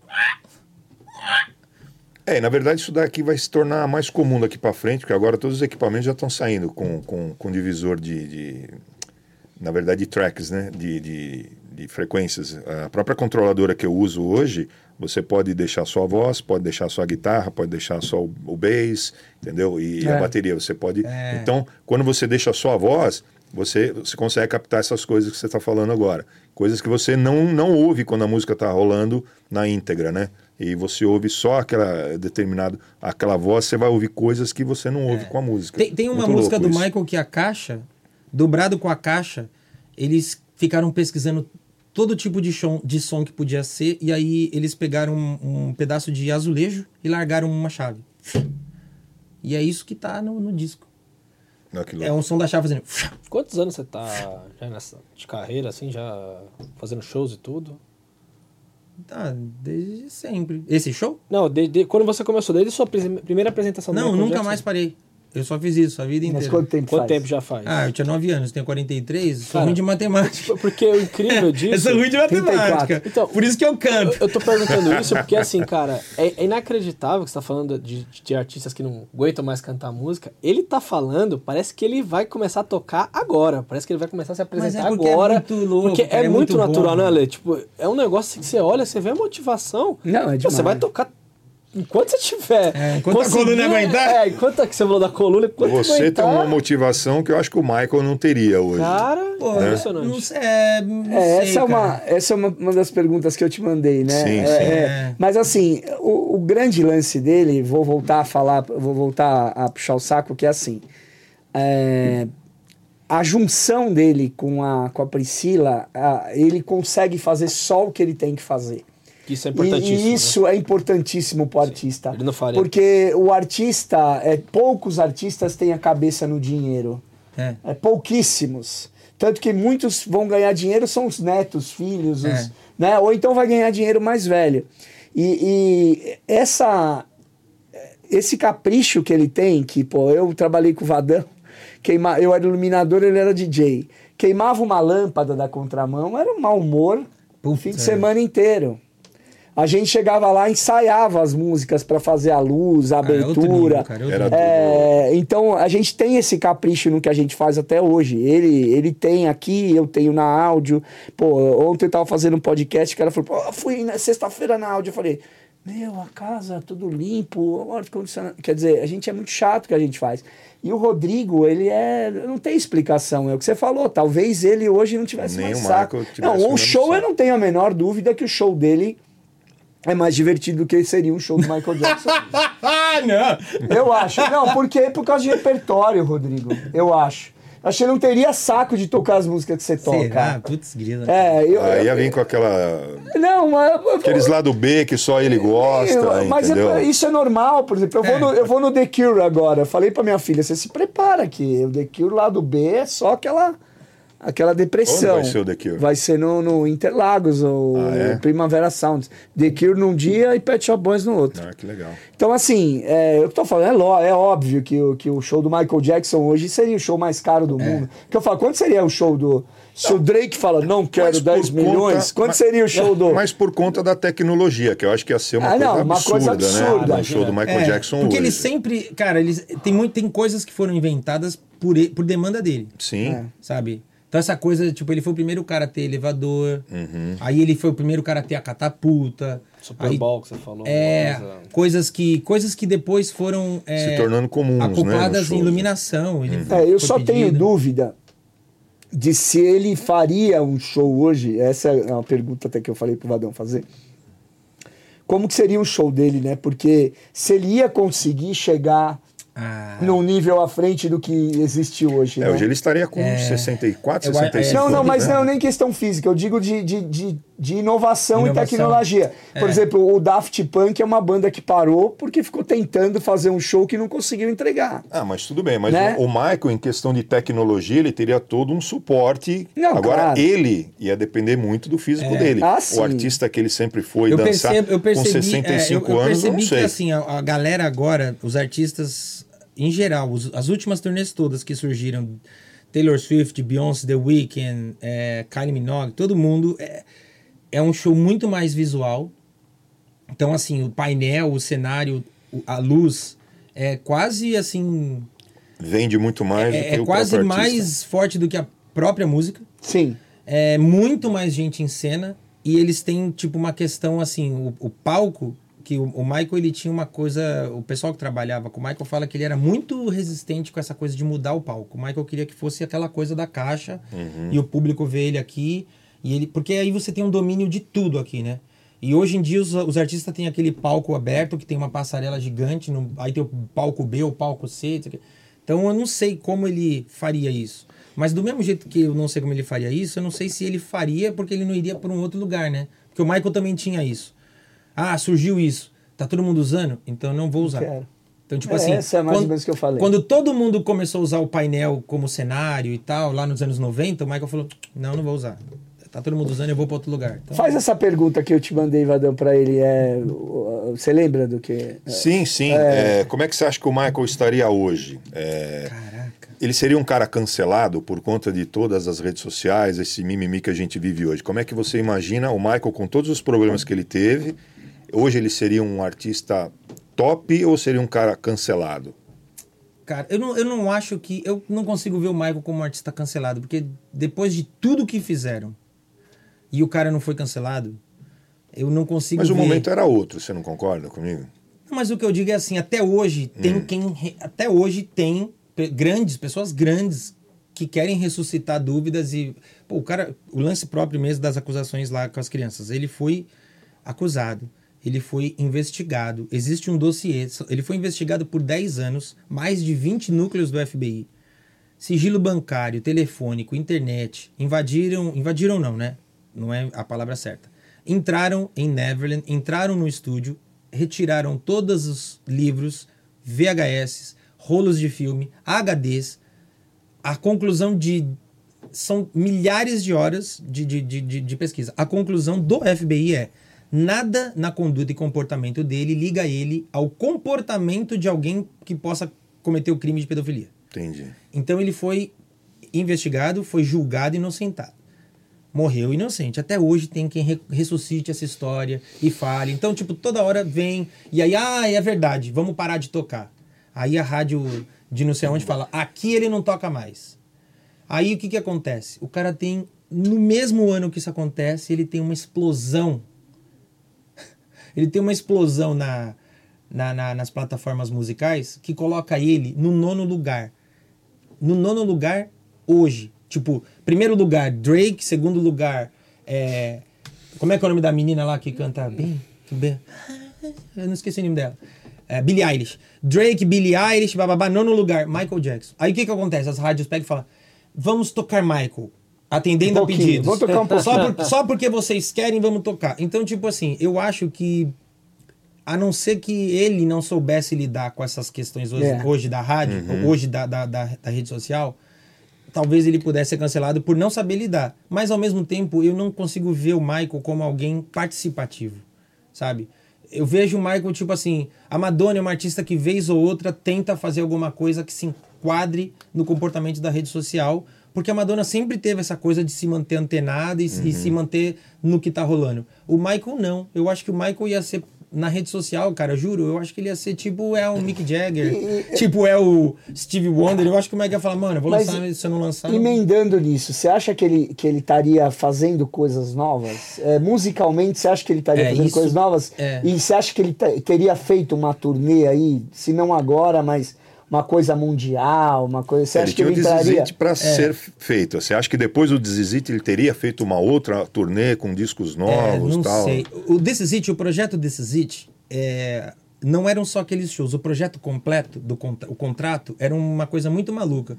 [2.26, 5.38] É, na verdade isso daqui vai se tornar mais comum daqui para frente, porque agora
[5.38, 8.70] todos os equipamentos já estão saindo com, com, com divisor de, de-
[9.60, 10.70] na verdade, de tracks, né?
[10.76, 12.58] De, de, de frequências.
[12.86, 14.68] A própria controladora que eu uso hoje,
[15.00, 18.34] você pode deixar só a voz, pode deixar só a guitarra, pode deixar só o,
[18.46, 19.80] o bass, entendeu?
[19.80, 20.16] E É.
[20.16, 21.06] a bateria, você pode...
[21.06, 21.40] É.
[21.42, 23.24] Então, quando você deixa só a voz,
[23.54, 26.26] você, você consegue captar essas coisas que você está falando agora.
[26.54, 30.30] Coisas que você não, não ouve quando a música está rolando na íntegra, né?
[30.60, 35.08] E você ouve só aquela determinada aquela voz, você vai ouvir coisas que você não
[35.08, 35.78] ouve com a música.
[35.78, 36.80] Tem, tem uma Muito música do isso.
[36.80, 37.82] Michael que a caixa,
[38.32, 39.50] dobrado com a caixa,
[39.98, 41.50] eles ficaram pesquisando
[41.94, 45.74] todo tipo de som, de som que podia ser, e aí eles pegaram um, um
[45.74, 48.02] pedaço de azulejo e largaram uma chave.
[49.44, 50.88] E é isso que tá no, no disco.
[52.04, 52.84] É um som da chave fazendo.
[53.30, 54.06] Quantos anos você tá
[54.60, 56.42] já nessa de carreira, assim, já
[56.78, 57.80] fazendo shows e tudo?
[59.08, 60.64] Tá, desde sempre.
[60.68, 61.20] Esse show?
[61.30, 64.62] Não, de, de- quando você começou, desde a sua prim- primeira apresentação Não, nunca mais
[64.62, 64.96] parei.
[65.36, 66.52] Eu só fiz isso a vida Mas inteira.
[66.52, 67.08] quanto tempo Quanto faz?
[67.10, 67.64] tempo já faz?
[67.66, 70.56] Ah, eu tinha 9 anos, tenho 43, sou Cara, ruim de matemática.
[70.62, 71.84] Porque o incrível Eu disso.
[71.84, 73.00] sou ruim de matemática.
[73.00, 73.10] 34.
[73.10, 74.14] Então, Por isso que eu canto.
[74.20, 77.80] Eu, eu tô perguntando isso porque, assim, cara, é, é inacreditável que você tá falando
[77.80, 80.32] de, de artistas que não aguentam mais cantar música.
[80.44, 83.64] Ele tá falando, parece que ele vai começar a tocar agora.
[83.68, 85.34] Parece que ele vai começar a se apresentar porque é agora.
[85.34, 87.02] muito louco, porque cara, é, é muito, muito natural, bom.
[87.02, 87.28] né, Ale?
[87.28, 89.98] Tipo, é um negócio que você olha, você vê a motivação.
[90.04, 90.64] Não, é Pô, Você demais.
[90.64, 91.10] vai tocar.
[91.76, 92.72] Enquanto você tiver.
[92.76, 94.10] É, enquanto a coluna aguentar.
[94.10, 97.38] É, enquanto que você falou da coluna, enquanto Você tem aguentar, uma motivação que eu
[97.38, 98.80] acho que o Michael não teria hoje.
[98.82, 100.08] Cara, Pô, impressionante.
[100.08, 102.04] não sei, é, não É, sei, essa, é uma, cara.
[102.06, 104.24] essa é uma, uma das perguntas que eu te mandei, né?
[104.24, 104.52] Sim, É, sim.
[104.54, 105.16] é, É.
[105.18, 109.96] mas assim, o, o grande lance dele, vou voltar a falar, vou voltar a puxar
[109.96, 110.80] o saco, que é assim.
[111.54, 112.28] é,
[113.10, 118.02] a junção dele com a, com a Priscila, a- ele consegue fazer só o que
[118.02, 118.84] ele tem que fazer.
[119.30, 120.00] Isso é E- importantíssimo.
[120.00, 120.10] E, né?
[120.14, 122.12] isso é importantíssimo pro artista.
[122.14, 122.60] ele não faria.
[122.60, 127.02] Porque o artista, é, poucos artistas têm a cabeça no dinheiro.
[127.38, 127.56] É.
[127.64, 128.92] É, pouquíssimos.
[129.18, 132.50] Tanto que muitos vão ganhar dinheiro são os netos, filhos, os- É.
[132.78, 133.00] né?
[133.00, 134.66] ou então vai ganhar dinheiro mais velho.
[135.16, 137.06] E, e essa,
[138.10, 141.24] esse capricho que ele tem, que pô, eu trabalhei com o Vadão,
[141.82, 143.88] queima, eu era iluminador, ele era DJ.
[144.18, 147.80] Queimava uma lâmpada da contramão, era um mau humor o Putz, fim de é.
[147.80, 148.80] semana inteiro.
[149.56, 153.48] A gente chegava lá, ensaiava as músicas para fazer a luz, a Ah, é abertura.
[153.48, 155.10] nível, cara, é.
[155.12, 158.18] É, então a gente tem esse capricho no que a gente faz até hoje.
[158.18, 160.82] Ele, ele tem aqui, eu tenho na áudio.
[161.16, 164.68] Pô, ontem eu tava fazendo um podcast, o cara falou, pô, fui na sexta-feira na
[164.70, 164.90] áudio.
[164.90, 165.20] Eu falei,
[165.64, 168.36] meu, a casa tudo limpo, ar condicionado.
[168.42, 170.24] Quer dizer, a gente é muito chato o que a gente faz.
[170.64, 172.10] E o Rodrigo, ele é.
[172.10, 173.88] Não tem explicação, é o que você falou.
[173.88, 176.06] Talvez ele hoje não tivesse Nem mais o saco.
[176.14, 178.98] Tivesse Não, o show eu não tenho a menor dúvida que o show dele
[179.86, 182.10] é mais divertido do que seria um show do Michael Jackson.
[182.62, 183.76] Ah, não!
[183.76, 184.22] Eu acho.
[184.30, 186.52] Não, porque por causa de repertório, Rodrigo.
[186.74, 187.32] Eu acho.
[187.66, 190.34] Acho que ele não teria saco de tocar as músicas que você Será?
[190.34, 190.42] toca.
[190.44, 191.06] Putz, grila.
[191.10, 191.64] É, eu.
[191.64, 192.50] Aí ia vir com aquela.
[193.16, 193.80] Não, mas.
[193.96, 198.00] Aqueles lado B que só ele gosta, eu- mas é- isso é normal, por exemplo,
[198.00, 198.20] eu vou, É.
[198.20, 199.64] no, eu vou no The Cure agora.
[199.66, 202.86] Falei pra minha filha, você se prepara que o The Cure lá do B é
[202.86, 203.56] só aquela,
[204.26, 205.16] aquela depressão.
[205.18, 205.78] Onde vai ser o The Cure?
[205.78, 208.16] Vai ser no, no Interlagos, ou Ah, é?
[208.18, 209.10] Primavera Sound.
[209.38, 211.44] The Cure num dia e Pet Shop Boys no outro.
[211.48, 211.92] Ah, que legal.
[212.16, 215.42] Então, assim, é, eu tô falando, é, ló- é óbvio que, o- que o show
[215.42, 217.48] do Michael Jackson hoje seria o show mais caro É.
[217.48, 217.90] do mundo.
[218.04, 219.46] Porque eu falo, quanto seria o show do.
[219.76, 222.68] Se o Drake fala, não quero Mas 10 por milhões, conta- quanto mas- seria o
[222.68, 223.12] show do.
[223.12, 225.82] Mas por conta da tecnologia, que eu acho que ia ser uma Ah, coisa não,
[225.82, 226.96] uma absurda, coisa absurda.
[226.96, 227.02] né?
[227.02, 228.18] O show do Michael É, Jackson Porque hoje.
[228.18, 228.84] ele sempre.
[228.96, 232.68] Cara, eles, tem, muito, tem coisas que foram inventadas por, por demanda dele.
[232.78, 233.08] Sim.
[233.14, 233.26] É.
[233.42, 233.82] Sabe?
[234.14, 236.64] Então essa coisa, tipo, ele foi o primeiro cara a ter elevador.
[236.72, 237.16] Uhum.
[237.20, 239.42] Aí ele foi o primeiro cara a ter a catapulta.
[239.60, 240.68] Super aí- Bowl que você falou.
[240.68, 245.32] É, coisa- coisas que, coisas que depois foram é, Se tornando comuns, né, acopladas nos
[245.32, 246.24] em iluminação.
[246.24, 247.40] Ele É, eu foi só tenho pedido.
[247.40, 247.96] dúvida
[248.92, 251.40] de se ele faria um show hoje.
[251.40, 253.64] Essa é uma pergunta até que eu falei pro Vadão fazer.
[255.08, 256.36] Como que seria um show dele, né?
[256.36, 259.02] Porque se ele ia conseguir chegar
[259.36, 261.12] Ah, num nível à frente do que
[261.42, 262.22] existe hoje.
[262.22, 262.32] É, né?
[262.32, 263.18] hoje ele estaria com É.
[263.18, 265.14] 64, Eu- 65 Não, não, anos, mas né?
[265.16, 268.46] não nem questão física, eu digo de, de, de, de inovação, e Inovação.
[268.58, 269.12] tecnologia.
[269.34, 269.52] Por É.
[269.52, 273.66] exemplo, o Daft Punk é uma banda que parou porque ficou tentando fazer um show
[273.66, 274.84] que não conseguiu entregar.
[274.92, 275.96] Ah, mas tudo bem, mas Né?
[275.98, 279.48] o, o Michael, em questão de tecnologia, ele teria todo um suporte.
[279.56, 280.20] Não, Agora, claro.
[280.20, 282.42] ele ia depender muito do físico dele.
[282.44, 282.80] Ah, sim.
[282.80, 285.96] o artista que ele sempre foi eu dançar percebo, eu percebi, com é, 65 eu,
[285.96, 286.60] eu anos, percebi não sei.
[286.60, 289.26] que assim, a, a galera agora, os artistas
[289.58, 292.10] em geral, os- as últimas turnês todas que surgiram,
[292.72, 296.84] Taylor Swift, Beyoncé, The Weeknd, é, Kylie Minogue, todo mundo, é,
[297.54, 299.12] é um show muito mais visual.
[300.10, 302.04] Então, assim, o painel, o cenário,
[302.46, 303.18] a luz,
[303.56, 305.02] é quase assim,
[305.60, 309.08] Vende muito mais do é, que é o quase mais forte do que a própria
[309.08, 309.42] música.
[309.62, 309.96] Sim.
[310.26, 314.70] É muito mais gente em cena e eles têm, tipo, uma questão assim, o, o
[314.70, 318.64] palco, que o, o Michael, ele tinha uma coisa, o pessoal que trabalhava com o
[318.64, 321.78] Michael fala que ele era muito resistente com essa coisa de mudar o palco.
[321.78, 323.80] O Michael queria que fosse aquela coisa da caixa
[324.32, 325.66] e o público vê ele aqui,
[326.04, 328.40] e ele, porque aí você tem um domínio de tudo aqui, né?
[328.82, 332.20] E hoje em dia os, os artistas têm aquele palco aberto, que tem uma passarela
[332.20, 334.82] gigante, no, aí tem o palco B, o palco C,
[335.44, 337.66] então eu não sei como ele faria isso.
[337.96, 340.28] Mas do mesmo jeito que eu não sei como ele faria isso, eu não sei
[340.28, 342.68] se ele faria porque ele não iria para um outro lugar, né?
[342.90, 344.14] Porque o Michael também tinha isso.
[344.76, 345.72] Ah, surgiu isso.
[345.96, 346.80] Tá todo mundo usando?
[346.88, 347.60] Então eu não vou usar.
[347.60, 347.88] Quero.
[348.26, 348.72] Então, tipo É, assim.
[348.74, 349.80] essa é mais ou quando, menos o que eu falei.
[349.80, 353.60] Quando todo mundo começou a usar o painel como cenário e tal, lá nos anos
[353.60, 355.38] 90, o Michael falou: Não, não vou usar.
[355.94, 357.20] Tá todo mundo usando, eu vou para outro lugar.
[357.24, 359.60] Então, Faz essa pergunta que eu te mandei, Vadão, pra ele.
[359.60, 360.02] É,
[360.72, 361.76] você lembra do que?
[361.86, 362.52] Sim, sim.
[362.52, 365.00] É, como é que você acha que o Michael estaria hoje?
[365.12, 366.30] É, Caraca.
[366.42, 370.50] ele seria um cara cancelado por conta de todas as redes sociais, esse mimimi que
[370.50, 371.22] a gente vive hoje.
[371.22, 374.36] Como é que você imagina o Michael com todos os problemas que ele teve?
[374.92, 376.52] Hoje ele seria um artista
[376.96, 378.96] top ou seria um cara cancelado?
[379.86, 381.22] Cara, eu não, eu não acho que.
[381.24, 383.64] Eu não consigo ver o Michael como um artista cancelado, porque
[383.94, 385.56] depois de tudo que fizeram
[386.54, 387.76] e o cara não foi cancelado,
[388.56, 389.42] eu não consigo Mas o ver.
[389.42, 391.26] momento era outro, você não concorda comigo?
[391.72, 394.16] Mas o que eu digo é assim, até hoje tem quem.
[394.20, 395.34] Até hoje tem
[395.72, 397.16] grandes, pessoas grandes
[397.56, 399.36] que querem ressuscitar dúvidas e.
[399.68, 400.16] Pô, o cara.
[400.32, 402.70] O lance próprio mesmo das acusações lá com as crianças.
[402.70, 403.26] Ele foi
[403.84, 404.48] acusado,
[404.86, 406.28] ele foi investigado.
[406.32, 407.28] Existe um dossiê.
[407.50, 411.08] Ele foi investigado por 10 anos, mais de 20 núcleos do FBI.
[411.80, 414.32] Sigilo bancário, telefônico, internet.
[414.38, 415.12] Invadiram.
[415.16, 415.98] Invadiram não, né?
[416.34, 417.52] Não é a palavra certa.
[417.86, 420.40] Entraram em Neverland, entraram no estúdio,
[420.72, 422.88] retiraram todos os livros,
[423.24, 426.20] VHS, rolos de filme, HDs.
[427.04, 428.06] A conclusão de.
[428.72, 431.72] São milhares de horas de, de, de, de, pesquisa.
[431.78, 433.30] A conclusão do FBI é:
[433.72, 439.12] nada na conduta e comportamento dele liga ele ao comportamento de alguém que possa
[439.44, 440.50] cometer o crime de pedofilia.
[440.72, 441.06] Entendi.
[441.32, 442.14] Então ele foi
[442.74, 444.74] investigado, foi julgado e inocentado.
[445.54, 446.40] Morreu inocente.
[446.40, 449.52] Até hoje tem quem re- ressuscite essa história e fale.
[449.52, 450.88] Então, tipo, toda hora vem.
[451.12, 453.32] E aí, ah, é verdade, vamos parar de tocar.
[453.76, 457.18] Aí a rádio de não sei onde fala, aqui ele não toca mais.
[457.88, 458.98] Aí o que que acontece?
[459.02, 463.02] O cara tem, no mesmo ano que isso acontece, ele tem uma explosão.
[464.76, 466.16] Ele tem uma explosão na,
[466.70, 470.52] na- na- nas plataformas musicais que coloca ele no nono lugar.
[471.40, 472.30] No nono lugar,
[472.66, 473.12] hoje.
[473.34, 475.04] Tipo, primeiro lugar, Drake.
[475.04, 475.92] Segundo lugar,
[476.28, 476.80] é...
[477.40, 479.20] Como é que é o nome da menina lá que canta bem?
[480.78, 481.58] Eu não esqueci o nome dela.
[482.08, 482.78] É, Billie Eilish.
[483.02, 485.74] Drake, Billie Eilish, bababá, nono lugar, Michael Jackson.
[485.80, 486.48] Aí o que que acontece?
[486.48, 487.26] As rádios pegam e falam,
[487.76, 488.92] vamos tocar Michael.
[489.32, 490.26] Atendendo Um a pedidos.
[490.26, 491.14] vamos tocar um só, pouquinho.
[491.16, 492.96] por- só porque vocês querem, vamos tocar.
[493.00, 494.72] Então, tipo assim, eu acho que
[495.66, 499.04] a não ser que ele não soubesse lidar com essas questões hoje, É.
[499.04, 501.76] hoje da rádio, hoje da, da, da, da rede social,
[502.54, 504.76] talvez ele pudesse ser cancelado por não saber lidar.
[504.88, 508.78] Mas ao mesmo tempo, eu não consigo ver o Michael como alguém participativo,
[509.34, 509.68] sabe?
[510.12, 513.52] Eu vejo o Michael, tipo assim, a Madonna é uma artista que vez ou outra
[513.52, 518.44] tenta fazer alguma coisa que se enquadre no comportamento da rede social, porque a Madonna
[518.44, 522.24] sempre teve essa coisa de se manter antenada e, e se manter no que tá
[522.24, 522.66] rolando.
[522.88, 523.68] O Michael não.
[523.74, 524.84] Eu acho que o Michael ia ser
[525.14, 528.04] na rede social, cara, juro, eu acho que ele ia ser tipo é o Mick
[528.08, 530.66] Jagger, tipo é o Steve Wonder.
[530.66, 532.40] Eu acho que o Michael ia falar, mano, eu vou Mas lançar, se eu não
[532.40, 532.70] lançar.
[532.70, 537.00] não- Emendando nisso, você acha que ele que ele estaria fazendo coisas novas?
[537.00, 539.52] É, musicalmente, você acha que ele estaria É, fazendo isso- coisas novas?
[539.58, 539.82] é.
[539.84, 543.96] E você acha que ele te- teria feito uma turnê aí, se não agora, mas
[544.34, 546.08] uma coisa mundial, uma coisa.
[546.08, 546.84] Você ele acha que tinha ele o entraria?
[546.84, 548.42] Desisite para ser feito.
[548.42, 552.18] Você acha que depois do Desisite ele teria feito uma outra turnê com discos É,
[552.18, 553.04] novos não tal?
[553.04, 553.28] sei.
[553.48, 557.54] O This Is It, o projeto This Is It, é, não eram só aqueles shows.
[557.54, 558.74] O projeto completo, do
[559.08, 561.16] o contrato, era uma coisa muito maluca.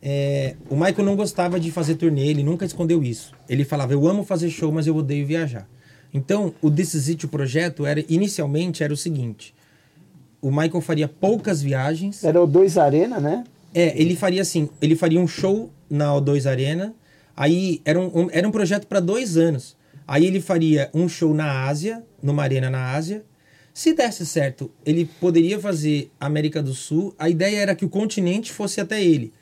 [0.00, 3.32] É, o Michael não gostava de fazer turnê, ele nunca escondeu isso.
[3.48, 5.68] Ele falava, eu amo fazer show, mas eu odeio viajar.
[6.14, 9.52] Então, o This Is It, o projeto, era, inicialmente era o seguinte.
[10.40, 12.22] O Michael faria poucas viagens.
[12.24, 13.44] Era o 2 Arena, né?
[13.74, 16.94] É, ele faria assim, ele faria um show na O2 Arena,
[17.36, 19.76] aí era um, um- era um projeto para dois anos.
[20.08, 23.24] Aí ele faria um show na Ásia, numa arena na Ásia.
[23.74, 27.14] Se desse certo, ele poderia fazer América do Sul.
[27.18, 29.32] A ideia era que o continente fosse até ele.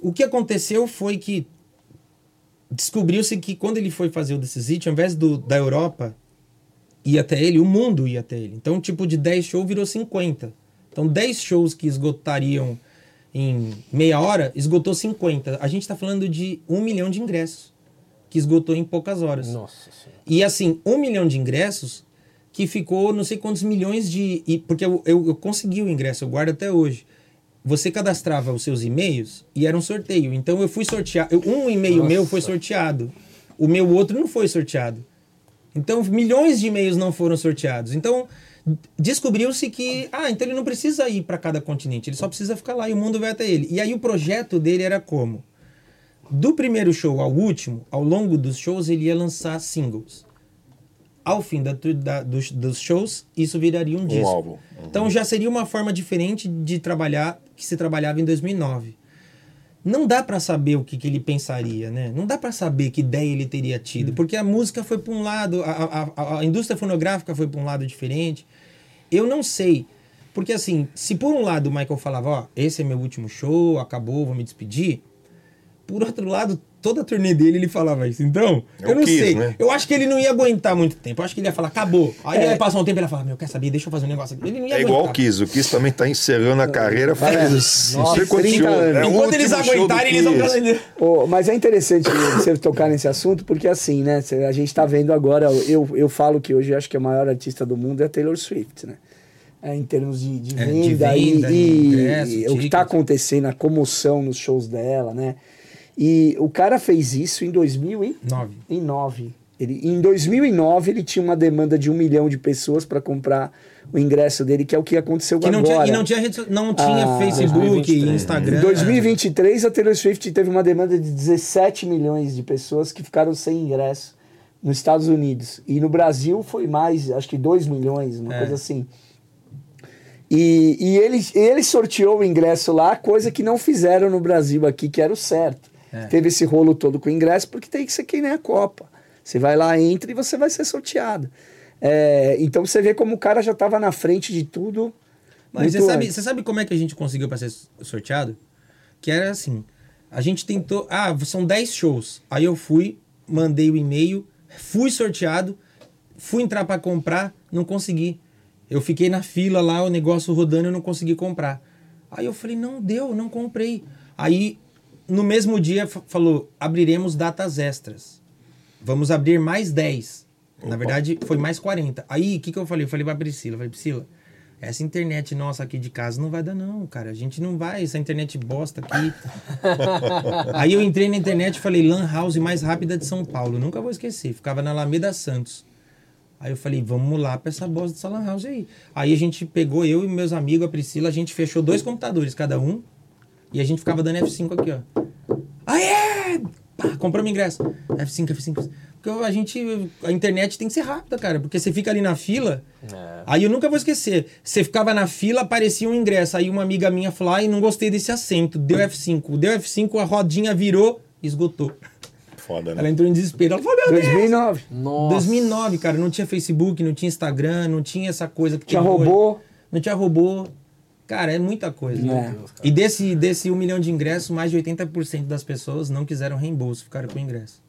[0.00, 1.46] O que aconteceu foi que
[2.70, 6.14] descobriu-se que quando ele foi fazer o This Is It, ao invés do, da Europa
[7.12, 8.54] ir até ele, o mundo ia até ele.
[8.56, 10.52] Então, tipo, de 10 shows virou 50.
[10.92, 12.78] Então, 10 shows que esgotariam
[13.34, 15.58] em meia hora, esgotou 50.
[15.60, 17.72] A gente tá falando de um milhão de ingressos
[18.30, 19.48] que esgotou em poucas horas.
[19.48, 20.20] Nossa senhora.
[20.26, 22.04] E assim, um milhão de ingressos
[22.52, 24.42] que ficou não sei quantos milhões de.
[24.46, 27.06] e- porque eu, eu, eu consegui o ingresso, eu guardo até hoje.
[27.64, 30.32] Você cadastrava os seus e-mails e era um sorteio.
[30.32, 31.34] Então eu fui sorteado.
[31.34, 33.12] eu- Um e-mail meu foi sorteado.
[33.58, 35.04] O meu outro não foi sorteado.
[35.78, 37.94] Então milhões de e-mails não foram sorteados.
[37.94, 38.28] Então
[38.98, 42.74] descobriu-se que, ah, então ele não precisa ir para cada continente, ele só precisa ficar
[42.74, 43.66] lá e o mundo vai até ele.
[43.70, 45.42] E aí o projeto dele era como?
[46.30, 50.26] Do primeiro show ao último, ao longo dos shows, ele ia lançar singles.
[51.24, 54.26] Ao fim da, da- dos, dos shows, isso viraria um disco.
[54.26, 54.50] álbum.
[54.50, 54.58] Uhum.
[54.86, 58.96] Então já seria uma forma diferente de trabalhar que se trabalhava em 2009.
[59.88, 62.12] Não dá pra saber o que, que ele pensaria, né?
[62.14, 65.22] Não dá pra saber que ideia ele teria tido, porque a música foi pra um
[65.22, 65.70] lado, a,
[66.14, 68.46] a, a- indústria fonográfica foi pra um lado diferente.
[69.10, 69.86] Eu não sei,
[70.34, 73.78] porque assim, se por um lado o Michael falava, ó, esse é meu último show,
[73.78, 75.00] acabou, vou me despedir.
[75.86, 78.22] Por outro lado, toda a turnê dele ele falava isso.
[78.22, 79.34] Então, É eu o não Kiss, sei.
[79.34, 79.54] né?
[79.58, 81.20] Eu acho que ele não ia aguentar muito tempo.
[81.20, 82.14] Eu acho que ele ia falar, acabou.
[82.24, 82.50] Aí É.
[82.50, 83.70] ia passar um tempo e ele ia falar, meu, quer saber?
[83.70, 84.48] Deixa eu fazer um negócio aqui.
[84.48, 85.14] Ele não ia É igual o aguentar.
[85.14, 85.42] Kiss.
[85.42, 88.76] O Kiss também tá encerrando a carreira faz não sei Nossa, quantos 30 shows.
[88.82, 88.96] anos.
[88.96, 90.80] É Enquanto eles aguentarem, eles vão fazer.
[91.00, 94.22] Ô, mas é interessante você tocar nesse assunto, porque assim, né?
[94.48, 97.28] A gente tá vendo agora, eu, eu falo que hoje eu acho que a maior
[97.28, 98.94] artista do mundo é a Taylor Swift, né?
[99.60, 102.68] É, em termos de, de É, venda, de venda, e, e- ingresso, e o que
[102.70, 102.94] tá tickets.
[102.94, 105.34] acontecendo, a comoção nos shows dela, né?
[106.00, 108.54] E o cara fez isso em 2009.
[108.70, 109.34] Nove.
[109.58, 113.50] Ele, em 2009 ele tinha uma demanda de um milhão de pessoas para comprar
[113.92, 115.82] o ingresso dele, que é o que aconteceu Que não agora.
[115.82, 118.14] tinha, e não tinha, rede, não tinha Ah, Facebook, 2023.
[118.14, 118.58] Instagram.
[118.58, 123.34] Em 2023, a Taylor Swift teve uma demanda de 17 milhões de pessoas que ficaram
[123.34, 124.16] sem ingresso
[124.62, 125.60] nos Estados Unidos.
[125.66, 128.38] E no Brasil foi mais, acho que 2 milhões, uma É.
[128.38, 128.86] coisa assim.
[130.30, 134.88] E, e ele, ele sorteou o ingresso lá, coisa que não fizeram no Brasil aqui,
[134.88, 135.70] que era o certo.
[135.92, 136.06] É.
[136.06, 138.88] Teve esse rolo todo com o ingresso, porque tem que ser que nem a Copa.
[139.22, 141.30] Você vai lá, entra e você vai ser sorteado.
[141.80, 144.92] É, então você vê como o cara já estava na frente de tudo.
[145.52, 147.52] Mas você sabe, você sabe como é que a gente conseguiu para ser
[147.82, 148.36] sorteado?
[149.00, 149.64] Que era assim,
[150.10, 152.22] a gente tentou, ah, são 10 shows.
[152.30, 155.58] Aí eu fui, mandei o e-mail, fui sorteado,
[156.16, 158.20] fui entrar para comprar, não consegui.
[158.68, 161.62] Eu fiquei na fila lá, o negócio rodando, eu não consegui comprar.
[162.10, 163.84] Aí eu falei, não deu, não comprei.
[164.16, 164.58] Aí
[165.08, 168.22] no mesmo dia fa- falou, abriremos datas extras.
[168.80, 170.26] Vamos abrir mais 10.
[170.64, 172.04] Na verdade, foi mais 40.
[172.08, 172.84] Aí, o que, que eu falei?
[172.84, 174.06] Eu falei pra Priscila, eu falei, Priscila,
[174.60, 177.10] essa internet nossa aqui de casa não vai dar não, cara.
[177.10, 179.12] A gente não vai, essa internet bosta aqui.
[180.54, 183.58] Aí eu entrei na internet e falei, Lan House mais rápida de São Paulo.
[183.58, 184.32] Nunca vou esquecer.
[184.32, 185.64] Ficava na Alameda Santos.
[186.40, 188.66] Aí eu falei, vamos lá pra essa bosta dessa Lan House aí.
[188.94, 192.34] Aí a gente pegou, eu e meus amigos, a Priscila, a gente fechou dois computadores
[192.34, 192.82] cada um.
[193.52, 194.78] E a gente ficava dando F5 aqui, ó.
[195.66, 196.40] Aê!
[196.76, 197.62] Pá, compramos ingresso.
[197.88, 198.70] F5, F5.
[199.02, 199.90] Porque a gente.
[200.02, 201.40] A internet tem que ser rápida, cara.
[201.40, 202.62] Porque você fica ali na fila.
[202.82, 203.22] É.
[203.26, 204.26] Aí eu nunca vou esquecer.
[204.42, 206.36] Você ficava na fila, aparecia um ingresso.
[206.36, 208.58] Aí uma amiga minha falou: ai, não gostei desse assento.
[208.58, 209.36] Deu F5.
[209.36, 211.72] Deu F5, a rodinha virou, esgotou.
[212.36, 212.80] Foda, né?
[212.80, 213.54] Ela entrou em desespero.
[213.54, 214.04] Ela falou: meu Deus!
[214.12, 214.62] 2009.
[214.70, 215.14] Nossa.
[215.14, 219.04] 2009, cara, não tinha Facebook, não tinha Instagram, não tinha essa coisa que Tinha hoje.
[219.04, 219.38] robô.
[219.70, 220.46] Não tinha robô.
[221.08, 222.06] Cara, é muita coisa.
[222.06, 222.34] É.
[222.62, 226.84] E desse, desse um milhão de ingressos, mais de 80% das pessoas não quiseram reembolso,
[226.84, 227.60] ficaram com o ingresso.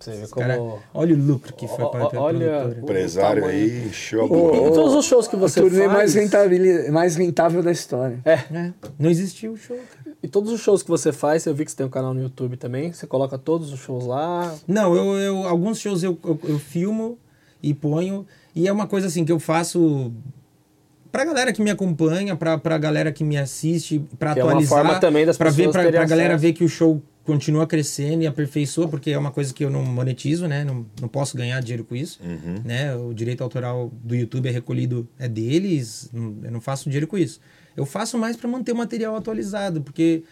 [0.00, 0.46] Você vê como...
[0.46, 0.62] cara,
[0.94, 2.78] olha o lucro que foi para a Olha- produtora.
[2.80, 3.64] Empresário O tamanho.
[3.64, 4.28] aí, encheu a
[4.70, 5.92] todos os shows que O você turnê faz...
[5.92, 8.20] mais, rentável, mais rentável da história.
[8.24, 10.16] É, É, não existiu o show, cara.
[10.22, 12.22] e todos os shows que você faz, eu vi que você tem um canal no
[12.22, 14.54] YouTube também, você coloca todos os shows lá.
[14.68, 17.18] Não, eu, eu alguns shows eu, eu, eu filmo
[17.60, 18.24] e ponho.
[18.54, 20.12] E é uma coisa assim que eu faço
[21.18, 24.52] pra galera que me acompanha, pra, pra galera que me assiste, pra Que é uma
[24.52, 24.78] atualizar.
[24.84, 26.42] forma também das pra ver, pessoas pra, galera acesso.
[26.42, 29.84] ver que o show continua crescendo e aperfeiçoa, porque é uma coisa que eu não
[29.84, 30.64] monetizo, né?
[30.64, 32.20] Não, não posso ganhar dinheiro com isso.
[32.64, 32.94] Né?
[32.94, 37.40] O direito autoral do YouTube é recolhido, é deles, eu não faço dinheiro com isso.
[37.76, 40.22] Eu faço mais pra manter o material atualizado, porque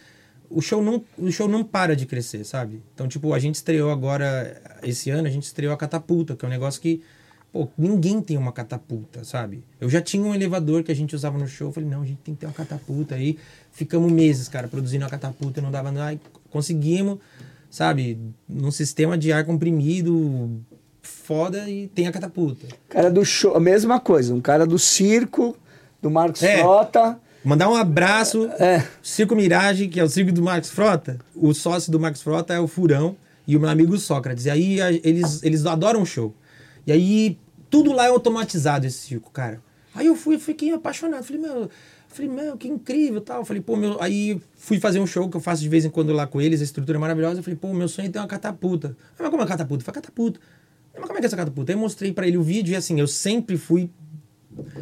[0.48, 2.80] o show não, o show não para de crescer, sabe?
[2.94, 6.48] Então, tipo, a gente estreou agora, esse ano, a gente estreou a Catapulta, que é
[6.48, 7.02] um negócio que,
[7.56, 9.64] pô, ninguém tem uma catapulta, sabe?
[9.80, 12.04] Eu já tinha um elevador que a gente usava no show, eu falei, não, a
[12.04, 13.38] gente tem que ter uma catapulta aí.
[13.72, 16.20] Ficamos meses, cara, produzindo a catapulta, não dava nada.
[16.50, 17.18] Conseguimos,
[17.70, 20.60] sabe, num sistema de ar comprimido
[21.00, 22.66] foda e tem a catapulta.
[22.90, 24.34] Cara do show, a mesma coisa.
[24.34, 25.56] Um cara do circo,
[26.02, 26.58] do Marcos É.
[26.58, 27.18] Frota.
[27.42, 28.50] Mandar um abraço.
[28.58, 28.84] É.
[29.02, 31.18] Circo Mirage, que é o circo do Marcos Frota.
[31.34, 33.16] O sócio do Marcos Frota é o Furão
[33.46, 34.46] e o meu amigo Sócrates.
[34.46, 36.34] E aí eles, eles adoram show.
[36.86, 37.38] E aí
[37.70, 39.62] tudo lá é automatizado esse circo, cara.
[39.94, 41.24] Aí eu fui, fiquei apaixonado.
[41.24, 41.70] Falei, meu.
[42.08, 43.44] Falei, meu, que incrível tal.
[43.44, 44.00] Falei, pô, meu.
[44.02, 46.60] Aí fui fazer um show que eu faço de vez em quando lá com eles,
[46.60, 47.40] a estrutura é maravilhosa.
[47.40, 48.96] Eu falei, pô, meu sonho é ter uma catapulta.
[49.18, 49.84] Ah, mas como é catapulta?
[49.84, 50.40] Foi catapulta.
[50.94, 51.72] Mas como é que é essa catapulta?
[51.72, 53.90] Aí eu mostrei pra ele o vídeo e assim, eu sempre fui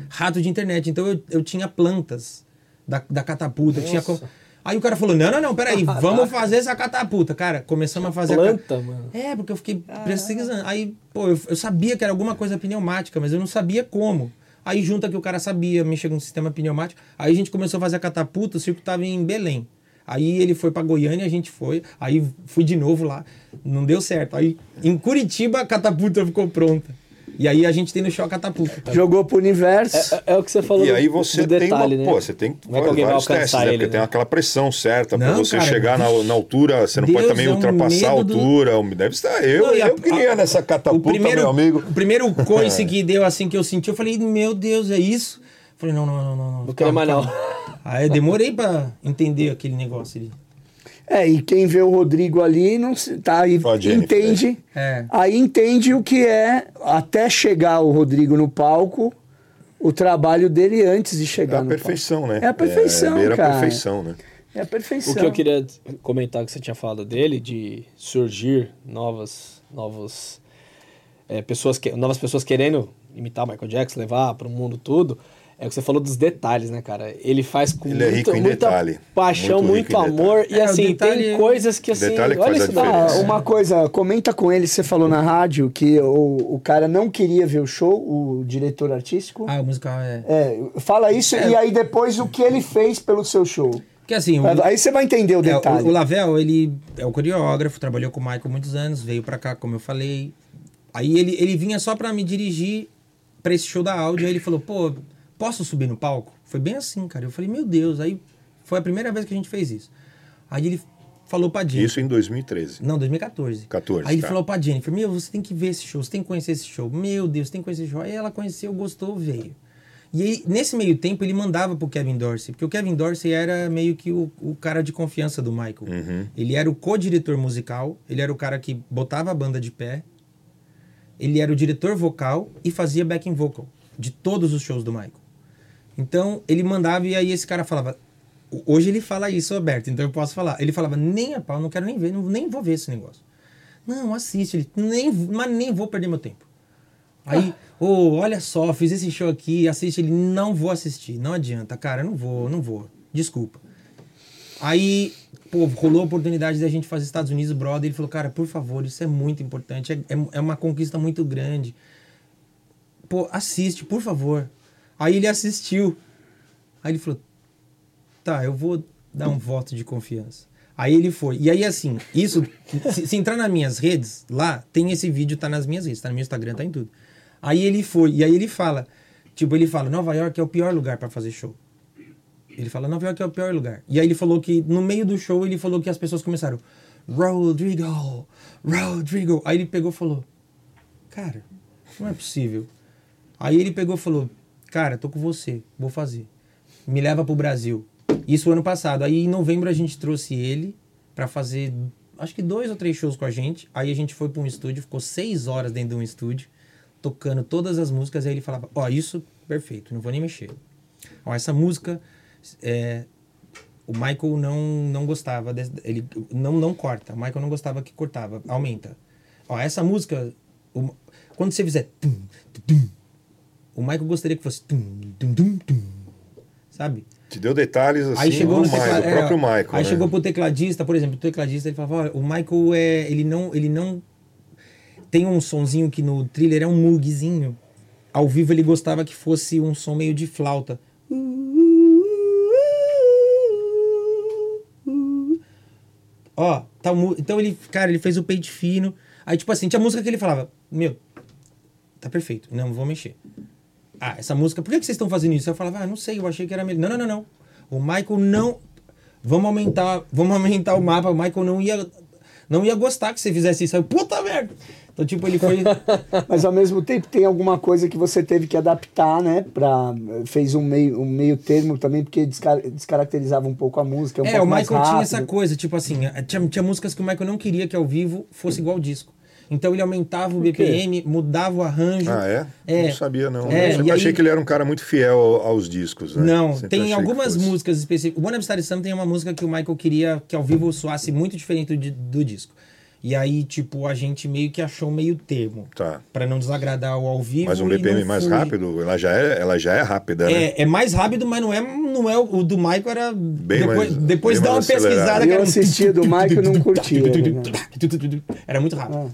[0.08, 0.88] rato de internet.
[0.90, 2.44] Então eu, eu tinha plantas
[2.86, 3.80] da, da catapulta.
[3.80, 4.20] Tinha co-
[4.64, 7.34] Aí o cara falou: não, não, não, peraí, vamos fazer essa catapulta.
[7.34, 9.10] Cara, começamos a fazer a Planta, ca- mano.
[9.12, 10.62] É, porque eu fiquei pesquisando.
[10.66, 14.32] Aí, pô, eu, eu sabia que era alguma coisa pneumática, mas eu não sabia como.
[14.64, 16.98] Aí junta que o cara sabia mexer com um sistema pneumático.
[17.18, 19.66] Aí a gente começou a fazer a catapulta, o circo tava em Belém.
[20.06, 21.82] Aí ele foi pra Goiânia, a gente foi.
[22.00, 23.24] Aí fui de novo lá.
[23.64, 24.34] Não deu certo.
[24.36, 26.94] Aí em Curitiba a catapulta ficou pronta.
[27.38, 28.92] E aí a gente tem no show a catapulta.
[28.92, 30.14] Jogou pro universo.
[30.14, 32.10] É, é o que você falou E do- aí você do tem detalhe, uma, né?
[32.10, 33.72] pô, você tem Como é que alguém vai vários testes, alcançar né?
[33.74, 34.04] ele, Porque tem né?
[34.04, 37.28] aquela pressão certa pra Não, você cara, chegar na, na altura, você não pode Deus,
[37.30, 38.94] também é um ultrapassar a medo do- altura.
[38.94, 41.78] Deve estar eu, Não, a- eu queria a- nessa catapulta, o primeiro, meu amigo.
[41.78, 45.40] O primeiro coice que deu assim que eu senti, eu falei, meu Deus, é isso?
[45.76, 46.50] Falei, não, não, não, não.
[46.52, 47.28] Não, Não quero mais não.
[47.84, 50.30] Aí eu demorei pra entender aquele negócio ali.
[51.06, 54.58] É, e quem vê o Rodrigo ali não se- tá Jennifer, entende.
[54.74, 55.04] É.
[55.10, 59.12] Aí entende o que é até chegar o Rodrigo no palco,
[59.78, 62.40] o trabalho dele antes de É chegar a no perfeição, né?
[62.42, 63.56] É a perfeição, é, beira cara.
[63.56, 64.10] a perfeição, né?
[64.14, 64.24] palco.
[64.54, 65.12] É a perfeição.
[65.12, 65.66] O que eu queria
[66.00, 70.40] comentar que você tinha falado dele, de surgir novas, novos,
[71.28, 75.18] é, pessoas que, novas pessoas querendo imitar Michael Jackson, levar para o mundo tudo,
[75.64, 77.14] é o que você falou dos detalhes, né, cara?
[77.20, 78.98] Ele faz com Ele é muito- rico em muita detalhe.
[79.14, 80.46] paixão, Muito muito, amor.
[80.50, 82.10] E É, o assim, detalhe- tem coisas que assim.
[82.10, 82.98] Detalhe que olha faz a esse diferença.
[83.04, 83.18] detalhe.
[83.20, 87.08] Ah, uma coisa, comenta com ele, você falou na rádio que o, o cara não
[87.08, 89.46] queria ver o show, o diretor artístico.
[89.48, 90.22] Ah, o musical é.
[90.28, 93.80] É, fala isso e aí depois o que ele fez pelo seu show.
[94.00, 95.82] Porque assim, o, Aí você vai entender o é, detalhe.
[95.84, 99.38] o, o Lavel, ele é o coreógrafo, trabalhou com o Michael muitos anos, veio pra
[99.38, 100.30] cá, como eu falei.
[100.92, 102.86] Aí ele, ele vinha só pra me dirigir
[103.42, 104.92] pra esse show da áudio, aí ele falou, pô,
[105.38, 106.32] posso subir no palco?
[106.44, 107.24] Foi bem assim, cara.
[107.24, 108.20] Eu falei, meu Deus, aí
[108.62, 109.90] foi a primeira vez que a gente fez isso.
[110.50, 110.80] Aí ele
[111.26, 111.84] falou pra Jennifer.
[111.84, 112.82] Isso em 2013.
[112.82, 113.66] Não, 2014.
[113.66, 114.28] 14, Aí ele tá.
[114.28, 116.66] falou pra Jennifer, meu, você tem que ver esse show, você tem que conhecer esse
[116.66, 116.90] show.
[116.90, 118.00] Meu Deus, você tem que conhecer esse show.
[118.00, 119.54] Aí ela conheceu, gostou, veio.
[120.12, 123.68] E aí, nesse meio tempo, ele mandava pro Kevin Dorsey, porque o Kevin Dorsey era
[123.68, 125.88] meio que o, o cara de confiança do Michael.
[125.88, 126.28] Uhum.
[126.36, 130.04] Ele era o co-diretor musical, ele era o cara que botava a banda de pé,
[131.18, 135.23] ele era o diretor vocal e fazia backing vocal de todos os shows do Michael.
[135.96, 137.96] Então, ele mandava e aí esse cara falava.
[138.66, 140.60] Hoje ele fala isso aberto, então eu posso falar.
[140.60, 143.22] Ele falava, nem a pau, não quero nem ver, não, nem vou ver esse negócio.
[143.86, 146.46] Não, assiste, ele, nem, mas nem vou perder meu tempo.
[147.26, 151.76] Aí, ô, olha só, fiz esse show aqui, assiste ele, não vou assistir, não adianta,
[151.76, 153.60] cara, não vou, não vou, desculpa.
[154.60, 155.12] Aí,
[155.50, 158.84] pô, rolou a oportunidade da gente fazer Estados Unidos Brother, ele falou, cara, por favor,
[158.84, 161.74] isso é muito importante, é, é, é uma conquista muito grande.
[163.08, 164.48] Pô, assiste, por favor.
[164.98, 165.96] Aí ele assistiu.
[166.82, 167.20] Aí ele falou,
[168.22, 170.46] tá, eu vou dar um voto de confiança.
[170.76, 171.36] Aí ele foi.
[171.38, 172.44] E aí, assim, isso,
[172.92, 176.08] se, se entrar nas minhas redes, lá, tem esse vídeo, tá nas minhas redes, tá
[176.08, 176.90] no meu Instagram, tá em tudo.
[177.40, 178.86] Aí ele foi, e aí ele fala,
[179.34, 181.54] tipo, ele fala, Nova York é o pior lugar pra fazer show.
[182.48, 183.82] Ele fala, Nova York é o pior lugar.
[183.88, 186.58] E aí ele falou que, no meio do show, ele falou que as pessoas começaram,
[187.08, 188.26] Rodrigo,
[188.64, 189.42] Rodrigo.
[189.44, 190.24] Aí ele pegou e falou,
[191.10, 191.44] cara,
[192.00, 192.66] não é possível.
[193.38, 194.30] Aí ele pegou e falou,
[194.74, 196.26] cara, tô com você, vou fazer.
[196.84, 197.86] Me leva pro Brasil.
[198.26, 199.04] Isso ano passado.
[199.04, 200.76] Aí em novembro a gente trouxe ele
[201.14, 201.72] pra fazer,
[202.18, 203.68] acho que dois ou três shows com a gente.
[203.72, 206.48] Aí a gente foi pra um estúdio, ficou seis horas dentro de um estúdio,
[207.00, 208.26] tocando todas as músicas.
[208.26, 210.50] Aí ele falava, ó, isso, perfeito, não vou nem mexer.
[211.24, 212.00] Ó, essa música,
[212.60, 213.04] é,
[213.86, 214.58] o Michael não,
[214.90, 217.12] não gostava, desse- ele não, não corta.
[217.12, 218.96] O Michael não gostava que cortava, aumenta.
[219.48, 220.34] Ó, essa música,
[220.74, 220.90] o-
[221.36, 222.20] quando você fizer tum,
[222.66, 222.88] tum,
[223.74, 224.80] o Michael gostaria que fosse tum,
[225.18, 225.82] tum, tum, tum,
[226.70, 227.04] sabe?
[227.28, 229.68] Te deu detalhes assim Aí chegou no tecla- é, próprio Michael.
[229.72, 229.88] Aí né?
[229.88, 233.54] chegou pro tecladista, por exemplo, o tecladista ele falava, "Ó, o Michael é, ele não,
[233.54, 234.00] ele não
[235.10, 237.56] tem um sonzinho que no thriller é um mugzinho.
[238.12, 240.78] Ao vivo ele gostava que fosse um som meio de flauta.
[246.36, 248.94] Ó, tá, então ele, cara, ele fez o peito fino.
[249.24, 250.96] Aí tipo assim, tinha música que ele falava, meu,
[252.00, 253.16] tá perfeito, não vou mexer.
[254.06, 255.48] Ah, essa música, por que, que vocês estão fazendo isso?
[255.48, 256.90] Eu falava, ah, não sei, eu achei que era melhor.
[256.90, 257.26] Não, não, não, não.
[257.70, 258.58] O Michael não.
[259.22, 261.08] Vamos aumentar, vamos aumentar o mapa.
[261.08, 261.86] O Michael não ia,
[262.46, 263.74] não ia gostar que você fizesse isso.
[263.74, 264.52] Aí, puta merda!
[264.92, 265.60] Então, tipo, ele foi.
[266.28, 269.46] Mas ao mesmo tempo tem alguma coisa que você teve que adaptar, né?
[269.54, 269.94] Pra,
[270.26, 274.20] fez um meio, um meio termo também, porque descar- descaracterizava um pouco a música.
[274.20, 277.26] Um é, o Michael tinha essa coisa, tipo assim, tinha, tinha músicas que o Michael
[277.26, 279.13] não queria que ao vivo fosse igual ao disco.
[279.50, 280.40] Então ele aumentava o?
[280.40, 282.10] BPM, mudava o arranjo.
[282.10, 282.46] Ah, é?
[282.66, 282.82] É.
[282.84, 283.50] Não sabia, não.
[283.50, 285.68] É, eu sempre e aí- achei que ele era um cara muito fiel ao- aos
[285.68, 286.22] discos, né?
[286.24, 288.22] Não, Sempre tem achei algumas músicas específicas.
[288.22, 291.12] O One Star Sun tem uma música que o Michael queria que ao vivo soasse
[291.12, 292.54] muito diferente do, do disco.
[293.06, 295.68] E aí, tipo, a gente meio que achou meio termo.
[295.76, 296.00] Tá.
[296.10, 297.50] Pra não desagradar o ao vivo.
[297.50, 298.34] Mas um BPM mais fugir.
[298.34, 300.32] rápido, ela já é, ela já é rápida, né?
[300.32, 303.12] É, é mais rápido, mas não é, não é o, do Michael era.
[303.12, 304.88] depois mais- depois bem dá uma acelerado.
[304.94, 307.02] pesquisada que Eu era um- assistia do Michael e não curtia.
[307.04, 308.22] né?
[308.46, 309.12] Era muito rápido.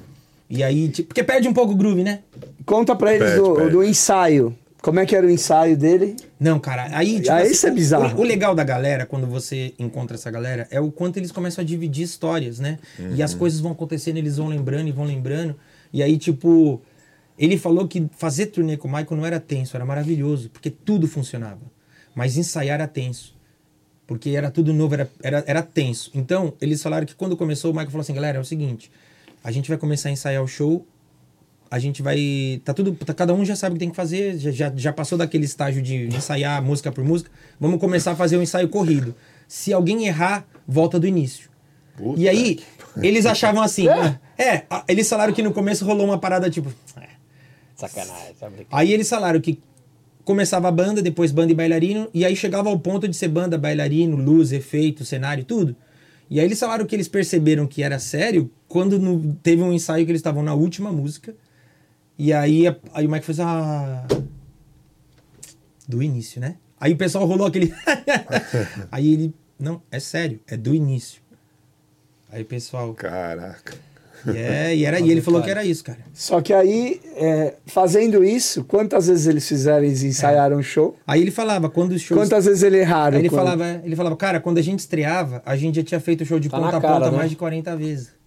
[0.51, 2.20] E aí, tipo, porque perde um pouco o groove, né?
[2.66, 3.70] Conta pra eles Pede, do, pede.
[3.70, 4.59] do ensaio.
[4.82, 6.16] Como é que era o ensaio dele?
[6.40, 8.18] Não, cara, aí, tipo, Ah, assim, isso é o- bizarro.
[8.18, 11.62] O, o legal da galera, quando você encontra essa galera, é o quanto eles começam
[11.62, 12.78] a dividir histórias, né?
[12.98, 13.24] E Uhum.
[13.24, 15.55] as coisas vão acontecendo, eles vão lembrando e vão lembrando.
[15.93, 16.81] E aí, tipo,
[17.39, 21.06] ele falou que fazer turnê com o Michael não era tenso, era maravilhoso, porque tudo
[21.06, 21.60] funcionava.
[22.14, 23.35] Mas ensaiar era tenso.
[24.06, 26.10] Porque era tudo novo, era, era, era tenso.
[26.14, 28.90] Então, eles falaram que quando começou, o Michael falou assim: galera, é o seguinte,
[29.43, 30.87] a gente vai começar a ensaiar o show
[31.71, 32.61] a gente vai.
[32.65, 32.93] Tá tudo.
[32.97, 35.45] tá- cada um já sabe o que tem que fazer, já, já, já passou daquele
[35.45, 37.31] estágio de ensaiar música por música.
[37.61, 39.15] Vamos começar a fazer um ensaio corrido.
[39.47, 41.49] Se alguém errar, volta do início.
[41.97, 42.59] Puta e aí,
[43.01, 43.87] eles achavam assim.
[44.37, 46.73] É, a- eles falaram que no começo rolou uma parada tipo.
[46.97, 47.07] é,
[47.77, 48.67] Sacanagem, sabe?
[48.73, 49.61] Aí eles falaram que
[50.25, 53.59] começava a banda, depois banda e bailarino, e aí chegava ao ponto de ser banda,
[53.59, 55.77] bailarino, luz, efeito, cenário, tudo.
[56.31, 60.05] E aí eles falaram que eles perceberam que era sério quando no- teve um ensaio
[60.07, 61.35] que eles estavam na última música.
[62.17, 64.07] E aí, a- aí o Mike fez ah,
[65.89, 66.57] do início, né?
[66.79, 67.75] Aí o pessoal rolou aquele
[68.91, 71.21] Aí ele, não, é sério, é do início.
[72.31, 73.75] Aí o pessoal, Caraca.
[74.35, 75.99] é, e era, e ele falou que era isso, cara.
[76.15, 80.97] Só que aí, é, fazendo isso, quantas vezes eles fizeram, eles ensaiaram o show?
[81.07, 83.17] Aí ele falava quando os shows Quantas vezes eles erraram?
[83.17, 86.01] Aí ele quando- falava, ele falava, cara, quando a gente estreava, a gente já tinha
[86.01, 87.17] feito o show de Tá ponta a ponta né?
[87.17, 88.20] mais de 40 vezes.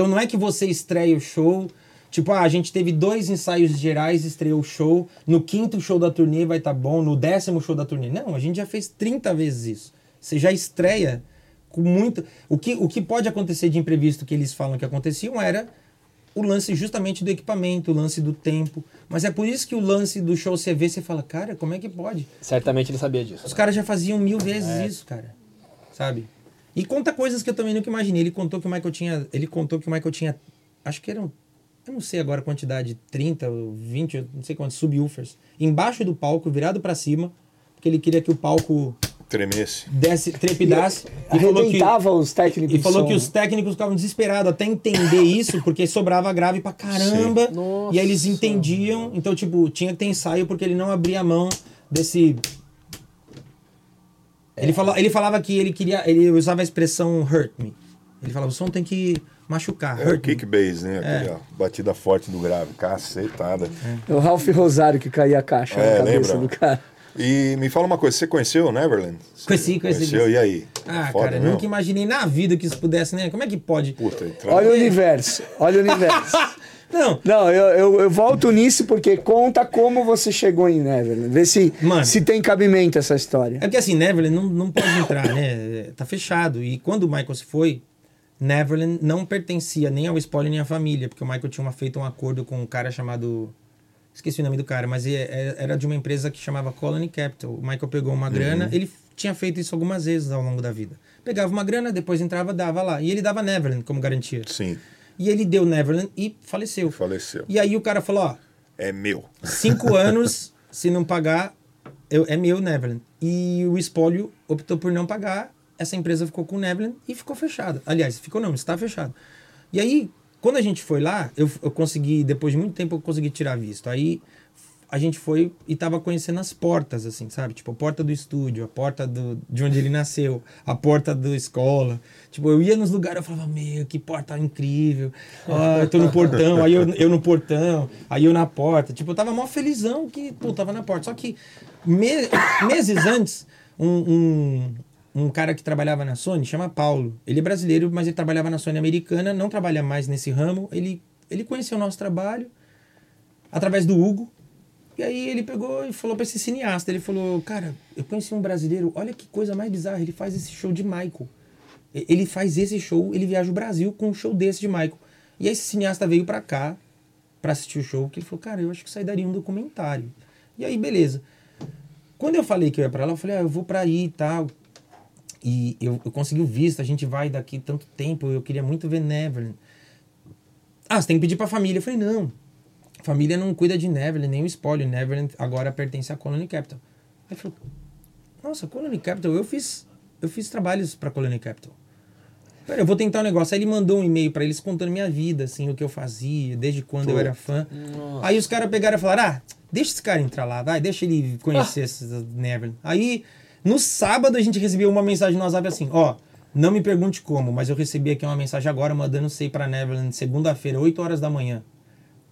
[0.00, 1.70] Então não é que você estreia o show,
[2.10, 6.10] tipo, ah, a gente teve dois ensaios gerais, estreou o show, no quinto show da
[6.10, 8.08] turnê vai estar bom, no décimo show da turnê.
[8.08, 9.92] Não, a gente já fez 30 vezes isso.
[10.18, 11.22] Você já estreia
[11.68, 12.24] com muito.
[12.48, 15.68] O que, o que pode acontecer de imprevisto que eles falam que aconteciam era
[16.34, 18.82] o lance justamente do equipamento, o lance do tempo.
[19.06, 21.74] Mas é por isso que o lance do show você vê, você fala, cara, como
[21.74, 22.26] é que pode?
[22.40, 23.46] Certamente ele sabia disso.
[23.46, 25.34] Os caras já faziam mil vezes isso, cara.
[25.92, 26.26] Sabe?
[26.74, 28.22] E conta coisas que eu também nunca imaginei.
[28.22, 29.26] Ele contou que o Michael tinha.
[29.32, 30.36] Ele contou que o Michael tinha.
[30.84, 31.30] Acho que eram.
[31.86, 35.36] Eu não sei agora a quantidade, 30 ou 20, eu não sei quantos subwoofers.
[35.58, 37.32] Embaixo do palco, virado pra cima.
[37.74, 38.94] Porque ele queria que o palco
[39.30, 39.88] Tremesse.
[39.88, 41.06] desse, trepidasse.
[41.32, 44.66] E falou que, os técnicos e falou de que som, os técnicos ficavam desesperados até
[44.66, 47.46] entender isso, porque sobrava grave pra caramba.
[47.46, 47.88] Sim.
[47.92, 48.36] E aí eles Nossa.
[48.36, 49.10] entendiam.
[49.14, 51.48] Então, tipo, tinha que ter ensaio porque ele não abria a mão
[51.90, 52.36] desse.
[54.62, 56.02] Ele, falou, ele falava que ele queria.
[56.08, 57.74] Ele usava a expressão hurt me.
[58.22, 59.16] Ele falava, o som tem que
[59.48, 59.98] machucar.
[60.00, 60.34] É o hurt me.
[60.34, 60.98] kick bass, né?
[60.98, 62.72] Aquele, ó, batida forte do grave.
[62.74, 63.68] Cacetada.
[64.08, 66.48] É o Ralph Rosário que caía a caixa É, na cabeça lembra?
[66.48, 66.80] do cara.
[67.18, 69.16] E me fala uma coisa, você conheceu o Neverland?
[69.44, 70.06] Conheci, conheci.
[70.10, 70.66] Conheceu, e aí?
[70.86, 71.52] Ah, Foda cara, mesmo?
[71.54, 73.28] nunca imaginei na vida que isso pudesse, né?
[73.30, 73.94] Como é que pode?
[73.94, 74.54] Puta, entra...
[74.54, 76.36] Olha o universo, olha o universo.
[76.92, 81.28] Não, Não, eu, eu, eu volto nisso porque conta como você chegou em Neverland.
[81.28, 82.04] Vê se, Mano.
[82.04, 83.56] se tem cabimento essa história.
[83.58, 85.84] É porque assim, Neverland não, não pode entrar, né?
[85.96, 86.62] Tá fechado.
[86.62, 87.82] E quando o Michael se foi,
[88.38, 91.98] Neverland não pertencia nem ao spoiler nem à família, porque o Michael tinha uma- feito
[91.98, 93.54] um acordo com um cara chamado.
[94.14, 97.08] Esqueci o nome do cara, mas é- é- era de uma empresa que chamava Colony
[97.08, 97.52] Capital.
[97.54, 100.72] O Michael pegou uma grana, ele f- tinha feito isso algumas vezes ao longo da
[100.72, 100.98] vida.
[101.24, 103.00] Pegava uma grana, depois entrava, dava lá.
[103.00, 104.42] E ele dava Neverland como garantia.
[104.46, 104.76] Sim,
[105.20, 106.90] E ele deu Neverland e faleceu.
[106.90, 107.44] faleceu.
[107.46, 108.36] E aí o cara falou: ó,
[108.78, 109.26] É meu.
[109.44, 111.54] cinco anos, se não pagar,
[112.08, 113.02] eu, é meu Neverland.
[113.20, 117.36] E o espólio optou por não pagar, essa empresa ficou com o Neverland e ficou
[117.36, 117.82] fechada.
[117.84, 119.14] Aliás, ficou não, está fechado.
[119.70, 120.10] E aí,
[120.40, 123.58] quando a gente foi lá, eu, eu consegui, depois de muito tempo, eu consegui tirar
[123.58, 123.90] visto.
[123.90, 124.22] Aí
[124.90, 127.54] a gente foi e tava conhecendo as portas, assim, sabe?
[127.54, 131.28] Tipo, a porta do estúdio, a porta do, de onde ele nasceu, a porta da
[131.36, 132.00] escola.
[132.30, 135.12] Tipo, eu ia nos lugares, eu falava, meu, que porta incrível.
[135.48, 138.92] Ah, eu tô no portão, aí eu, eu no portão, aí eu na porta.
[138.92, 141.04] Tipo, eu tava mó felizão que, pô, tava na porta.
[141.04, 141.36] Só que
[141.86, 142.28] me-
[142.66, 143.46] meses antes,
[143.78, 144.74] um, um,
[145.22, 147.16] um cara que trabalhava na Sony, chama Paulo.
[147.24, 150.68] Ele é brasileiro, mas ele trabalhava na Sony americana, não trabalha mais nesse ramo.
[150.72, 151.00] Ele,
[151.30, 152.50] ele conheceu o nosso trabalho
[153.52, 154.30] através do Hugo.
[155.00, 158.40] E aí ele pegou e falou pra esse cineasta, ele falou, cara, eu conheci um
[158.42, 161.26] brasileiro, olha que coisa mais bizarra, ele faz esse show de Michael.
[161.94, 164.98] Ele faz esse show, ele viaja o Brasil com um show desse de Michael.
[165.38, 166.76] E aí esse cineasta veio pra cá
[167.40, 170.12] pra assistir o show, que ele falou, cara, eu acho que daria um documentário.
[170.58, 171.22] E aí, beleza.
[172.18, 174.04] Quando eu falei que eu ia pra lá, eu falei, ah, eu vou pra aí
[174.04, 174.48] e tal.
[175.42, 178.86] E eu, eu consegui o visto, a gente vai daqui tanto tempo, eu queria muito
[178.86, 179.56] ver Neverland.
[180.86, 181.78] Ah, você tem que pedir pra família.
[181.78, 182.30] Eu falei, não.
[183.02, 184.88] Família não cuida de Neverland, nem o spoiler.
[184.88, 186.78] Neverland agora pertence à Colony Capital.
[187.30, 187.56] Aí falou,
[188.42, 189.86] nossa, Colony Capital, eu fiz,
[190.20, 191.72] eu fiz trabalhos pra Colony Capital.
[192.66, 193.54] Pera, eu vou tentar um negócio.
[193.54, 196.56] Aí ele mandou um e-mail pra eles contando minha vida, assim, o que eu fazia,
[196.56, 197.66] desde quando eu era fã.
[198.22, 201.38] Aí os caras pegaram e falaram, ah, deixa esse cara entrar lá, vai, deixa ele
[201.42, 202.78] conhecer esses Neverland.
[202.82, 203.24] Aí,
[203.64, 206.16] no sábado, a gente recebeu uma mensagem no WhatsApp assim, ó,
[206.54, 210.14] não me pergunte como, mas eu recebi aqui uma mensagem agora mandando sei pra Neverland
[210.14, 211.62] segunda-feira, 8 horas da manhã.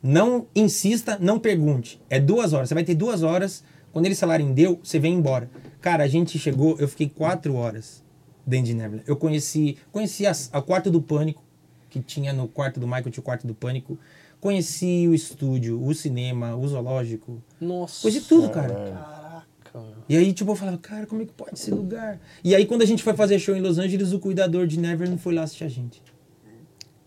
[0.03, 2.01] Não insista, não pergunte.
[2.09, 2.69] É duas horas.
[2.69, 3.65] Você vai ter duas horas.
[3.93, 5.51] Quando eles falarem deu, você vem embora.
[5.81, 8.05] Cara, a gente chegou, eu fiquei quatro horas
[8.47, 9.05] dentro de Neverland.
[9.09, 11.43] Eu conheci, conheci as- a quarto do pânico,
[11.91, 13.99] que tinha no quarto do Michael, tinha o quarto do pânico.
[14.41, 17.43] Conheci o estúdio, o cinema, o zoológico.
[17.61, 18.03] Nossa.
[18.03, 18.73] Conheci tudo, cara.
[18.75, 19.19] Caraca.
[20.09, 22.21] E aí, tipo, eu falava, cara, como é que pode esse lugar?
[22.45, 25.21] E aí, quando a gente foi fazer show em Los Angeles, o cuidador de Neverland
[25.21, 26.03] foi lá assistir a gente.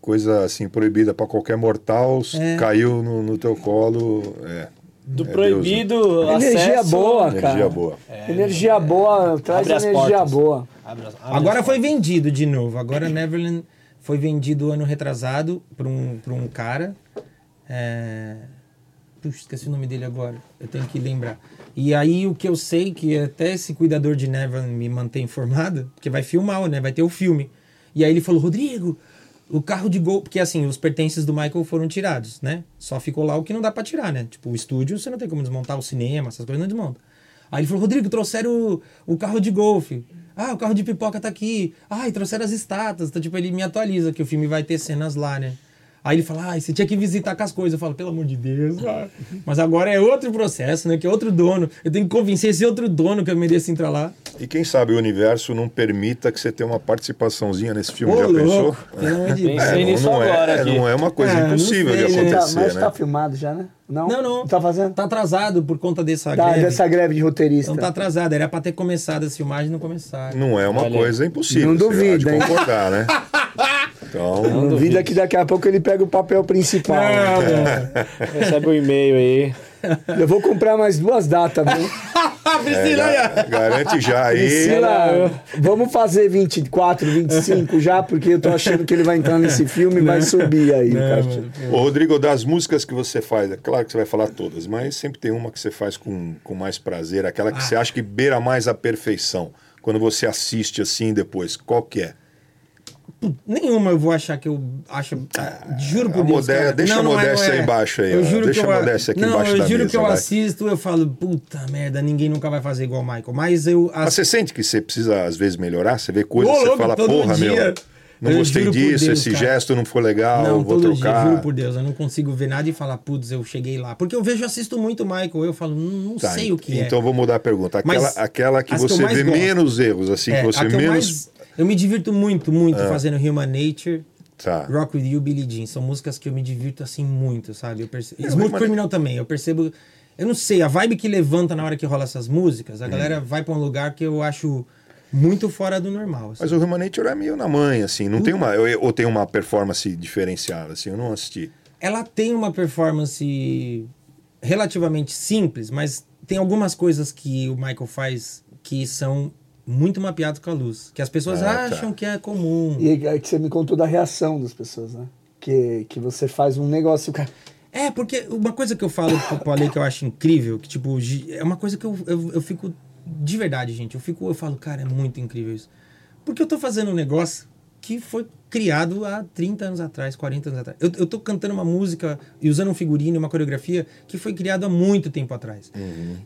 [0.02, 2.56] Coisa assim proibida pra qualquer mortal, É.
[2.56, 4.36] caiu no, no teu colo.
[4.44, 4.68] É.
[5.06, 7.68] Do É proibido Energia acesso- boa, Energia cara.
[7.70, 7.98] boa.
[8.28, 10.68] energia boa, traz Abre energia boa.
[10.84, 12.78] Abre as- abre Agora as foi vendido de novo.
[12.78, 13.64] Agora Neverland
[14.00, 16.96] foi vendido ano retrasado para um, pra um cara.
[17.68, 18.36] É...
[19.20, 20.34] Puxa, esqueci o nome dele agora.
[20.60, 21.38] Eu tenho que lembrar.
[21.76, 25.90] E aí o que eu sei que até esse cuidador de Neverland me mantém informado,
[25.94, 26.80] porque vai filmar, né?
[26.80, 27.48] Vai ter o filme.
[27.94, 28.98] E aí ele falou, Rodrigo,
[29.52, 30.22] o carro de gol.
[30.22, 32.64] Porque assim, os pertences do Michael foram tirados, né?
[32.78, 34.26] Só ficou lá o que não dá pra tirar, né?
[34.28, 36.98] Tipo, o estúdio você não tem como desmontar o cinema, essas coisas não desmonta.
[37.50, 40.02] Aí ele falou, Rodrigo, trouxeram o, o carro de golfe.
[40.34, 41.74] Ah, o carro de pipoca tá aqui.
[41.90, 43.10] Ah, trouxeram as estátuas.
[43.10, 45.52] Então, tipo, ele me atualiza que o filme vai ter cenas lá, né?
[46.04, 47.74] Aí ele fala, ah, você tinha que visitar com as coisas.
[47.74, 48.84] Eu falo, pelo amor de Deus.
[48.84, 49.06] ah."
[49.46, 50.96] Mas agora é outro processo, né?
[50.98, 51.70] Que é outro dono.
[51.84, 54.12] Eu tenho que convencer esse outro dono que eu mereço entrar lá.
[54.40, 58.16] E quem sabe o universo não permita que você tenha uma participaçãozinha nesse filme, Ô,
[58.18, 58.62] já pensou?
[58.62, 59.62] louco, pelo amor de Deus.
[59.62, 60.76] Pensei nisso não, agora é, aqui.
[60.76, 62.30] não é uma coisa É, não impossível sei, de né?
[62.30, 62.80] Tá, acontecer, mas né?
[62.80, 63.66] tá filmado já, né?
[63.88, 64.08] Não?
[64.08, 64.46] Não, não.
[64.46, 64.94] Tá fazendo?
[64.94, 66.60] Tá atrasado por conta dessa Tá, greve.
[66.64, 67.70] dessa greve de roteirista.
[67.70, 68.32] Então tá atrasado.
[68.32, 70.36] Era pra ter começado as filmagens e não começaram.
[70.38, 71.74] Não é uma Olha coisa impossível.
[71.74, 72.40] Não de hein?
[72.40, 73.06] concordar, né?
[74.14, 77.00] Então, Não duvida que daqui a pouco ele pega o papel principal.
[78.38, 79.54] Recebe o e-mail aí.
[80.20, 81.88] Eu vou comprar mais duas datas, viu?
[82.62, 84.38] Priscila, é, ga- garante já aí.
[84.38, 89.66] Priscila, vamos fazer 24, 25 já, porque eu tô achando que ele vai entrar nesse
[89.66, 90.92] filme e vai subir aí.
[90.92, 91.24] cara.
[91.72, 94.94] Ô, Rodrigo, das músicas que você faz, é claro que você vai falar todas, mas
[94.96, 97.62] sempre tem uma que você faz com, com mais prazer, aquela que Ah.
[97.62, 99.50] você acha que beira mais a perfeição.
[99.80, 102.12] Quando você assiste assim depois, qual que é?
[103.46, 105.16] Nenhuma eu vou achar que eu acho.
[105.78, 106.28] juro por a Deus.
[106.36, 106.72] modé- cara.
[106.72, 107.56] deixa Não, a é, modéstia não é.
[107.58, 109.88] aí embaixo aí, Eu juro Deixa que eu, a modéstia aqui não, embaixo eu juro
[109.88, 110.12] que eu vai.
[110.12, 113.32] assisto eu falo, puta merda, ninguém nunca vai fazer igual o Michael.
[113.32, 113.90] Mas eu.
[113.94, 115.98] Mas ass- você sente que você precisa, às vezes, melhorar?
[115.98, 117.52] Você vê coisas você fala, porra, dia.
[117.54, 117.74] meu,
[118.20, 119.46] não Eu gostei disso, Deus, esse cara.
[119.46, 121.22] gesto não foi legal, não, vou trocar.
[121.24, 123.96] dia, juro por Deus, eu não consigo ver nada e falar, putz, eu cheguei lá.
[123.96, 126.78] Porque eu vejo, assisto muito o Michael, eu falo, não, não Tá, sei o que
[126.78, 126.82] é.
[126.86, 127.78] Então vou mudar a pergunta.
[127.80, 131.30] Aquela, Mas aquela que você vê menos erros, assim, É, que você que eu, menos.
[131.56, 132.88] Eu me divirto muito, muito Ah.
[132.88, 134.04] fazendo Human Nature.
[134.42, 134.64] Tá.
[134.66, 135.66] Rock With You, Billie Jean.
[135.66, 137.82] São músicas que eu me divirto assim muito, sabe?
[137.82, 138.22] Eu percebo...
[138.24, 139.16] É, Smooth Criminal também.
[139.16, 139.72] Eu percebo...
[140.18, 143.18] Eu não sei, a vibe que levanta na hora que rola essas músicas, a galera
[143.20, 144.64] vai pra um lugar que eu acho
[145.12, 146.32] muito fora do normal.
[146.32, 146.42] assim.
[146.42, 148.52] Mas o Human Nature é meio na mãe, assim, não tem uma.
[148.80, 151.50] Ou tem uma performance diferenciada, assim, eu não assisti.
[151.80, 153.86] Ela tem uma performance
[154.42, 159.32] relativamente simples, mas tem algumas coisas que o Michael faz que são
[159.66, 160.90] muito mapeadas com a luz.
[160.94, 161.74] Que as pessoas Ah, tá.
[161.76, 162.76] acham que é comum.
[162.80, 165.06] E é que você me contou da reação das pessoas, né?
[165.40, 167.28] Que, que você faz um negócio, o cara.
[167.72, 170.98] É, porque uma coisa que eu falo pro Ale que eu acho incrível, que tipo,
[171.30, 172.72] é uma coisa que eu, eu, eu fico.
[173.06, 173.94] De verdade, gente.
[173.94, 175.68] Eu fico, eu falo, cara, é muito incrível isso.
[176.24, 177.48] Porque eu tô fazendo um negócio
[177.80, 180.78] que foi criado há 30 anos atrás, 40 anos atrás.
[180.80, 184.64] Eu, eu tô cantando uma música e usando um figurino, uma coreografia que foi criado
[184.64, 185.72] há muito tempo atrás.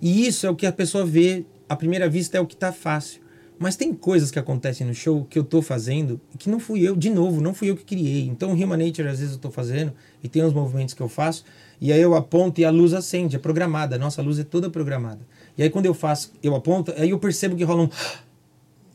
[0.02, 2.72] E isso é o que a pessoa vê, à primeira vista, é o que tá
[2.72, 3.22] fácil.
[3.58, 6.94] Mas tem coisas que acontecem no show que eu tô fazendo que não fui eu,
[6.94, 8.26] de novo, não fui eu que criei.
[8.26, 9.92] Então, Human Nature, às vezes eu tô fazendo
[10.22, 11.44] e tem uns movimentos que eu faço,
[11.80, 13.96] e aí eu aponto e a luz acende, é programada.
[13.96, 15.20] A nossa luz é toda programada.
[15.56, 17.88] E aí quando eu faço, eu aponto, aí eu percebo que rola um.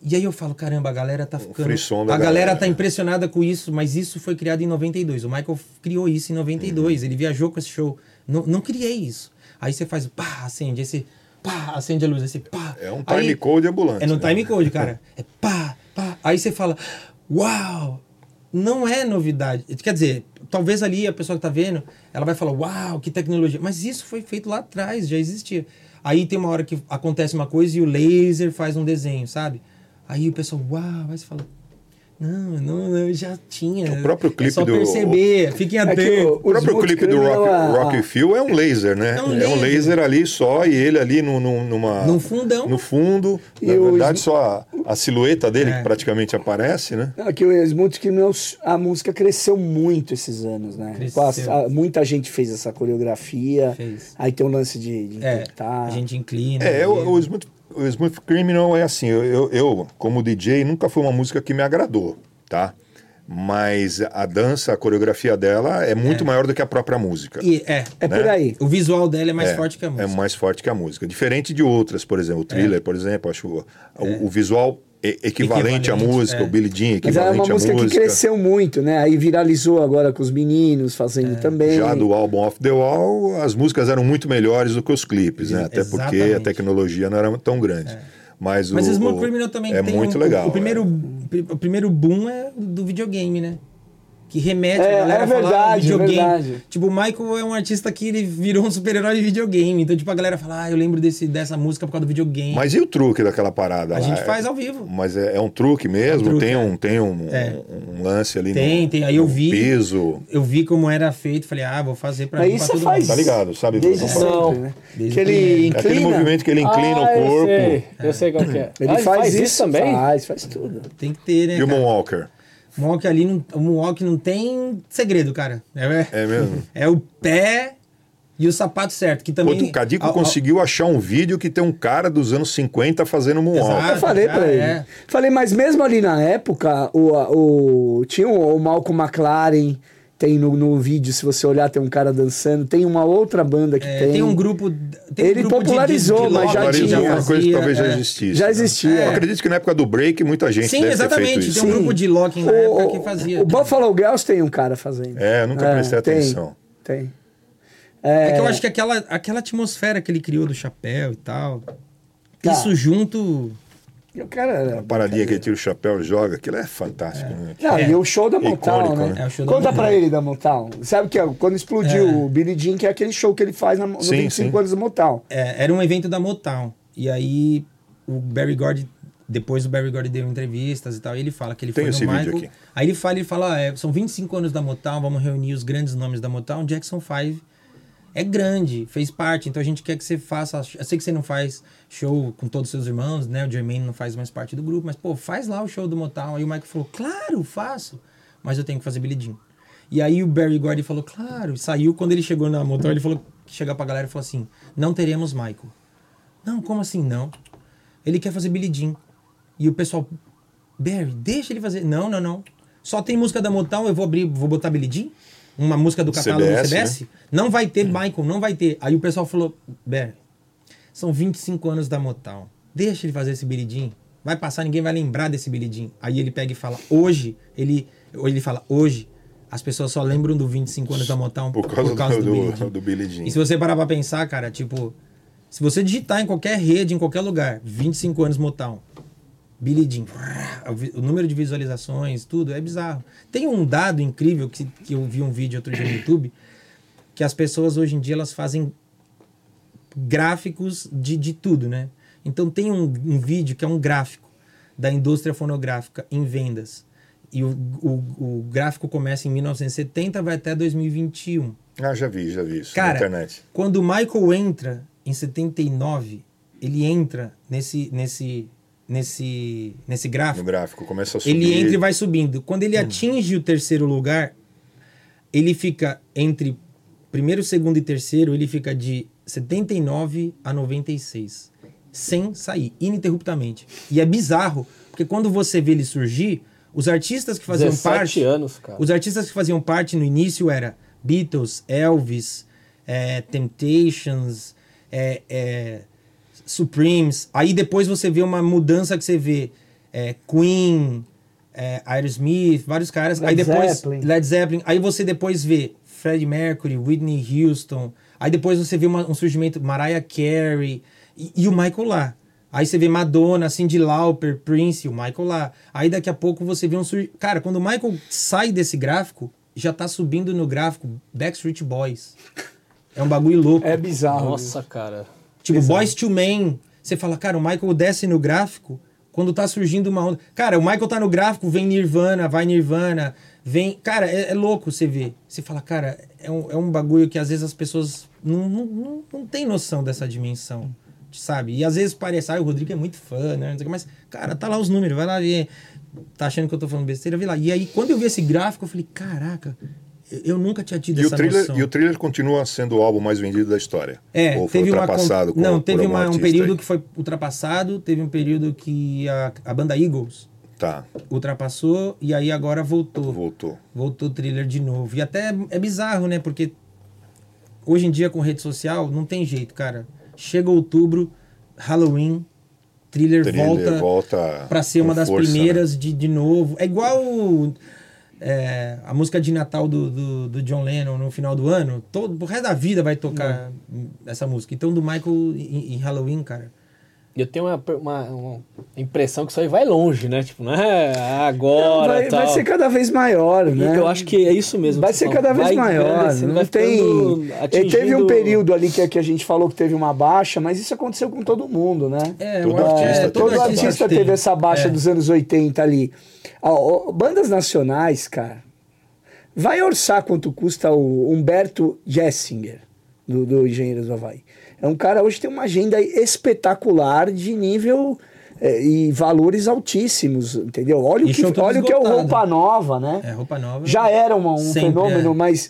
[0.04, 1.68] E aí eu falo, caramba, a galera tá ficando.
[2.12, 5.26] a galera, galera, tá impressionada com isso, mas isso foi criado em 92.
[5.26, 7.04] O Michael criou isso em 92.
[7.04, 8.00] Ele viajou com esse show.
[8.28, 9.32] Não, não criei isso.
[9.60, 11.06] Aí você faz, pá, acende, aí você,
[11.44, 12.76] pá, acende a luz, aí você, pá.
[12.80, 14.04] É um Aí- time code ambulante.
[14.04, 14.30] é no né?
[14.30, 15.00] time code, cara.
[15.18, 16.18] É pá, pá.
[16.24, 16.78] Aí você fala,
[17.30, 18.02] uau!
[18.54, 19.64] Não é novidade.
[19.78, 21.82] Quer dizer, talvez ali a pessoa que tá vendo,
[22.14, 23.60] ela vai falar, uau, que tecnologia.
[23.62, 25.66] Mas isso foi feito lá atrás, já existia.
[26.04, 29.62] Aí tem uma hora que acontece uma coisa e o laser faz um desenho, sabe?
[30.08, 31.48] Aí o pessoal, uau, aí você fala.
[32.22, 33.91] Não, não, eu já tinha.
[33.93, 36.26] O próprio clipe é só do- perceber, fiquem É que atentos.
[36.26, 39.18] o- O próprio clipe do Rock, a- Rock Feel é um laser, né?
[39.18, 39.60] É um É um laser.
[39.95, 42.06] laser ali só e ele ali no, no- numa.
[42.06, 42.68] Num fundão.
[42.69, 43.39] No fundo.
[43.60, 45.77] E Na verdade, Sm- só a, a silhueta dele É.
[45.77, 47.11] que praticamente aparece, né?
[47.18, 48.31] Aqui o Smooth Criminal,
[48.64, 50.93] a música cresceu muito esses anos, né?
[50.95, 51.52] Cresceu.
[51.52, 53.73] A- muita gente fez essa coreografia.
[53.76, 54.14] Fez.
[54.19, 55.88] Aí tem o lance de, de É, interpretar.
[55.88, 56.64] a gente inclina.
[56.64, 61.03] É, o, o, Smooth, o Smooth Criminal é assim, eu, eu, como DJ, nunca foi
[61.03, 62.18] uma música que me agradou,
[62.49, 62.73] tá?
[63.27, 67.39] Mas a dança, a coreografia dela é muito maior do que a própria música.
[67.41, 68.30] E, é, É por né?
[68.30, 68.56] aí.
[68.60, 70.11] o visual dela é mais É, forte que a música.
[70.11, 71.07] É mais forte que a música.
[71.07, 73.65] Diferente de outras, por exemplo, o thriller, por exemplo, acho o,
[73.98, 76.44] o- o visual é equivalente, à Equivalente, música, é.
[76.44, 77.90] o Billy Jean Mas era equivalente uma à música música.
[77.91, 78.98] que cresceu muito, né?
[78.99, 81.78] Aí viralizou agora com os meninos fazendo também.
[81.78, 85.52] Já do álbum Off the Wall, as músicas eram muito melhores do que os clipes,
[85.52, 85.64] né?
[85.65, 86.44] Até porque a Exatamente.
[86.44, 87.98] tecnologia não era tão grande.
[88.40, 90.48] Mas, Mas o, o Smooth o- Criminal também é tem muito um- legal.
[90.48, 90.82] O, primeiro,
[91.32, 91.53] é.
[91.53, 93.57] o primeiro boom é do videogame, né?
[94.32, 96.16] Que remete É, a galera é a falar verdade, é videogame.
[96.16, 96.64] verdade.
[96.70, 99.84] Tipo, o Michael é um artista que ele virou um super-herói de videogame.
[99.84, 102.56] Então, tipo, a galera fala, ah, eu lembro desse, dessa música por causa do videogame.
[102.56, 103.94] Mas e o truque daquela parada?
[103.95, 104.02] a lá?
[104.06, 104.88] gente É- faz ao vivo.
[104.90, 106.24] Mas é, é um truque mesmo?
[106.30, 106.58] truque, tem é.
[106.58, 107.56] um, tem um, É.
[107.99, 109.03] um lance ali Tem, no, tem.
[109.03, 109.49] Aí eu vi.
[109.52, 110.22] piso.
[110.32, 112.99] Eu vi como era feito, falei, ah, vou fazer pra, você todo faz.
[112.99, 113.08] mundo.
[113.10, 113.82] Tá ligado, sabe?
[113.82, 114.08] Desde Não.
[114.08, 114.53] sempre, Não.
[114.53, 114.74] né?
[114.95, 115.80] Desde que ele inclina.
[115.80, 117.49] Aquele movimento que ele inclina Ah, o corpo.
[117.52, 118.70] Eu sei, eu sei qual que é.
[118.80, 119.91] Ele Ah, faz, isso também?
[119.94, 120.80] Faz, faz tudo.
[120.98, 121.56] Tem que ter, né?
[121.62, 121.80] O cara?
[121.80, 122.28] Moonwalker.
[122.77, 125.61] Moonwalk ali, não, o Moonwalk não tem segredo, cara.
[125.76, 126.64] É, É mesmo?
[126.73, 127.73] é o pé
[128.39, 129.53] e o sapato certo, que também...
[129.53, 132.52] Outro, o Cadico ao- ao- conseguiu achar um vídeo que tem um cara dos anos
[132.53, 133.72] 50 fazendo Moonwalk.
[133.77, 133.93] Exato.
[133.93, 134.61] Eu falei já pra ele.
[134.61, 134.85] é.
[135.07, 137.11] Falei, mas mesmo ali na época, o,
[137.99, 139.76] o, tinha o, o Malcolm McLaren,
[140.22, 142.64] tem no, no vídeo, se você olhar, tem um cara dançando.
[142.64, 144.11] Tem uma outra banda que É, tem.
[144.11, 144.22] tem.
[144.22, 144.69] um grupo...
[145.15, 146.99] Tem Ele um grupo de- popularizou, de, de mas logo já tinha.
[146.99, 147.93] uma coisa que talvez já é.
[147.93, 148.34] existisse.
[148.35, 148.52] Já né?
[148.52, 148.89] existia.
[149.06, 151.49] Eu acredito que na época do break muita gente Sim, deve ter feito exatamente.
[151.49, 151.60] isso.
[151.61, 153.41] Tem um grupo de locking na época que fazia.
[153.41, 155.18] O Buffalo Girls tem um cara fazendo.
[155.18, 156.56] É, eu nunca prestei tem, atenção.
[156.84, 157.11] Tem.
[158.03, 161.64] É que eu acho que aquela, aquela atmosfera que ele criou do chapéu e tal,
[162.41, 162.52] Tá.
[162.52, 163.52] isso junto...
[164.14, 166.66] E o cara era- A paradinha que ele tira o chapéu e joga, aquilo é
[166.68, 167.30] fantástico.
[167.30, 167.56] Né?
[167.62, 167.90] Não, É.
[167.90, 169.14] e o show da Motown, Icônico, né?
[169.14, 169.22] né?
[169.24, 169.84] É, o show da Conta Motown.
[169.86, 170.70] pra ele da Motown.
[170.82, 172.14] Sabe que é, quando explodiu É.
[172.14, 174.58] o Billie Jean, que é aquele show que ele faz na, no Sim, 25 sim.
[174.58, 175.22] anos da Motown.
[175.30, 176.74] É, era um evento da Motown.
[176.96, 177.64] E aí
[178.06, 178.86] o Barry Gordy,
[179.30, 181.92] depois o Barry Gordy deu entrevistas e tal, e ele fala que ele Tem foi
[181.92, 182.38] no esse vídeo Michael.
[182.38, 182.50] aqui.
[182.76, 185.64] Aí ele fala, ele fala, ah, é, são 25 anos da Motown, vamos reunir os
[185.64, 186.66] grandes nomes da Motown.
[186.66, 187.40] Jackson 5
[188.14, 190.58] é grande, fez parte, então a gente quer que você faça.
[190.78, 193.48] Eu sei que você não faz show com todos os seus irmãos, né?
[193.48, 195.96] O Jermaine não faz mais parte do grupo, mas pô, faz lá o show do
[195.96, 196.36] Motown.
[196.36, 198.02] Aí o Michael falou, claro, faço,
[198.44, 199.36] mas eu tenho que fazer Jean.
[199.90, 201.94] E aí o Barry Gordy falou, claro, saiu.
[201.94, 205.34] Quando ele chegou na Motown, ele falou, chega pra galera e falou assim: não teremos
[205.34, 205.72] Michael.
[206.44, 207.32] Não, como assim não?
[208.06, 208.96] Ele quer fazer Jean.
[209.60, 210.08] E o pessoal,
[210.78, 211.84] Barry, deixa ele fazer.
[211.84, 212.44] Não, não, não.
[212.82, 215.10] Só tem música da Motown, eu vou abrir, vou botar Jean?
[215.62, 217.06] Uma música do catálogo CBS, do CBS?
[217.32, 218.78] Não vai ter Michael, não vai ter.
[218.82, 219.56] Aí o pessoal falou,
[219.86, 220.14] Barry,
[220.92, 222.48] são 25 anos da Motown.
[222.74, 223.92] Deixa ele fazer esse Jean.
[224.24, 225.90] Vai passar, ninguém vai lembrar desse Jean.
[226.02, 229.08] Aí ele pega e fala, hoje, ele, ele fala, hoje,
[229.52, 232.58] as pessoas só lembram do 25 anos da Motown Por causa, do, do, Billy do,
[232.58, 232.70] Jean.
[232.70, 233.26] do Billy Jean.
[233.26, 234.94] E se você parar pra pensar, cara, tipo,
[235.48, 238.80] se você digitar em qualquer rede, em qualquer lugar, 25 anos Motown,
[239.62, 240.06] Billy Jean,
[240.96, 243.04] o número de visualizações, tudo, é bizarro.
[243.32, 246.34] Tem um dado incrível que, que eu vi um vídeo outro dia no YouTube,
[247.14, 248.74] que as pessoas hoje em dia elas fazem
[249.96, 251.90] gráficos de, de tudo, né?
[252.26, 254.28] Então tem um, um vídeo que é um gráfico
[254.76, 256.84] da indústria fonográfica em vendas.
[257.32, 257.52] E o,
[257.82, 261.54] o, o gráfico começa em 1970, vai até 2021.
[261.80, 263.44] Ah, já vi, já vi isso Cara, na internet.
[263.54, 266.24] quando o Michael entra em 79,
[266.60, 268.50] ele entra nesse nesse
[268.92, 270.46] nesse nesse No gráfico.
[270.46, 271.32] gráfico, começa a subir.
[271.32, 272.42] Ele entra e vai subindo.
[272.42, 274.36] Quando ele atinge o terceiro lugar,
[275.32, 276.58] ele fica entre
[277.10, 281.52] primeiro, segundo e terceiro, ele fica de 79 a 96,
[281.92, 283.66] sem sair, ininterruptamente.
[283.90, 286.42] E é bizarro, porque quando você vê ele surgir,
[286.74, 288.82] os artistas que faziam 17 parte anos, cara.
[288.82, 292.46] os artistas que faziam parte no início era Beatles, Elvis,
[292.88, 294.56] é, Temptations,
[294.92, 295.82] é, é,
[296.46, 297.30] Supremes.
[297.34, 299.52] Aí depois você vê uma mudança que você vê
[299.94, 301.06] é, Queen,
[301.54, 303.22] é, Aerosmith, vários caras.
[303.22, 304.00] aí Led depois Zeppelin.
[304.02, 304.62] Led Zeppelin.
[304.66, 307.92] Aí você depois vê Freddie Mercury, Whitney Houston.
[308.20, 310.82] Aí depois você vê uma- um surgimento Mariah Carey
[311.18, 312.16] e, e o Michael lá.
[312.54, 315.52] Aí você vê Madonna, Cyndi Lauper, Prince, o Michael lá.
[315.74, 317.10] Aí daqui a pouco você vê um sur...
[317.18, 322.16] Cara, quando o Michael sai desse gráfico, já tá subindo no gráfico Backstreet Boys.
[322.94, 323.66] É um bagulho louco.
[323.66, 324.32] É bizarro.
[324.32, 325.06] Nossa, cara.
[325.44, 326.60] Tipo, Boys to Men.
[326.82, 328.80] Você fala, cara, o Michael desce no gráfico,
[329.12, 330.20] Quando tá surgindo uma onda.
[330.34, 333.14] Cara, o Michael tá no gráfico, vem Nirvana, vai Nirvana,
[333.44, 333.78] vem.
[333.84, 335.14] Cara, é, é louco você ver.
[335.28, 338.66] Você fala, cara, é um, é um bagulho que às vezes as pessoas não, não,
[338.66, 340.74] não, não tem noção dessa dimensão,
[341.12, 341.58] sabe?
[341.58, 343.56] E às vezes parece, ah, o Rodrigo é muito fã, né?
[343.68, 345.50] Mas, cara, tá lá os números, vai lá ver.
[346.18, 347.18] Tá achando que eu tô falando besteira?
[347.18, 347.36] Vê lá.
[347.36, 349.58] E aí, quando eu vi esse gráfico, eu falei, caraca,
[350.26, 351.58] eu- nunca tinha tido E o, essa thriller, noção.
[351.58, 354.00] e o thriller continua sendo o álbum mais vendido da história.
[354.14, 356.58] É, Ou foi teve uma ultrapassado con- com, Não, teve uma- um período aí?
[356.58, 362.32] que foi ultrapassado, teve um período que a, a banda Eagles Tá, ultrapassou e aí
[362.32, 363.12] agora voltou.
[363.12, 363.58] voltou.
[363.74, 364.96] Voltou o thriller de novo.
[364.96, 366.20] E até é bizarro, né?
[366.20, 366.52] Porque
[367.66, 369.88] hoje em dia com rede social não tem jeito, cara.
[370.16, 371.12] Chega outubro,
[371.58, 372.24] Halloween,
[372.92, 375.34] thriller, Thriller volta, volta pra ser uma das força, né?
[375.34, 376.56] primeiras de, de novo.
[376.60, 377.02] É igual
[378.23, 381.84] é, a música de Natal do, do, do John Lennon no final do ano.
[381.91, 383.52] Todo, o resto da vida vai tocar
[384.06, 384.53] essa música.
[384.53, 386.52] Então, do Michael em, em Halloween, cara.
[387.16, 388.42] Eu tenho uma, uma, uma
[388.78, 390.24] impressão que isso aí vai longe, né?
[390.24, 390.94] Tipo, não é
[391.28, 392.20] agora vai, tal.
[392.24, 393.78] vai ser cada vez maior, E né?
[393.78, 394.82] Eu acho que é isso mesmo.
[394.82, 395.16] Vai ser fala.
[395.18, 396.14] cada vez Vai maior.
[396.16, 396.80] Não vai tem.
[396.80, 400.40] E Teve um atingindo- período ali que, que a gente falou que teve uma baixa,
[400.40, 402.16] mas isso aconteceu com todo mundo, né?
[402.18, 403.88] É, Todo artista é, todo essa artista baixa.
[403.90, 404.14] teve tem.
[404.14, 404.72] essa baixa É.
[404.72, 405.92] dos anos 80 ali.
[406.42, 408.38] Ó, ó, bandas nacionais, cara.
[409.36, 412.60] Vai orçar quanto custa o Humberto Jessinger,
[413.08, 414.24] do, do Engenheiros do Havaí.
[414.62, 417.98] É um cara hoje que tem uma agenda espetacular de nível
[418.40, 420.84] é, e valores altíssimos, entendeu?
[420.84, 421.84] Olha o que, olha o, que é o.
[421.84, 423.02] Roupa Nova, né?
[423.04, 423.66] É, roupa nova.
[423.66, 425.16] Já era uma- um Sempre, fenômeno, é.
[425.16, 425.50] mas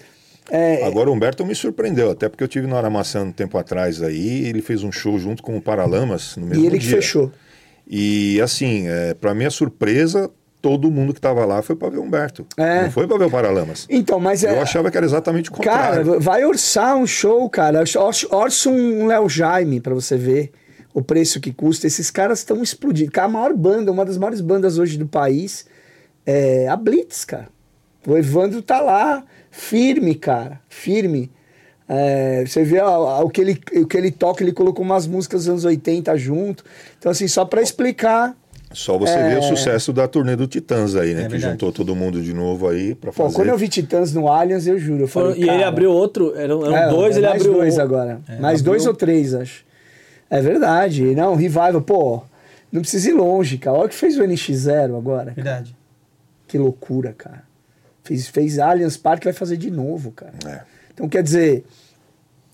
[0.50, 4.02] é, Agora o Humberto me surpreendeu, até porque eu tive no Aramaçã um tempo atrás
[4.02, 6.96] aí, ele fez um show junto com o Paralamas no mesmo e ele que dia.
[6.96, 7.32] fechou.
[7.88, 10.30] E assim, é, para minha surpresa,
[10.62, 12.46] todo mundo que estava lá foi para ver o Humberto.
[12.56, 12.84] É.
[12.84, 13.88] Não foi para ver o Paralamas.
[13.90, 16.20] Então, mas é, Eu achava que era exatamente o Cara, contrário.
[16.22, 17.84] vai orçar um show, cara.
[18.30, 20.52] Orça- um Léo Jaime pra você ver
[20.94, 21.88] o preço que custa.
[21.88, 23.12] Esses caras estão explodindo.
[23.12, 25.66] Cara, a maior banda, uma das maiores bandas hoje do país
[26.26, 27.48] é a Blitz, cara.
[28.08, 30.60] O Evandro tá lá, firme, cara.
[30.70, 31.32] Firme.
[31.88, 35.42] É, você vê ó, o, que ele, o que ele toca, ele colocou umas músicas
[35.42, 36.64] dos anos 80 junto.
[36.98, 38.36] Então, assim, só pra explicar.
[38.73, 39.30] Só você É.
[39.30, 41.23] vê o sucesso da turnê do Titãs aí, né?
[41.26, 43.35] É que juntou todo mundo de novo aí para Pô, fazer.
[43.35, 45.03] quando eu vi Titãs no Allianz, eu juro.
[45.03, 47.81] Eu falei, e ele abriu outro, eram, eram É, dois, ele mais abriu dois um-
[47.81, 48.22] agora.
[48.30, 49.65] É, mais abriu- dois ou três, acho.
[50.30, 51.14] É verdade.
[51.15, 52.22] Não, Revival, pô,
[52.72, 53.76] não precisa ir longe, cara.
[53.77, 55.31] Olha o que fez o NX0 agora.
[55.31, 55.76] Verdade.
[56.48, 57.43] Que loucura, cara.
[58.03, 60.34] Fez, fez Allianz Parque, vai fazer de novo, cara.
[60.48, 60.61] É.
[60.93, 61.64] Então, quer dizer,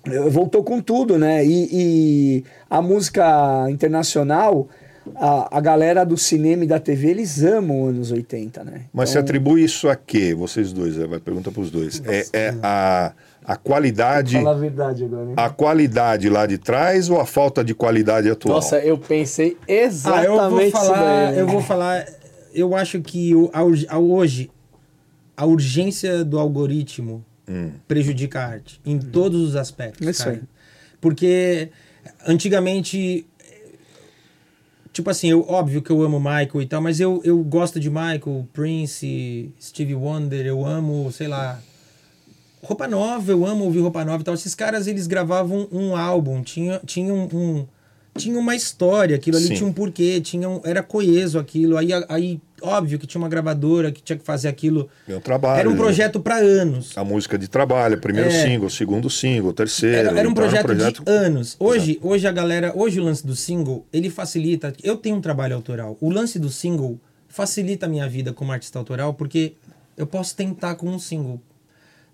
[0.06, 1.46] eh, voltou com tudo, né?
[1.46, 4.68] E, e a música internacional,
[5.16, 8.82] a, a galera do cinema e da TV, eles amam anos 80, né?
[8.94, 10.34] Mas se Então, atribui isso a quê?
[10.34, 12.02] Vocês dois, é, vai pergunta para os dois.
[12.06, 13.14] É, é a,
[13.46, 15.34] a qualidade, Falar a verdade agora, né?
[15.38, 18.56] a qualidade lá de trás ou a falta de qualidade atual?
[18.56, 21.36] Nossa, eu pensei Ah, exatamente eu vou isso falar, daí.
[21.36, 21.42] né?
[21.42, 22.06] eu vou falar,
[22.54, 23.64] eu acho que o, a,
[23.98, 24.50] hoje
[25.36, 27.72] a urgência do algoritmo Hum.
[27.88, 30.36] prejudica a arte em todos os aspectos, É isso cara.
[30.36, 30.42] aí.
[31.00, 31.70] Porque
[32.28, 33.26] antigamente
[34.98, 37.88] tipo assim, eu, óbvio que eu amo Michael e tal, mas eu, eu gosto de
[37.88, 41.60] Michael, Prince, Stevie Wonder, eu amo, sei lá,
[42.64, 44.34] Roupa Nova, eu amo ouvir Roupa Nova e tal.
[44.34, 47.66] Esses caras, eles gravavam um álbum, tinha, tinha um, um-
[48.18, 49.54] tinha uma história, aquilo ali Sim.
[49.54, 51.78] tinha um porquê, tinha um- era coeso aquilo.
[51.78, 54.90] Aí, aí, óbvio que tinha uma gravadora que tinha que fazer aquilo.
[55.08, 55.60] Um trabalho.
[55.60, 56.98] Era um projeto para anos.
[56.98, 58.44] A música de trabalho, primeiro É.
[58.46, 59.96] single, segundo single, terceiro.
[60.10, 61.56] Era, era um então projeto, de anos.
[61.60, 64.74] Hoje, hoje a galera, hoje o lance do single, ele facilita.
[64.84, 65.98] Eu tenho um trabalho autoral.
[66.02, 69.54] O lance do single facilita a minha vida como artista autoral, porque
[69.96, 71.42] eu posso tentar com um single.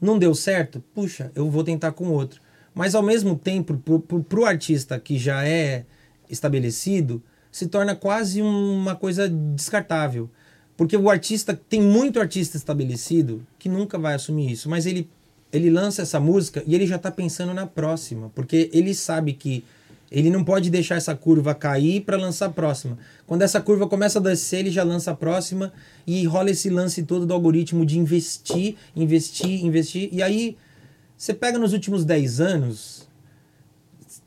[0.02, 0.84] Não deu certo?
[0.94, 2.41] Puxa, eu vou tentar com outro.
[2.76, 5.86] Mas ao mesmo tempo, pro, pro, pro artista que já é
[6.30, 7.22] estabelecido,
[7.53, 10.27] se torna quase uma coisa descartável.
[10.75, 15.07] Porque o artista, tem muito artista estabelecido que nunca vai assumir isso, mas ele,
[15.51, 19.63] ele lança essa música e ele já está pensando na próxima, porque ele sabe que
[20.11, 22.97] ele não pode deixar essa curva cair para lançar a próxima.
[23.27, 25.71] Quando essa curva começa a descer, ele já lança a próxima
[26.07, 30.09] e rola esse lance todo do algoritmo de investir, investir, investir.
[30.11, 30.57] E aí,
[31.15, 33.02] você pega nos últimos 10 anos,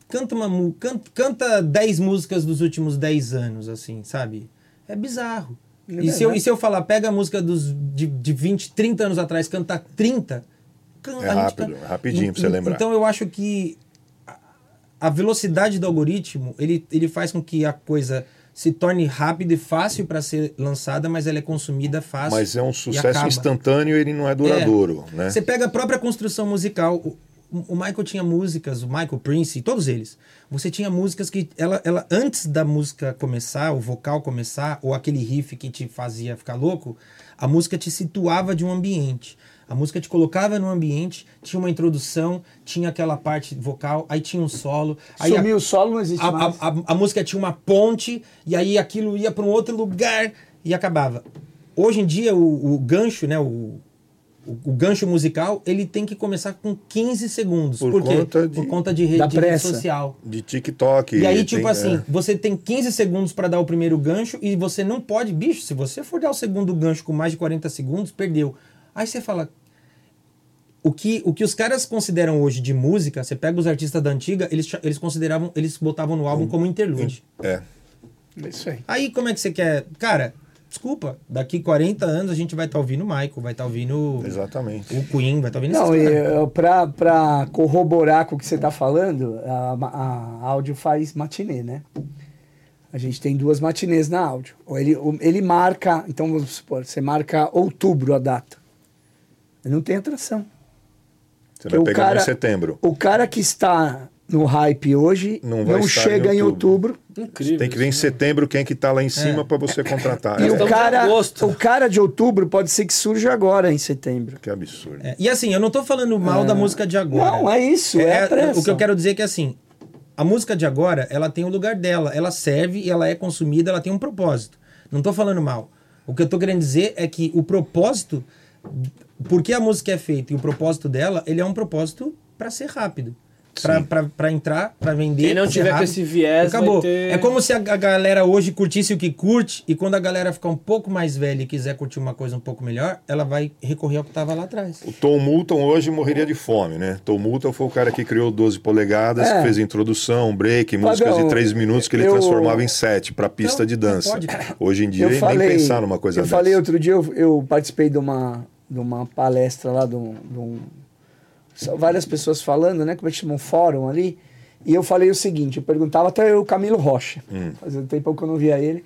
[0.08, 4.48] canta, uma, canta, canta 10 músicas dos últimos 10 anos, assim, sabe?
[4.88, 5.56] É bizarro.
[5.88, 8.72] É e, se eu, e se eu falar, pega a música dos, de, de 20,
[8.72, 10.44] 30 anos atrás, canta 30,
[11.02, 12.74] can- É rápido, é rapidinho pra você lembrar.
[12.74, 13.78] Então eu acho que
[15.00, 19.56] a- velocidade do algoritmo, ele, ele faz com que a coisa se torne rápida e
[19.56, 22.38] fácil para ser lançada, mas ela é consumida fácil.
[22.38, 25.28] Mas é um sucesso instantâneo, ele não é duradouro, né?
[25.30, 27.02] Você pega a própria construção musical.
[27.68, 30.18] O- Michael tinha músicas, o Michael Prince, todos eles.
[30.50, 35.18] Você tinha músicas que ela, ela antes da música começar, o vocal começar, ou aquele
[35.22, 36.96] riff que te fazia ficar louco,
[37.36, 39.36] a música te situava de um ambiente.
[39.68, 44.40] A música te colocava no ambiente, tinha uma introdução, tinha aquela parte vocal, aí tinha
[44.40, 44.96] um solo.
[45.18, 46.56] Aí Sumiu o solo, não existe a, mais.
[46.60, 50.32] a, a- a música tinha uma ponte, e aí aquilo ia para um outro lugar
[50.64, 51.24] e acabava.
[51.74, 53.38] Hoje em dia, o, o gancho, né?
[53.40, 53.80] O,
[54.47, 57.78] o, o gancho musical, ele tem que começar com 15 segundos.
[57.78, 58.16] Por Por, quê?
[58.18, 59.68] conta de- Por conta de rede, Da de rede pressa.
[59.74, 60.16] social.
[60.24, 61.16] De TikTok.
[61.16, 62.02] E aí, tem- tipo assim, é.
[62.09, 65.74] você tem 15 segundos para dar o primeiro gancho e você não pode, bicho, se
[65.74, 68.55] você for dar o segundo gancho com mais de 40 segundos, perdeu.
[68.94, 69.48] Aí você fala.
[70.82, 74.10] O que, o que os caras consideram hoje de música, você pega os artistas da
[74.10, 77.24] antiga, eles, eles consideravam, eles botavam no álbum como interlude.
[77.43, 77.60] É.
[78.40, 78.78] É isso aí.
[78.86, 79.85] Aí como é que você quer.
[79.98, 80.32] Cara,
[80.68, 84.97] desculpa, daqui 40 anos a gente vai estar ouvindo o Michael, vai estar ouvindo Exatamente.
[84.97, 86.26] o Queen, vai estar ouvindo Não, e caras.
[86.43, 91.62] eh, pra, pra corroborar com o que você tá falando, a, a áudio faz matinê,
[91.62, 91.82] né?
[92.93, 94.55] A gente tem duas matinês na áudio.
[94.70, 98.56] Ele, ele marca, então vamos supor, você marca outubro a data.
[99.64, 100.47] Ele não tem atração.
[101.55, 102.78] Você Porque vai pegar cara- em setembro.
[102.80, 106.98] O cara que está no hype hoje Não não, chega em em outubro.
[107.16, 107.58] Incrível.
[107.58, 110.40] Tem que ver em isso, setembro quem que tá lá em cima para você contratar.
[110.40, 111.08] E É, o cara,
[111.42, 114.38] o cara de outubro pode ser que surja agora em setembro.
[114.40, 114.98] Que absurdo.
[115.02, 117.30] É, e assim, eu não tô falando mal da música de agora.
[117.30, 119.56] Não, é isso, é, o que eu quero dizer é que assim,
[120.16, 123.70] a música de agora, ela tem o lugar dela, ela serve e ela é consumida,
[123.70, 124.58] ela tem um propósito.
[124.90, 125.70] Não tô falando mal.
[126.06, 128.24] O que eu tô querendo dizer é que o propósito,
[129.28, 132.66] porque a música é feita e o propósito dela, ele é um propósito para ser
[132.66, 133.14] rápido.
[134.16, 135.22] Pra entrar, pra vender.
[135.26, 136.80] Quem não ser tiver com rápido, esse viés vai Acabou.
[136.80, 139.98] ter- É como se a, a galera hoje curtisse o que curte, e quando a
[140.00, 143.24] galera ficar um pouco mais velha e quiser curtir uma coisa um pouco melhor, ela
[143.24, 144.80] vai recorrer ao que tava lá atrás.
[144.84, 146.98] O Tom Moulton hoje morreria de fome, né?
[147.04, 149.36] Tom Moulton foi o cara que criou 12 polegadas, É.
[149.36, 153.28] que fez introdução, break, músicas de 3 minutos que ele eu- transformava em 7 para
[153.28, 154.10] pista Não, de dança.
[154.10, 154.26] pode.
[154.58, 156.36] Hoje em dia, eu nem falei, pensar numa coisa eu dessa.
[156.36, 160.58] falei outro dia, eu, eu participei de uma, de uma palestra lá, de um, um-
[161.76, 162.94] várias pessoas falando, né?
[162.96, 163.34] Como é que chama?
[163.34, 164.18] Um fórum ali.
[164.64, 167.52] E eu falei o seguinte, eu perguntava até o Camilo Rocha, Hum.
[167.60, 168.84] fazia um tempo que eu não via ele.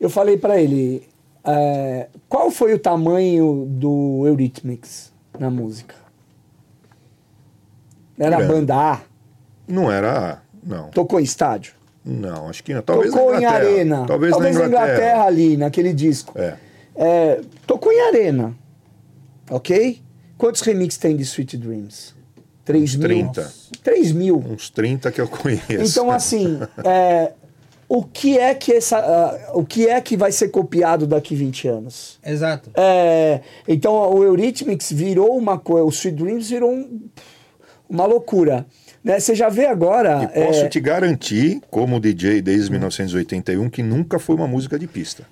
[0.00, 1.02] Eu falei pra ele,
[1.44, 5.94] é, qual foi o tamanho do Eurythmics na música?
[8.18, 8.52] Era Grande.
[8.52, 9.00] banda A?
[9.66, 10.42] Não era.
[10.62, 10.90] Não.
[10.90, 11.74] Tocou em estádio?
[12.04, 12.82] Não, acho que não.
[12.82, 13.56] Talvez tocou em Inglaterra.
[13.56, 14.04] arena.
[14.06, 15.24] Talvez, na Inglaterra.
[15.24, 16.32] ali, naquele disco.
[16.38, 16.56] É.
[16.94, 18.54] É, tocou em arena.
[19.50, 20.00] Ok?
[20.40, 22.14] Quantos remixes tem de Sweet Dreams?
[22.64, 23.08] 3 mil?
[23.08, 23.52] 30.
[23.82, 24.36] 3 mil.
[24.38, 25.70] Uns 30 que eu conheço.
[25.78, 27.32] Então, assim, é,
[27.86, 31.68] o, que é que essa, ah, o que é que vai ser copiado daqui 20
[31.68, 32.18] anos?
[32.24, 32.70] Exato.
[32.74, 37.02] É, então, o Eurythmics virou uma coisa, o Sweet Dreams virou um-
[37.86, 38.64] uma loucura.
[39.04, 39.20] Né?
[39.20, 40.24] Você já vê agora...
[40.34, 44.86] E posso é, te garantir, como DJ desde 1981, que nunca foi uma música de
[44.86, 45.26] pista.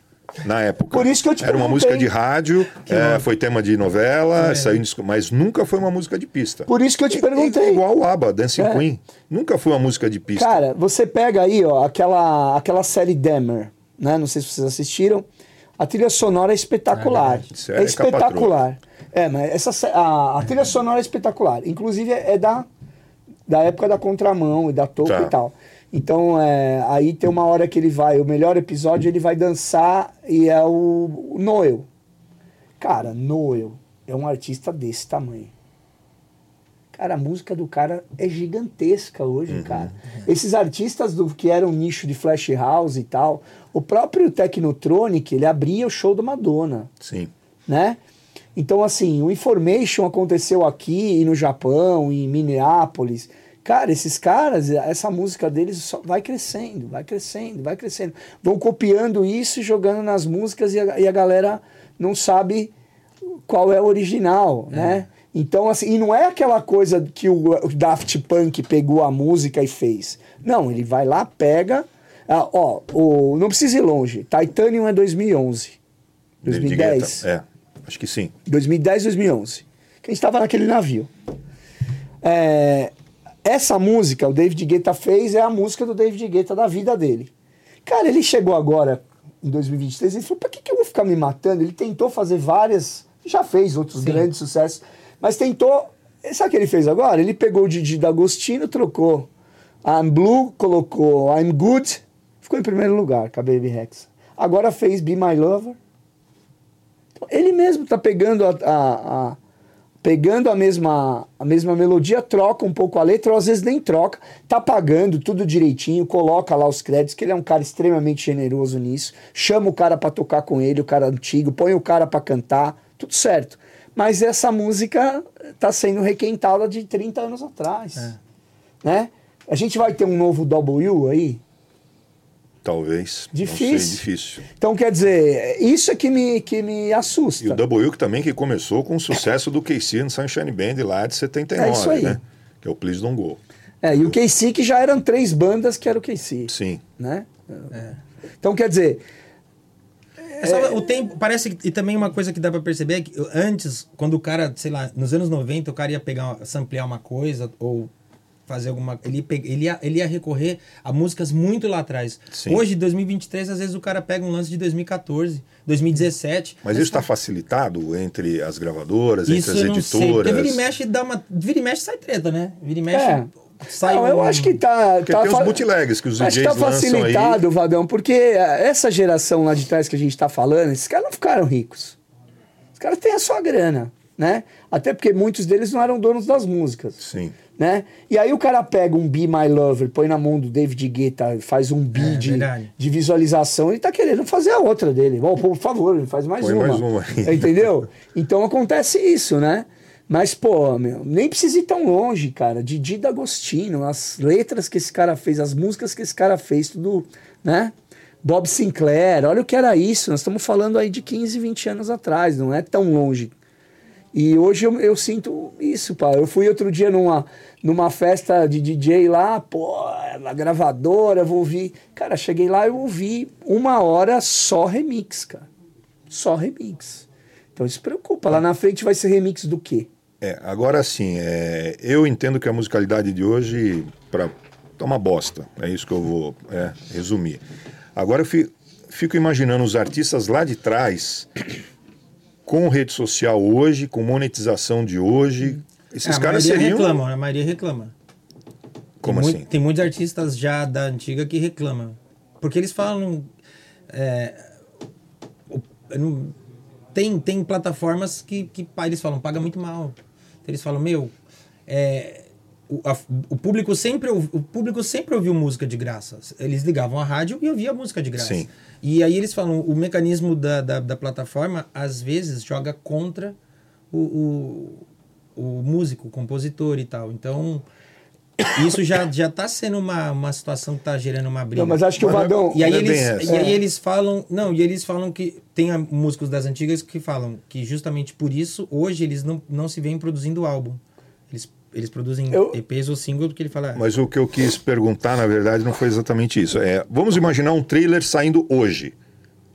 [0.45, 0.91] Na época.
[0.91, 4.55] Por isso que eu te Era uma música de rádio, é, foi tema de novela,
[4.55, 6.65] saiu em disco, mas nunca foi uma música de pista.
[6.65, 7.71] Por isso que eu te perguntei.
[7.73, 8.71] Igual o ABBA, Dancing É.
[8.75, 9.01] Queen.
[9.31, 10.45] Nunca foi uma música de pista.
[10.45, 14.19] Cara, você pega aí, ó, aquela, aquela série Dahmer, né?
[14.19, 15.25] Não sei se vocês assistiram.
[15.79, 17.41] A trilha sonora é espetacular.
[17.53, 18.79] Isso É, é espetacular.
[19.13, 21.63] É, mas essa, a, a trilha sonora é espetacular.
[21.65, 22.65] Inclusive é, é da,
[23.47, 25.23] da época da contramão e da toco Tá.
[25.23, 25.53] e tal.
[25.93, 30.15] Então, é, aí tem uma hora que ele vai, o melhor episódio, ele vai dançar
[30.29, 31.85] e é o, o Noel.
[32.79, 33.73] Cara, Noel
[34.07, 35.49] é um artista desse tamanho.
[36.93, 39.93] Cara, a música do cara é gigantesca hoje, cara.
[40.27, 43.41] Esses artistas do que eram nicho de flash house e tal,
[43.73, 47.29] o próprio Technotronic, ele abria o show da Madonna, Sim.
[47.69, 47.99] né?
[48.57, 53.31] Então, assim, o Information aconteceu aqui e no Japão, em Minneapolis.
[53.69, 58.15] Cara, esses caras, essa música deles só vai crescendo, vai crescendo, vai crescendo.
[58.43, 61.61] Vão copiando isso e jogando nas músicas e a, e a galera
[61.99, 62.73] não sabe
[63.47, 65.07] qual é o original, né?
[65.35, 69.63] Então, assim, e não é aquela coisa que o, o Daft Punk pegou a música
[69.63, 70.19] e fez.
[70.43, 71.85] Não, ele vai lá, pega.
[72.27, 74.25] ah, ó, o, não precisa ir longe.
[74.25, 75.73] Titanium é 2011.
[76.43, 77.23] David 2010.
[77.23, 77.29] Guetta.
[77.29, 77.43] É,
[77.87, 78.33] acho que sim.
[78.47, 79.67] 2010, 2011.
[80.01, 81.07] Que a gente estava naquele navio.
[82.23, 82.93] É,
[83.49, 87.31] essa música, o David Guetta fez, é a música do David Guetta da vida dele.
[87.85, 89.03] Cara, ele chegou agora,
[89.43, 91.63] em 2023, ele falou: pra que, que eu vou ficar me matando?
[91.63, 94.83] Ele tentou fazer várias, já fez outros grandes sucessos,
[95.21, 95.87] mas tentou.
[96.33, 97.21] Sabe o que ele fez agora?
[97.21, 99.29] Ele pegou o Didi D'Agostino, trocou
[99.87, 102.03] I'm Blue, colocou I'm Good,
[102.41, 104.09] ficou em primeiro lugar com a Baby Rex.
[104.37, 105.75] Agora fez Be My Lover.
[107.13, 109.37] Então, ele mesmo tá pegando a, a- a-
[110.09, 113.79] pegando a mesma, a mesma melodia, troca um pouco a letra, ou às vezes nem
[113.79, 114.19] troca,
[114.49, 118.79] tá pagando tudo direitinho, coloca lá os créditos, que ele é um cara extremamente generoso
[118.79, 122.23] nisso, chama o cara para tocar com ele, o cara antigo, põe o cara para
[122.23, 123.59] cantar, tudo certo.
[123.95, 125.23] Mas essa música
[125.61, 127.99] tá sendo requentada de 30 anos atrás.
[127.99, 128.15] É.
[128.83, 129.11] Né?
[129.47, 131.39] A gente vai ter um novo W aí?
[132.69, 133.31] Talvez.
[133.33, 133.71] Difícil.
[133.73, 134.43] Não sei, difícil.
[134.59, 137.47] Então, quer dizer, isso é que me, que me assusta.
[137.47, 140.85] E o W que também que começou com o sucesso do KC no Sunshine Band
[140.85, 142.03] lá de 79, É isso aí.
[142.03, 142.21] né?
[142.61, 143.39] Que é o Please Don't Go.
[143.81, 146.79] É, e o KC que já eram três bandas que era o KC, Sim.
[146.99, 147.25] né?
[148.39, 148.99] Então, quer dizer,
[150.43, 153.01] É só o tempo, parece que, e também uma coisa que dá pra perceber é
[153.01, 156.85] que antes, quando o cara, sei lá, nos anos 90, o cara ia pegar, samplear
[156.85, 157.89] uma coisa ou
[158.49, 162.19] fazer alguma, ele, pe- ele, ia, ele ia recorrer a músicas muito lá atrás.
[162.33, 162.55] Sim.
[162.55, 166.57] Hoje, 2023, às vezes o cara pega um lance de 2014, 2017.
[166.65, 170.35] Mas isso está facilitado entre as gravadoras, Isso entre eu as não sei, editoras?
[170.35, 172.53] vira e mexe dá uma, vira e mexe sai treta, né?
[172.63, 173.25] Vira e mexe É.
[173.69, 174.95] sai não, eu um- acho que tá.
[174.97, 176.93] Porque tá tem os fa- bootlegs que os Acho que DJs tá lançam aí.
[177.13, 180.89] facilitado, Vadão, porque eh, essa geração lá de trás que a gente tá falando, esses
[180.89, 181.99] caras não ficaram ricos.
[182.73, 184.45] Os caras têm a sua grana, né?
[184.71, 186.95] Até porque muitos deles não eram donos das músicas.
[186.95, 187.33] Sim.
[187.59, 187.85] Né?
[188.09, 191.39] E aí o cara pega um Be My Lover, põe na mão do David Guetta,
[191.41, 192.73] faz um beat É, de, verdade.
[192.79, 195.19] de visualização, ele tá querendo fazer a outra dele.
[195.19, 196.69] Bom, por favor, faz mais Põe uma.
[196.69, 197.05] mais uma.
[197.33, 197.89] Entendeu?
[198.15, 199.67] Então acontece isso, né?
[200.09, 202.63] Mas, pô, meu, nem precisa ir tão longe, cara.
[202.63, 207.05] Didi D'Agostino, as letras que esse cara fez, as músicas que esse cara fez, tudo,
[207.43, 207.73] né?
[208.23, 210.11] Bob Sinclair, olha o que era isso.
[210.13, 213.31] Nós estamos falando aí de 15, 20 anos atrás, não é tão longe.
[214.15, 216.13] E hoje eu, eu sinto isso, pá.
[216.15, 217.27] Eu fui outro dia numa,
[217.63, 219.77] numa festa de DJ lá, pô,
[220.21, 221.73] na gravadora, vou ouvir.
[221.95, 225.49] Cara, cheguei lá e ouvi uma hora só remix, cara.
[226.09, 227.09] Só remix.
[227.53, 228.31] Então isso preocupa.
[228.31, 229.89] Lá na frente vai ser remix do quê?
[230.21, 234.29] É, agora sim, é, eu entendo que a musicalidade de hoje pra,
[234.77, 235.49] tá uma bosta.
[235.61, 237.41] É isso que eu vou é, resumir.
[237.95, 238.51] Agora eu fi-
[238.89, 241.29] fico imaginando os artistas lá de trás,
[242.45, 245.59] com rede social hoje, com monetização de hoje.
[245.93, 246.79] Esses a caras maioria seriam.
[246.79, 247.95] reclama, a maioria reclama.
[249.01, 249.39] Como tem assim?
[249.39, 251.97] mui- tem muitos artistas já da antiga que reclamam.
[252.41, 253.25] Porque eles falam.
[253.91, 254.35] é,
[255.97, 256.33] não-
[256.95, 259.95] tem, tem plataformas que, que eles falam, paga muito mal.
[260.47, 261.11] Eles falam, meu,
[261.67, 262.25] é,
[262.69, 262.97] o, a-
[263.29, 266.19] o público sempre, o público sempre ouviu música de graça.
[266.41, 268.35] Eles ligavam a rádio e ouviam música de graça.
[268.35, 268.49] Sim.
[268.83, 273.35] E aí eles falam, o mecanismo da, da, da plataforma, às vezes, joga contra
[273.93, 274.87] o, o,
[275.41, 277.13] o músico, o compositor e tal.
[277.13, 277.63] Então,
[278.65, 281.63] isso já, já tá sendo uma, uma situação que tá gerando uma briga.
[281.63, 282.53] Não, mas acho que o Mas Vadão.
[282.55, 283.33] E aí, é eles, essa.
[283.33, 283.55] e aí É.
[283.55, 284.25] eles falam.
[284.31, 285.41] Não, e eles falam que.
[285.55, 289.81] Tem músicos das antigas que falam que justamente por isso, hoje, eles não, não se
[289.81, 290.75] veem produzindo álbum.
[291.33, 293.75] Eles, eles produzem Eu- EPs ou single, porque ele fala.
[293.77, 296.59] Mas o que eu quis perguntar, na verdade, não foi exatamente isso.
[296.59, 298.95] É, vamos imaginar um thriller saindo hoje.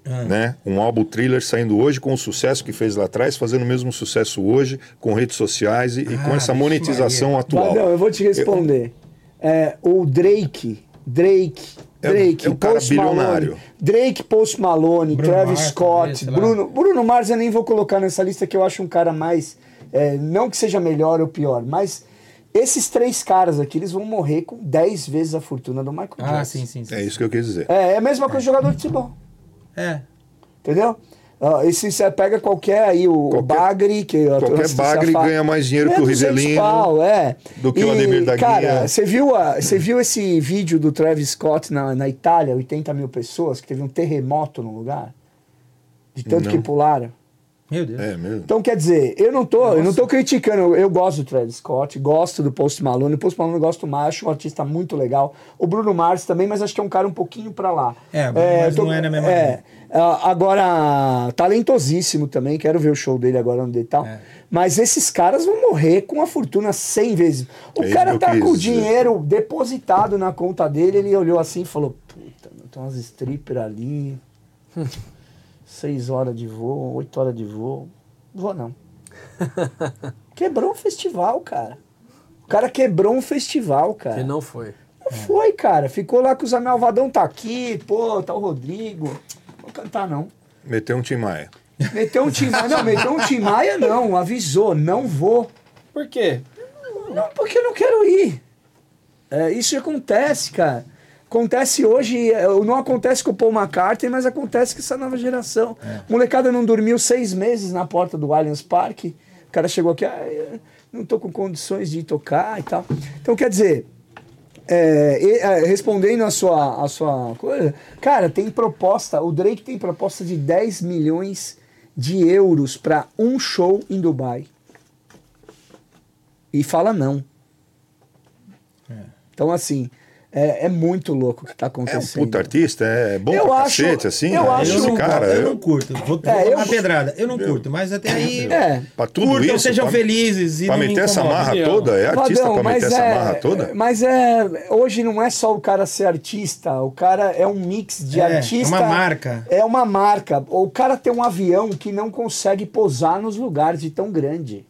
[0.06, 0.24] Ah.
[0.24, 0.56] Né?
[0.66, 3.92] Um álbum thriller saindo hoje com o sucesso que fez lá atrás, fazendo o mesmo
[3.92, 7.40] sucesso hoje, com redes sociais e, e com Ah, essa monetização Maria.
[7.42, 7.68] atual.
[7.70, 8.94] Vadão, eu vou te responder.
[9.40, 13.48] É, o Drake, Drake, É- Drake, é um cara Post bilionário.
[13.52, 16.26] Malone, Drake, Post Malone, Bruno Travis Mars, Scott.
[16.26, 19.58] Bruno, Bruno Mars eu nem vou colocar nessa lista que eu acho um cara mais,
[19.92, 22.06] é, não que seja melhor ou pior, mas
[22.54, 26.32] esses três caras aqui, eles vão morrer com 10 vezes a fortuna do Michael ah,
[26.34, 26.60] Jackson.
[26.60, 26.86] sim, sim.
[26.86, 26.94] sim.
[26.96, 27.66] É isso que eu quis dizer.
[27.70, 29.12] É, é a mesma coisa de jogador de futebol.
[29.76, 30.00] É.
[30.62, 30.96] Entendeu?
[31.42, 35.44] Ah, e se você pega qualquer aí, o Qualquer- Bagre, que a qualquer Bagre ganha
[35.44, 37.36] mais dinheiro que o 200 Rivelino, pau, é.
[37.58, 41.32] do que o Ademir da Cara, você viu, a- você viu esse vídeo do Travis
[41.32, 45.14] Scott na, na Itália, 80 mil pessoas, que teve um terremoto no lugar?
[46.16, 46.52] De tanto Não.
[46.52, 47.12] que pularam.
[47.72, 48.00] Meu Deus.
[48.00, 48.38] É mesmo.
[48.44, 51.56] Então, quer dizer, eu não tô, eu não tô criticando, eu, eu gosto do Travis
[51.56, 54.96] Scott, gosto do Post Malone, o Post Malone eu gosto mais, acho um artista muito
[54.96, 55.34] legal.
[55.58, 57.96] O Bruno Mars também, mas acho que é um cara um pouquinho pra lá.
[58.12, 62.92] É, Bruno Mars eu não é na mesma É, ah, agora, talentosíssimo também, quero ver
[62.92, 64.06] o show dele agora onde tal.
[64.06, 64.20] É.
[64.52, 67.48] Mas esses caras vão morrer com a fortuna 100 vezes.
[67.78, 68.74] O É cara tá com o dizer.
[68.74, 74.18] dinheiro depositado na conta dele, ele olhou assim e falou: Puta, tem umas strippers ali.
[75.74, 77.90] Seis horas de voo, oito horas de voo.
[78.32, 78.76] Vou não.
[80.36, 81.80] Quebrou o festival, cara.
[82.44, 84.22] O cara quebrou um festival, cara.
[84.22, 84.76] E não foi.
[85.04, 85.90] Não foi, cara.
[85.90, 89.20] Ficou lá com os Amelvadão tá aqui, pô, tá o Rodrigo.
[89.60, 90.28] Vou cantar, não.
[90.64, 91.50] Meteu um Tim Maia.
[91.92, 92.68] Meteu um Tim Maia.
[92.68, 94.16] Não, meteu um Tim Maia, não.
[94.16, 95.50] Avisou, não vou.
[95.92, 96.42] Por quê?
[97.10, 98.44] Não, porque eu não quero ir.
[99.32, 100.86] É, isso acontece, cara.
[101.34, 105.76] Acontece hoje, é, não acontece com o Paul McCartney, mas acontece com essa nova geração.
[106.08, 109.16] Molecada não dormiu seis meses na porta do Allianz Parque.
[109.52, 110.60] cara chegou aqui, ah,
[110.92, 112.86] não tô com condições de tocar e tal.
[113.20, 113.88] Então, quer dizer,
[114.68, 120.24] é, é, respondendo a sua, a sua coisa, cara, tem proposta, o Drake tem proposta
[120.24, 121.58] de 10 milhões
[121.98, 124.46] de euros para um show em Dubai.
[126.54, 127.26] E fala não.
[129.34, 129.90] Então, assim,
[130.34, 132.24] é, é muito louco o que tá É um acontecendo.
[132.26, 134.34] puta artista, é bom Eu pra acho- cacete, assim.
[134.36, 134.50] eu né?
[134.50, 135.94] acho- Esse eu, não, cara, eu eu- não curto.
[136.06, 137.14] Vou, É, vou eu- na pedrada.
[137.18, 138.52] Eu não curto, mas até aí.
[138.52, 138.82] É.
[138.98, 140.62] Pra tudo curtam, isso, sejam pra- felizes.
[140.62, 141.44] E Pra meter essa incomodem.
[141.62, 143.72] marra toda, é artista Vadão, pra meter essa é, marra toda?
[143.74, 144.68] Mas é.
[144.70, 148.38] Hoje não é só o cara ser artista, o cara é um mix de É,
[148.38, 148.76] artista.
[148.76, 149.48] é uma marca.
[149.50, 150.44] É uma marca.
[150.50, 154.66] O cara tem um avião que não consegue pousar nos lugares de tão grande.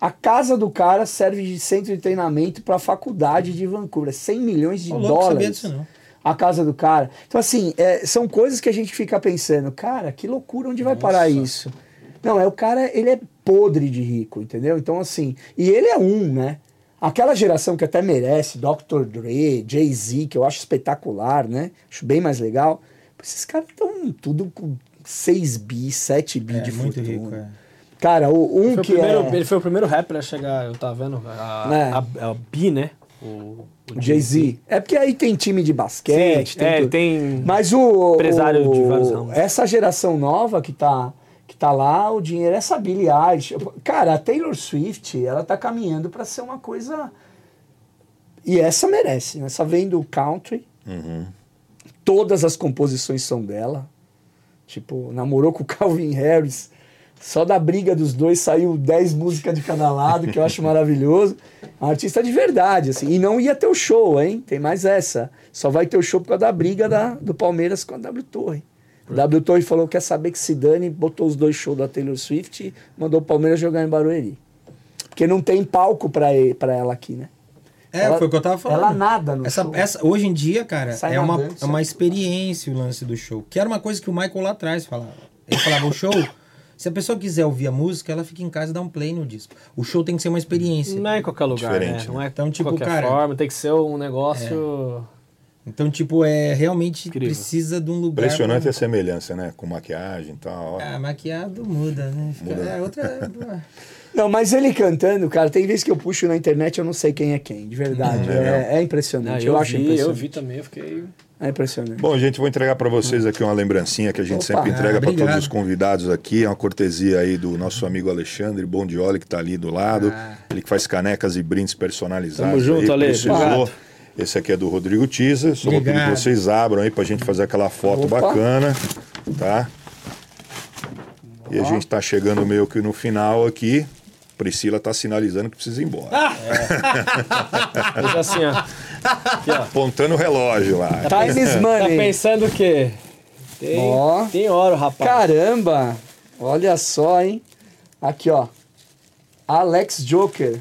[0.00, 4.10] A casa do cara serve de centro de treinamento para a faculdade de Vancouver.
[4.10, 5.48] É 100 milhões de sabia dólares.
[5.48, 5.86] disso não.
[6.22, 7.08] A casa do cara.
[7.28, 10.96] Então, assim, é, são coisas que a gente fica pensando, cara, que loucura, onde vai
[10.96, 11.72] parar isso?
[12.22, 14.76] Não, é o cara, ele é podre de rico, entendeu?
[14.76, 16.58] Então, assim, e ele é um, né?
[17.00, 19.04] Aquela geração que até merece, Dr.
[19.04, 21.70] Dre, Jay-Z, que eu acho espetacular, né?
[21.88, 22.82] Acho bem mais legal.
[23.22, 24.74] Esses caras estão tudo com
[25.04, 27.08] 6 bi, 7 bi É, de muito fortuna.
[27.08, 27.48] rico, é.
[28.06, 30.74] Cara, o, um o que primeiro- é Ele foi o primeiro rapper a chegar, eu
[30.76, 31.92] tava vendo, a, É.
[32.22, 32.90] a, a Bi, né?
[33.20, 34.60] O, o Jay-Z.
[34.68, 36.90] É porque aí tem time de basquete, Sim, tem é, tudo.
[36.90, 38.14] tem Mas o.
[38.14, 39.36] empresário o- de vários ramos.
[39.36, 41.12] Essa geração nova que tá,
[41.48, 43.56] que tá lá, o dinheiro é essa Billie Eilish.
[43.82, 47.10] Cara, a Taylor Swift, ela tá caminhando pra ser uma coisa.
[48.44, 49.46] E essa merece, né?
[49.46, 50.64] Essa vem do country.
[50.86, 51.26] Uhum.
[52.04, 53.88] Todas as composições são dela.
[54.66, 56.70] Tipo, namorou com o Calvin Harris.
[57.20, 61.36] Só da briga dos dois saiu 10 músicas de cada lado, que eu acho maravilhoso.
[61.80, 63.10] Uma artista de verdade, assim.
[63.10, 64.42] E não ia ter o show, hein?
[64.46, 65.30] Tem mais essa.
[65.52, 68.22] Só vai ter o show por causa da briga da, do Palmeiras com a W
[68.22, 68.62] Torre.
[69.10, 71.86] A W Torre falou que quer saber que se dane, botou os dois shows da
[71.88, 74.38] Taylor Swift e mandou o Palmeiras jogar em Barueri.
[75.08, 77.28] Porque não tem palco pra, e- pra ela aqui, né?
[77.92, 78.78] É, Ela- foi o que eu tava falando.
[78.80, 79.74] ela nada no essa, show.
[79.74, 83.16] essa Hoje em dia, cara, Sai é uma, nadando, é uma experiência o lance do
[83.16, 83.44] show.
[83.48, 85.14] Que era uma coisa que o Michael lá atrás falava.
[85.48, 86.12] Ele falava, o show,
[86.76, 89.12] se a pessoa quiser ouvir a música, ela fica em casa e dá um play
[89.12, 89.54] no disco.
[89.74, 91.00] O show tem que ser uma experiência.
[91.00, 92.14] Não é em qualquer lugar, Diferente, né?
[92.14, 95.06] Não é Então, tipo, qualquer cara- forma, tem que ser um negócio...
[95.68, 97.28] Então, tipo, é realmente Incrível.
[97.34, 98.22] precisa de um lugar.
[98.26, 99.52] Impressionante pra- a semelhança, né?
[99.56, 100.78] Com maquiagem e tal.
[100.80, 102.32] Ah, maquiado muda, né?
[102.34, 103.28] Fica, É outra.
[104.14, 107.12] Não, mas ele cantando, cara, tem vezes que eu puxo na internet eu não sei
[107.12, 108.26] quem é quem, de verdade.
[108.30, 109.40] Hum, é é, é impressionante.
[109.44, 110.08] Não, eu, eu, acho vi, impressionante.
[110.08, 111.04] eu vi também, eu fiquei...
[111.38, 112.00] É impressionante.
[112.00, 114.98] Bom, gente, vou entregar para vocês aqui uma lembrancinha que a gente Opa, sempre entrega
[114.98, 116.44] ah, para todos os convidados aqui.
[116.44, 120.12] É uma cortesia aí do nosso amigo Alexandre Bondioli, que está ali do lado.
[120.14, 120.34] Ah.
[120.48, 122.52] Ele que faz canecas e brindes personalizados.
[122.52, 123.06] Tamo junto, Ale.
[123.06, 123.68] precisou.
[124.18, 125.54] Esse aqui é do Rodrigo Tiza.
[125.54, 128.18] Só vou pedir que vocês abram aí para a gente fazer aquela foto Opa.
[128.18, 128.74] bacana,
[129.38, 129.68] tá?
[131.50, 133.86] E a gente está chegando meio que no final aqui.
[134.36, 136.10] Priscila está sinalizando que precisa ir embora.
[138.02, 138.64] Deixa assim, ó.
[139.04, 139.62] Aqui, ó.
[139.62, 140.90] Apontando o relógio lá.
[141.08, 142.90] Time is Tá pensando o quê?
[143.58, 144.26] Tem, Ó.
[144.26, 145.10] tem hora, rapaz.
[145.10, 145.96] Caramba!
[146.38, 147.40] Olha só, hein?
[148.00, 148.48] Aqui, ó.
[149.48, 150.60] Alex Joker.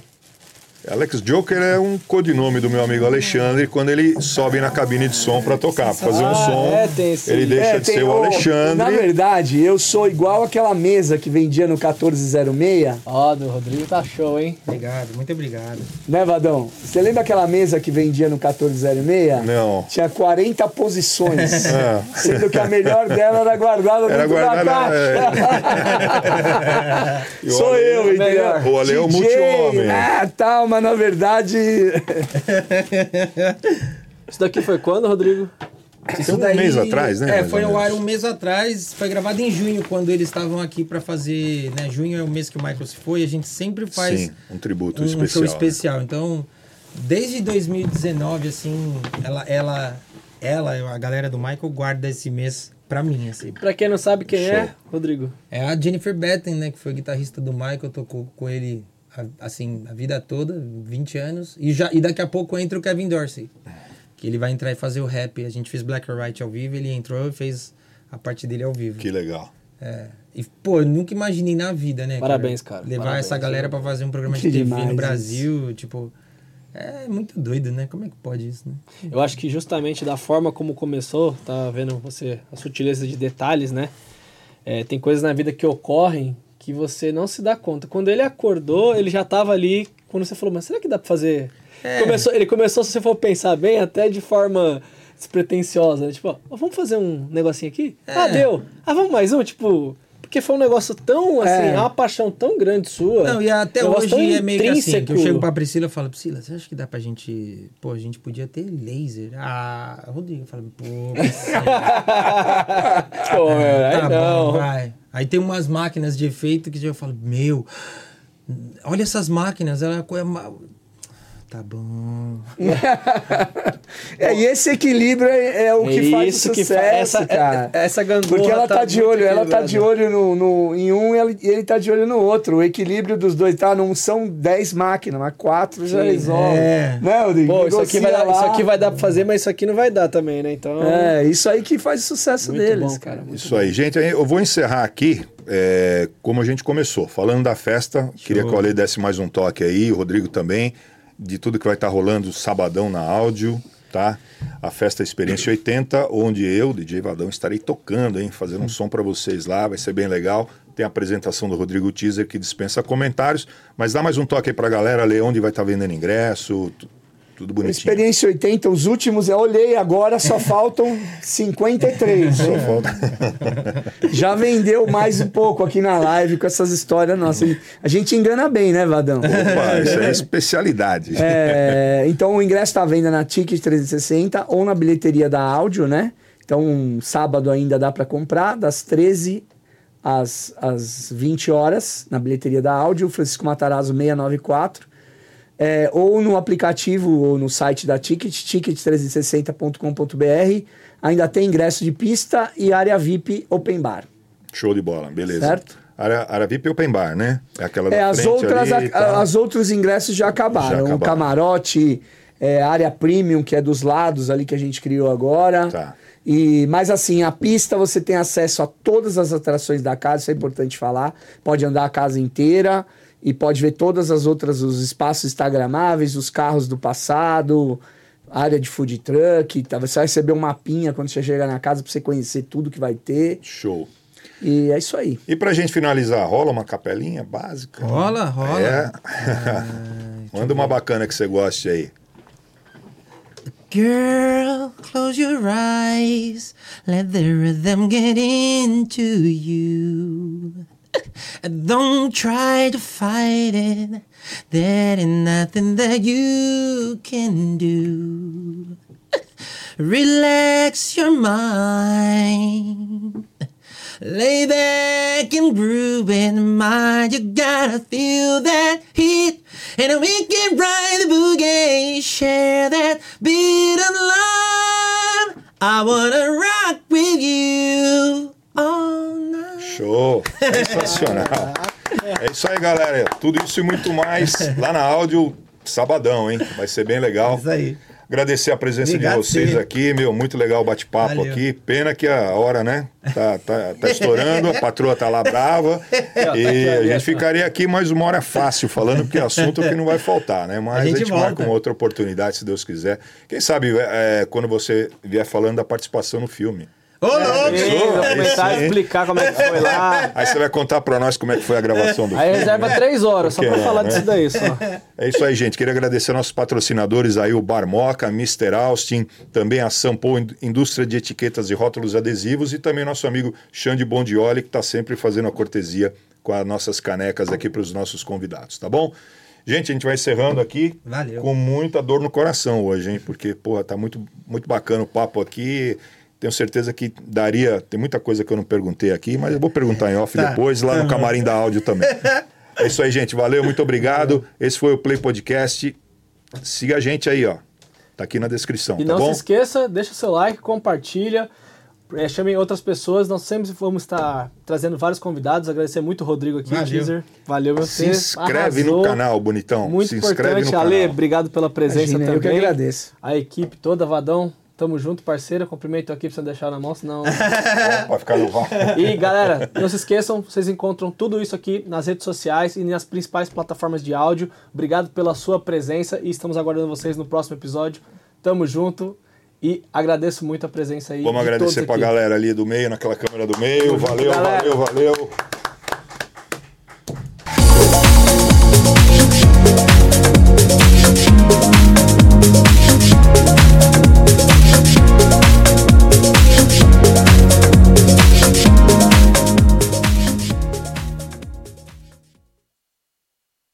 [0.91, 5.15] Alex Joker é um codinome do meu amigo Alexandre quando ele sobe na cabine de
[5.15, 6.71] som para tocar, pra fazer um Ah, som.
[6.75, 8.75] é, tem esse- ele deixa É, de tem ser o Alexandre.
[8.75, 14.03] Na verdade, eu sou igual aquela mesa que vendia no 1406, Ó, do Rodrigo tá
[14.03, 14.57] show, hein?
[14.67, 15.79] obrigado, muito obrigado.
[16.07, 16.69] né, Vadão?
[16.83, 19.43] Você lembra aquela mesa que vendia no 1406?
[19.45, 19.85] Não.
[19.89, 21.65] Tinha 40 posições.
[21.75, 22.01] É.
[22.15, 27.25] Sendo que a melhor dela era guardada Era dentro guardada, da caixa.
[27.43, 28.25] O Sou Ale- eu, entendeu?
[28.27, 28.67] melhor.
[28.67, 29.89] O Ale é o multi-homem.
[29.89, 31.57] Ah, tal, mas na verdade.
[34.27, 35.49] Isso daqui foi quando, Rodrigo?
[36.05, 38.93] Tem um mês atrás, né, É, foi ao ar um mês atrás.
[38.93, 41.71] Foi gravado em junho, quando eles estavam aqui pra fazer.
[41.71, 43.23] Né, junho é o mês que o Michael se foi.
[43.23, 45.27] A gente sempre faz Sim, um tributo um especial.
[45.29, 45.47] show né?
[45.47, 46.01] especial.
[46.01, 46.45] Então,
[46.93, 48.93] desde 2019, assim,
[49.23, 49.99] ela, ela,
[50.39, 53.51] ela, a galera do Michael guarda esse mês pra mim, assim.
[53.51, 54.53] Pra quem não sabe quem Show.
[54.53, 55.33] é, Rodrigo.
[55.49, 58.85] É a Jennifer Batten, né, que foi guitarrista do Michael, tocou com ele
[59.15, 62.81] a- assim a vida toda, 20 anos, e já e daqui a pouco entra o
[62.81, 63.49] Kevin Dorsey,
[64.17, 65.43] que ele vai entrar e fazer o rap.
[65.45, 67.73] A gente fez Black or White ao vivo, ele entrou e fez
[68.11, 68.99] a parte dele ao vivo.
[68.99, 69.53] Que legal.
[69.81, 70.07] É.
[70.33, 72.19] E, pô, eu nunca imaginei na vida, né?
[72.19, 72.85] Parabéns, cara.
[72.85, 73.25] Levar Parabéns.
[73.25, 76.11] essa galera pra fazer um programa de TV demais no Brasil, tipo.
[76.73, 77.87] É muito doido, né?
[77.87, 78.75] Como é que pode isso, né?
[79.09, 83.71] Eu acho que justamente da forma como começou, tá vendo você, a sutileza de detalhes,
[83.71, 83.87] né?
[84.65, 86.35] É, tem coisas na vida que ocorrem
[86.65, 87.85] que você não se dá conta.
[87.85, 91.07] Quando ele acordou, ele já tava ali, quando você falou, mas será que dá pra
[91.07, 91.51] fazer?
[91.83, 92.01] É.
[92.01, 94.81] Começou, ele começou, se você for pensar bem, até de forma
[95.15, 96.11] despretensiosa, né?
[96.11, 97.95] Tipo, ó, vamos fazer um negocinho aqui?
[98.07, 98.63] Ah, deu.
[98.83, 99.43] Ah, vamos mais um?
[99.43, 99.95] Tipo,
[100.25, 101.79] Porque foi um negócio tão, assim, É.
[101.79, 103.23] uma paixão tão grande sua.
[103.23, 106.09] Não, e até hoje é meio que assim, que eu chego pra Priscila e falo,
[106.09, 107.69] Priscila, você acha que dá pra gente...
[107.79, 109.31] Pô, a gente podia ter laser.
[109.35, 110.83] Ah, Rodrigo fala, pô,
[111.13, 111.61] Priscila,
[113.31, 114.45] Pô, meu, tá não.
[114.45, 114.93] bom, vai.
[115.13, 117.65] Aí tem umas máquinas de efeito que eu falo, meu,
[118.83, 120.03] olha essas máquinas, ela é
[121.55, 122.39] Tá bom.
[124.19, 126.81] É, e esse equilíbrio é, é o que faz o Isso que sucesso,
[127.17, 127.69] fa- essa, cara.
[127.71, 130.75] é- essa gangorra Porque ela tá, de muito olho, ela tá de olho no, no-
[130.75, 132.57] em um e ele, ele tá de olho no outro.
[132.57, 133.73] O equilíbrio dos dois, tá?
[133.75, 136.11] Não são 10 máquinas, mas 4 já Sim.
[136.11, 136.57] resolve.
[136.57, 136.99] É.
[137.01, 137.53] Né, Rodrigo?
[137.53, 139.75] Pô, isso aqui, vai dar, isso aqui vai dar pra fazer, mas isso aqui não
[139.75, 140.51] vai dar também, né?
[140.51, 140.83] Então.
[140.83, 143.17] É, isso aí que faz o sucesso Muito deles, bom, cara.
[143.17, 143.27] cara.
[143.35, 143.97] Isso aí, gente.
[143.97, 148.09] Eu vou encerrar aqui é, como a gente começou, falando da festa.
[148.17, 150.73] Queria que o Ale desse mais um toque aí, o Rodrigo também,
[151.17, 153.61] de tudo que vai estar rolando sabadão na áudio,
[153.91, 154.17] tá?
[154.61, 158.29] A festa Experiência 80, onde eu, DJ Vadão, estarei tocando, hein?
[158.29, 160.49] Fazendo um som para vocês lá, vai ser bem legal.
[160.75, 163.47] Tem a apresentação do Rodrigo Teaser que dispensa comentários,
[163.77, 166.71] mas dá mais um toque aí pra galera, ler onde vai estar vendendo ingresso,
[167.35, 167.71] tudo bonitinho.
[167.71, 172.39] Experiência 80, os últimos, eu olhei agora, só faltam 53.
[172.39, 172.47] hein?
[174.11, 177.57] Já vendeu mais um pouco aqui na live com essas histórias nossas.
[177.83, 179.19] A gente engana bem, né, Vadão?
[179.19, 181.15] Opa, isso é especialidade.
[181.17, 185.87] É, então o ingresso está à venda na Ticket 360 ou na bilheteria da áudio,
[185.87, 186.13] né?
[186.43, 189.43] Então sábado ainda dá para comprar, das 13
[190.03, 194.94] às, às 20 horas, na bilheteria da áudio, Francisco Matarazzo 694.
[195.57, 200.65] É, ou no aplicativo ou no site da Ticket, ticket360.com.br.
[201.01, 204.05] Ainda tem ingresso de pista e área VIP Open Bar.
[204.51, 205.45] Show de bola, beleza.
[205.45, 205.77] Certo.
[205.97, 207.39] Área, área VIP Open Bar, né?
[207.59, 210.69] É aquela da É, as outras, ali a- as outros ingressos já acabaram.
[210.69, 210.95] Já acabaram.
[210.95, 212.01] O camarote,
[212.39, 215.67] é, área premium, que é dos lados ali que a gente criou agora.
[215.69, 215.93] Tá.
[216.25, 220.31] E, mas assim, a pista você tem acesso a todas as atrações da casa, isso
[220.31, 221.13] é importante falar.
[221.43, 222.85] Pode andar a casa inteira
[223.21, 227.79] e pode ver todas as outras, os espaços instagramáveis, os carros do passado,
[228.29, 229.63] área de food truck.
[229.63, 229.79] Tá?
[229.79, 232.79] Você vai receber um mapinha quando você chegar na casa para você conhecer tudo que
[232.79, 233.39] vai ter.
[233.41, 233.87] Show.
[234.41, 235.19] E é isso aí.
[235.27, 237.85] E pra gente finalizar, rola uma capelinha básica?
[237.85, 238.61] Rola, rola.
[238.61, 238.91] É.
[240.33, 241.91] Manda uma bacana que você goste aí.
[243.71, 246.53] Girl, close your eyes.
[246.87, 250.65] Let the rhythm get into you.
[251.65, 254.01] Don't try to fight it.
[254.49, 258.77] There ain't nothing that you can do.
[259.77, 263.27] Relax your mind.
[264.01, 267.13] Lay back and groove in mind.
[267.13, 269.41] You gotta feel that heat.
[269.77, 272.03] And we can ride the boogie.
[272.03, 275.43] Share that beat of love.
[275.61, 279.54] I wanna rock with you all night.
[279.75, 280.23] Show.
[280.39, 281.25] Sensacional.
[282.21, 283.05] É isso aí, galera.
[283.21, 286.39] Tudo isso e muito mais lá na áudio, sabadão, hein?
[286.57, 287.37] Vai ser bem legal.
[287.37, 287.77] Isso aí.
[288.07, 289.57] Agradecer a presença Obrigado, de vocês sim.
[289.57, 291.53] aqui, meu, muito legal o bate-papo aqui.
[291.53, 295.81] Pena que a hora, né, tá, tá, tá estourando, a patroa tá lá brava.
[296.35, 299.85] E a gente ficaria aqui mais uma hora fácil falando, porque é assunto que não
[299.85, 300.59] vai faltar, né?
[300.59, 302.99] Mas a A gente, gente marca uma outra oportunidade, se Deus quiser.
[303.27, 306.67] Quem sabe é, quando você vier falando da participação no filme.
[307.05, 307.57] Ô, louco!
[307.57, 308.63] Show, aí comentar, sim.
[308.63, 310.11] explicar como é que foi lá.
[310.15, 312.37] Aí você vai contar pra nós como é que foi a gravação do Aí filme.
[312.39, 312.75] reserva né?
[312.75, 313.89] três horas, só pra Porque, falar né?
[313.89, 314.39] disso daí só.
[314.97, 315.57] É isso aí, gente.
[315.57, 318.53] Queria agradecer nossos patrocinadores aí, o Barmoca, Mr.
[318.55, 323.33] Austin, também a Sampo Ind- Indústria de Etiquetas e Rótulos Adesivos e também nosso amigo
[323.51, 327.71] Xande Bondioli, que está sempre fazendo a cortesia com as nossas canecas aqui para os
[327.71, 328.91] nossos convidados, tá bom?
[329.47, 331.21] Gente, a gente vai encerrando aqui Valeu.
[331.21, 332.99] com muita dor no coração hoje, hein?
[333.05, 335.77] Porque, porra, tá muito, muito bacana o papo aqui.
[336.19, 337.59] Tenho certeza que daria.
[337.61, 340.29] Tem muita coisa que eu não perguntei aqui, mas eu vou perguntar em off Tá.
[340.29, 341.87] depois, lá no camarim da áudio também.
[342.57, 343.17] É isso aí, gente.
[343.17, 344.23] Valeu, muito obrigado.
[344.39, 345.75] Esse foi o Play Podcast.
[346.41, 347.35] Siga a gente aí, ó.
[347.97, 349.05] Tá aqui na descrição, E tá não bom?
[349.07, 351.29] se esqueça, deixa o seu like, compartilha,
[351.93, 353.09] é, chamem outras pessoas.
[353.09, 355.49] Nós sempre vamos estar trazendo vários convidados.
[355.49, 356.65] Agradecer muito o Rodrigo aqui, Valeu.
[356.65, 357.03] teaser.
[357.27, 358.77] Valeu, meu Se inscreve arrasou.
[358.77, 359.69] no canal, bonitão.
[359.69, 360.53] Muito se inscreve importante.
[360.53, 360.89] no Ale, canal.
[360.91, 362.31] obrigado pela presença Imagina, eu também.
[362.31, 362.93] que agradeço.
[363.03, 364.31] A equipe toda, Vadão.
[364.57, 365.45] Tamo junto, parceiro.
[365.45, 367.03] Cumprimento aqui pra você não deixar na mão, senão.
[367.87, 368.55] Pode ficar no vácuo.
[368.77, 372.85] E galera, não se esqueçam, vocês encontram tudo isso aqui nas redes sociais e nas
[372.85, 374.31] principais plataformas de áudio.
[374.53, 377.81] Obrigado pela sua presença e estamos aguardando vocês no próximo episódio.
[378.23, 378.97] Tamo junto
[379.43, 381.03] e agradeço muito a presença aí.
[381.03, 381.83] Vamos de agradecer pra aqui.
[381.83, 383.77] galera ali do meio, naquela câmera do meio.
[383.77, 384.37] Valeu, galera.
[384.37, 385.09] valeu, valeu.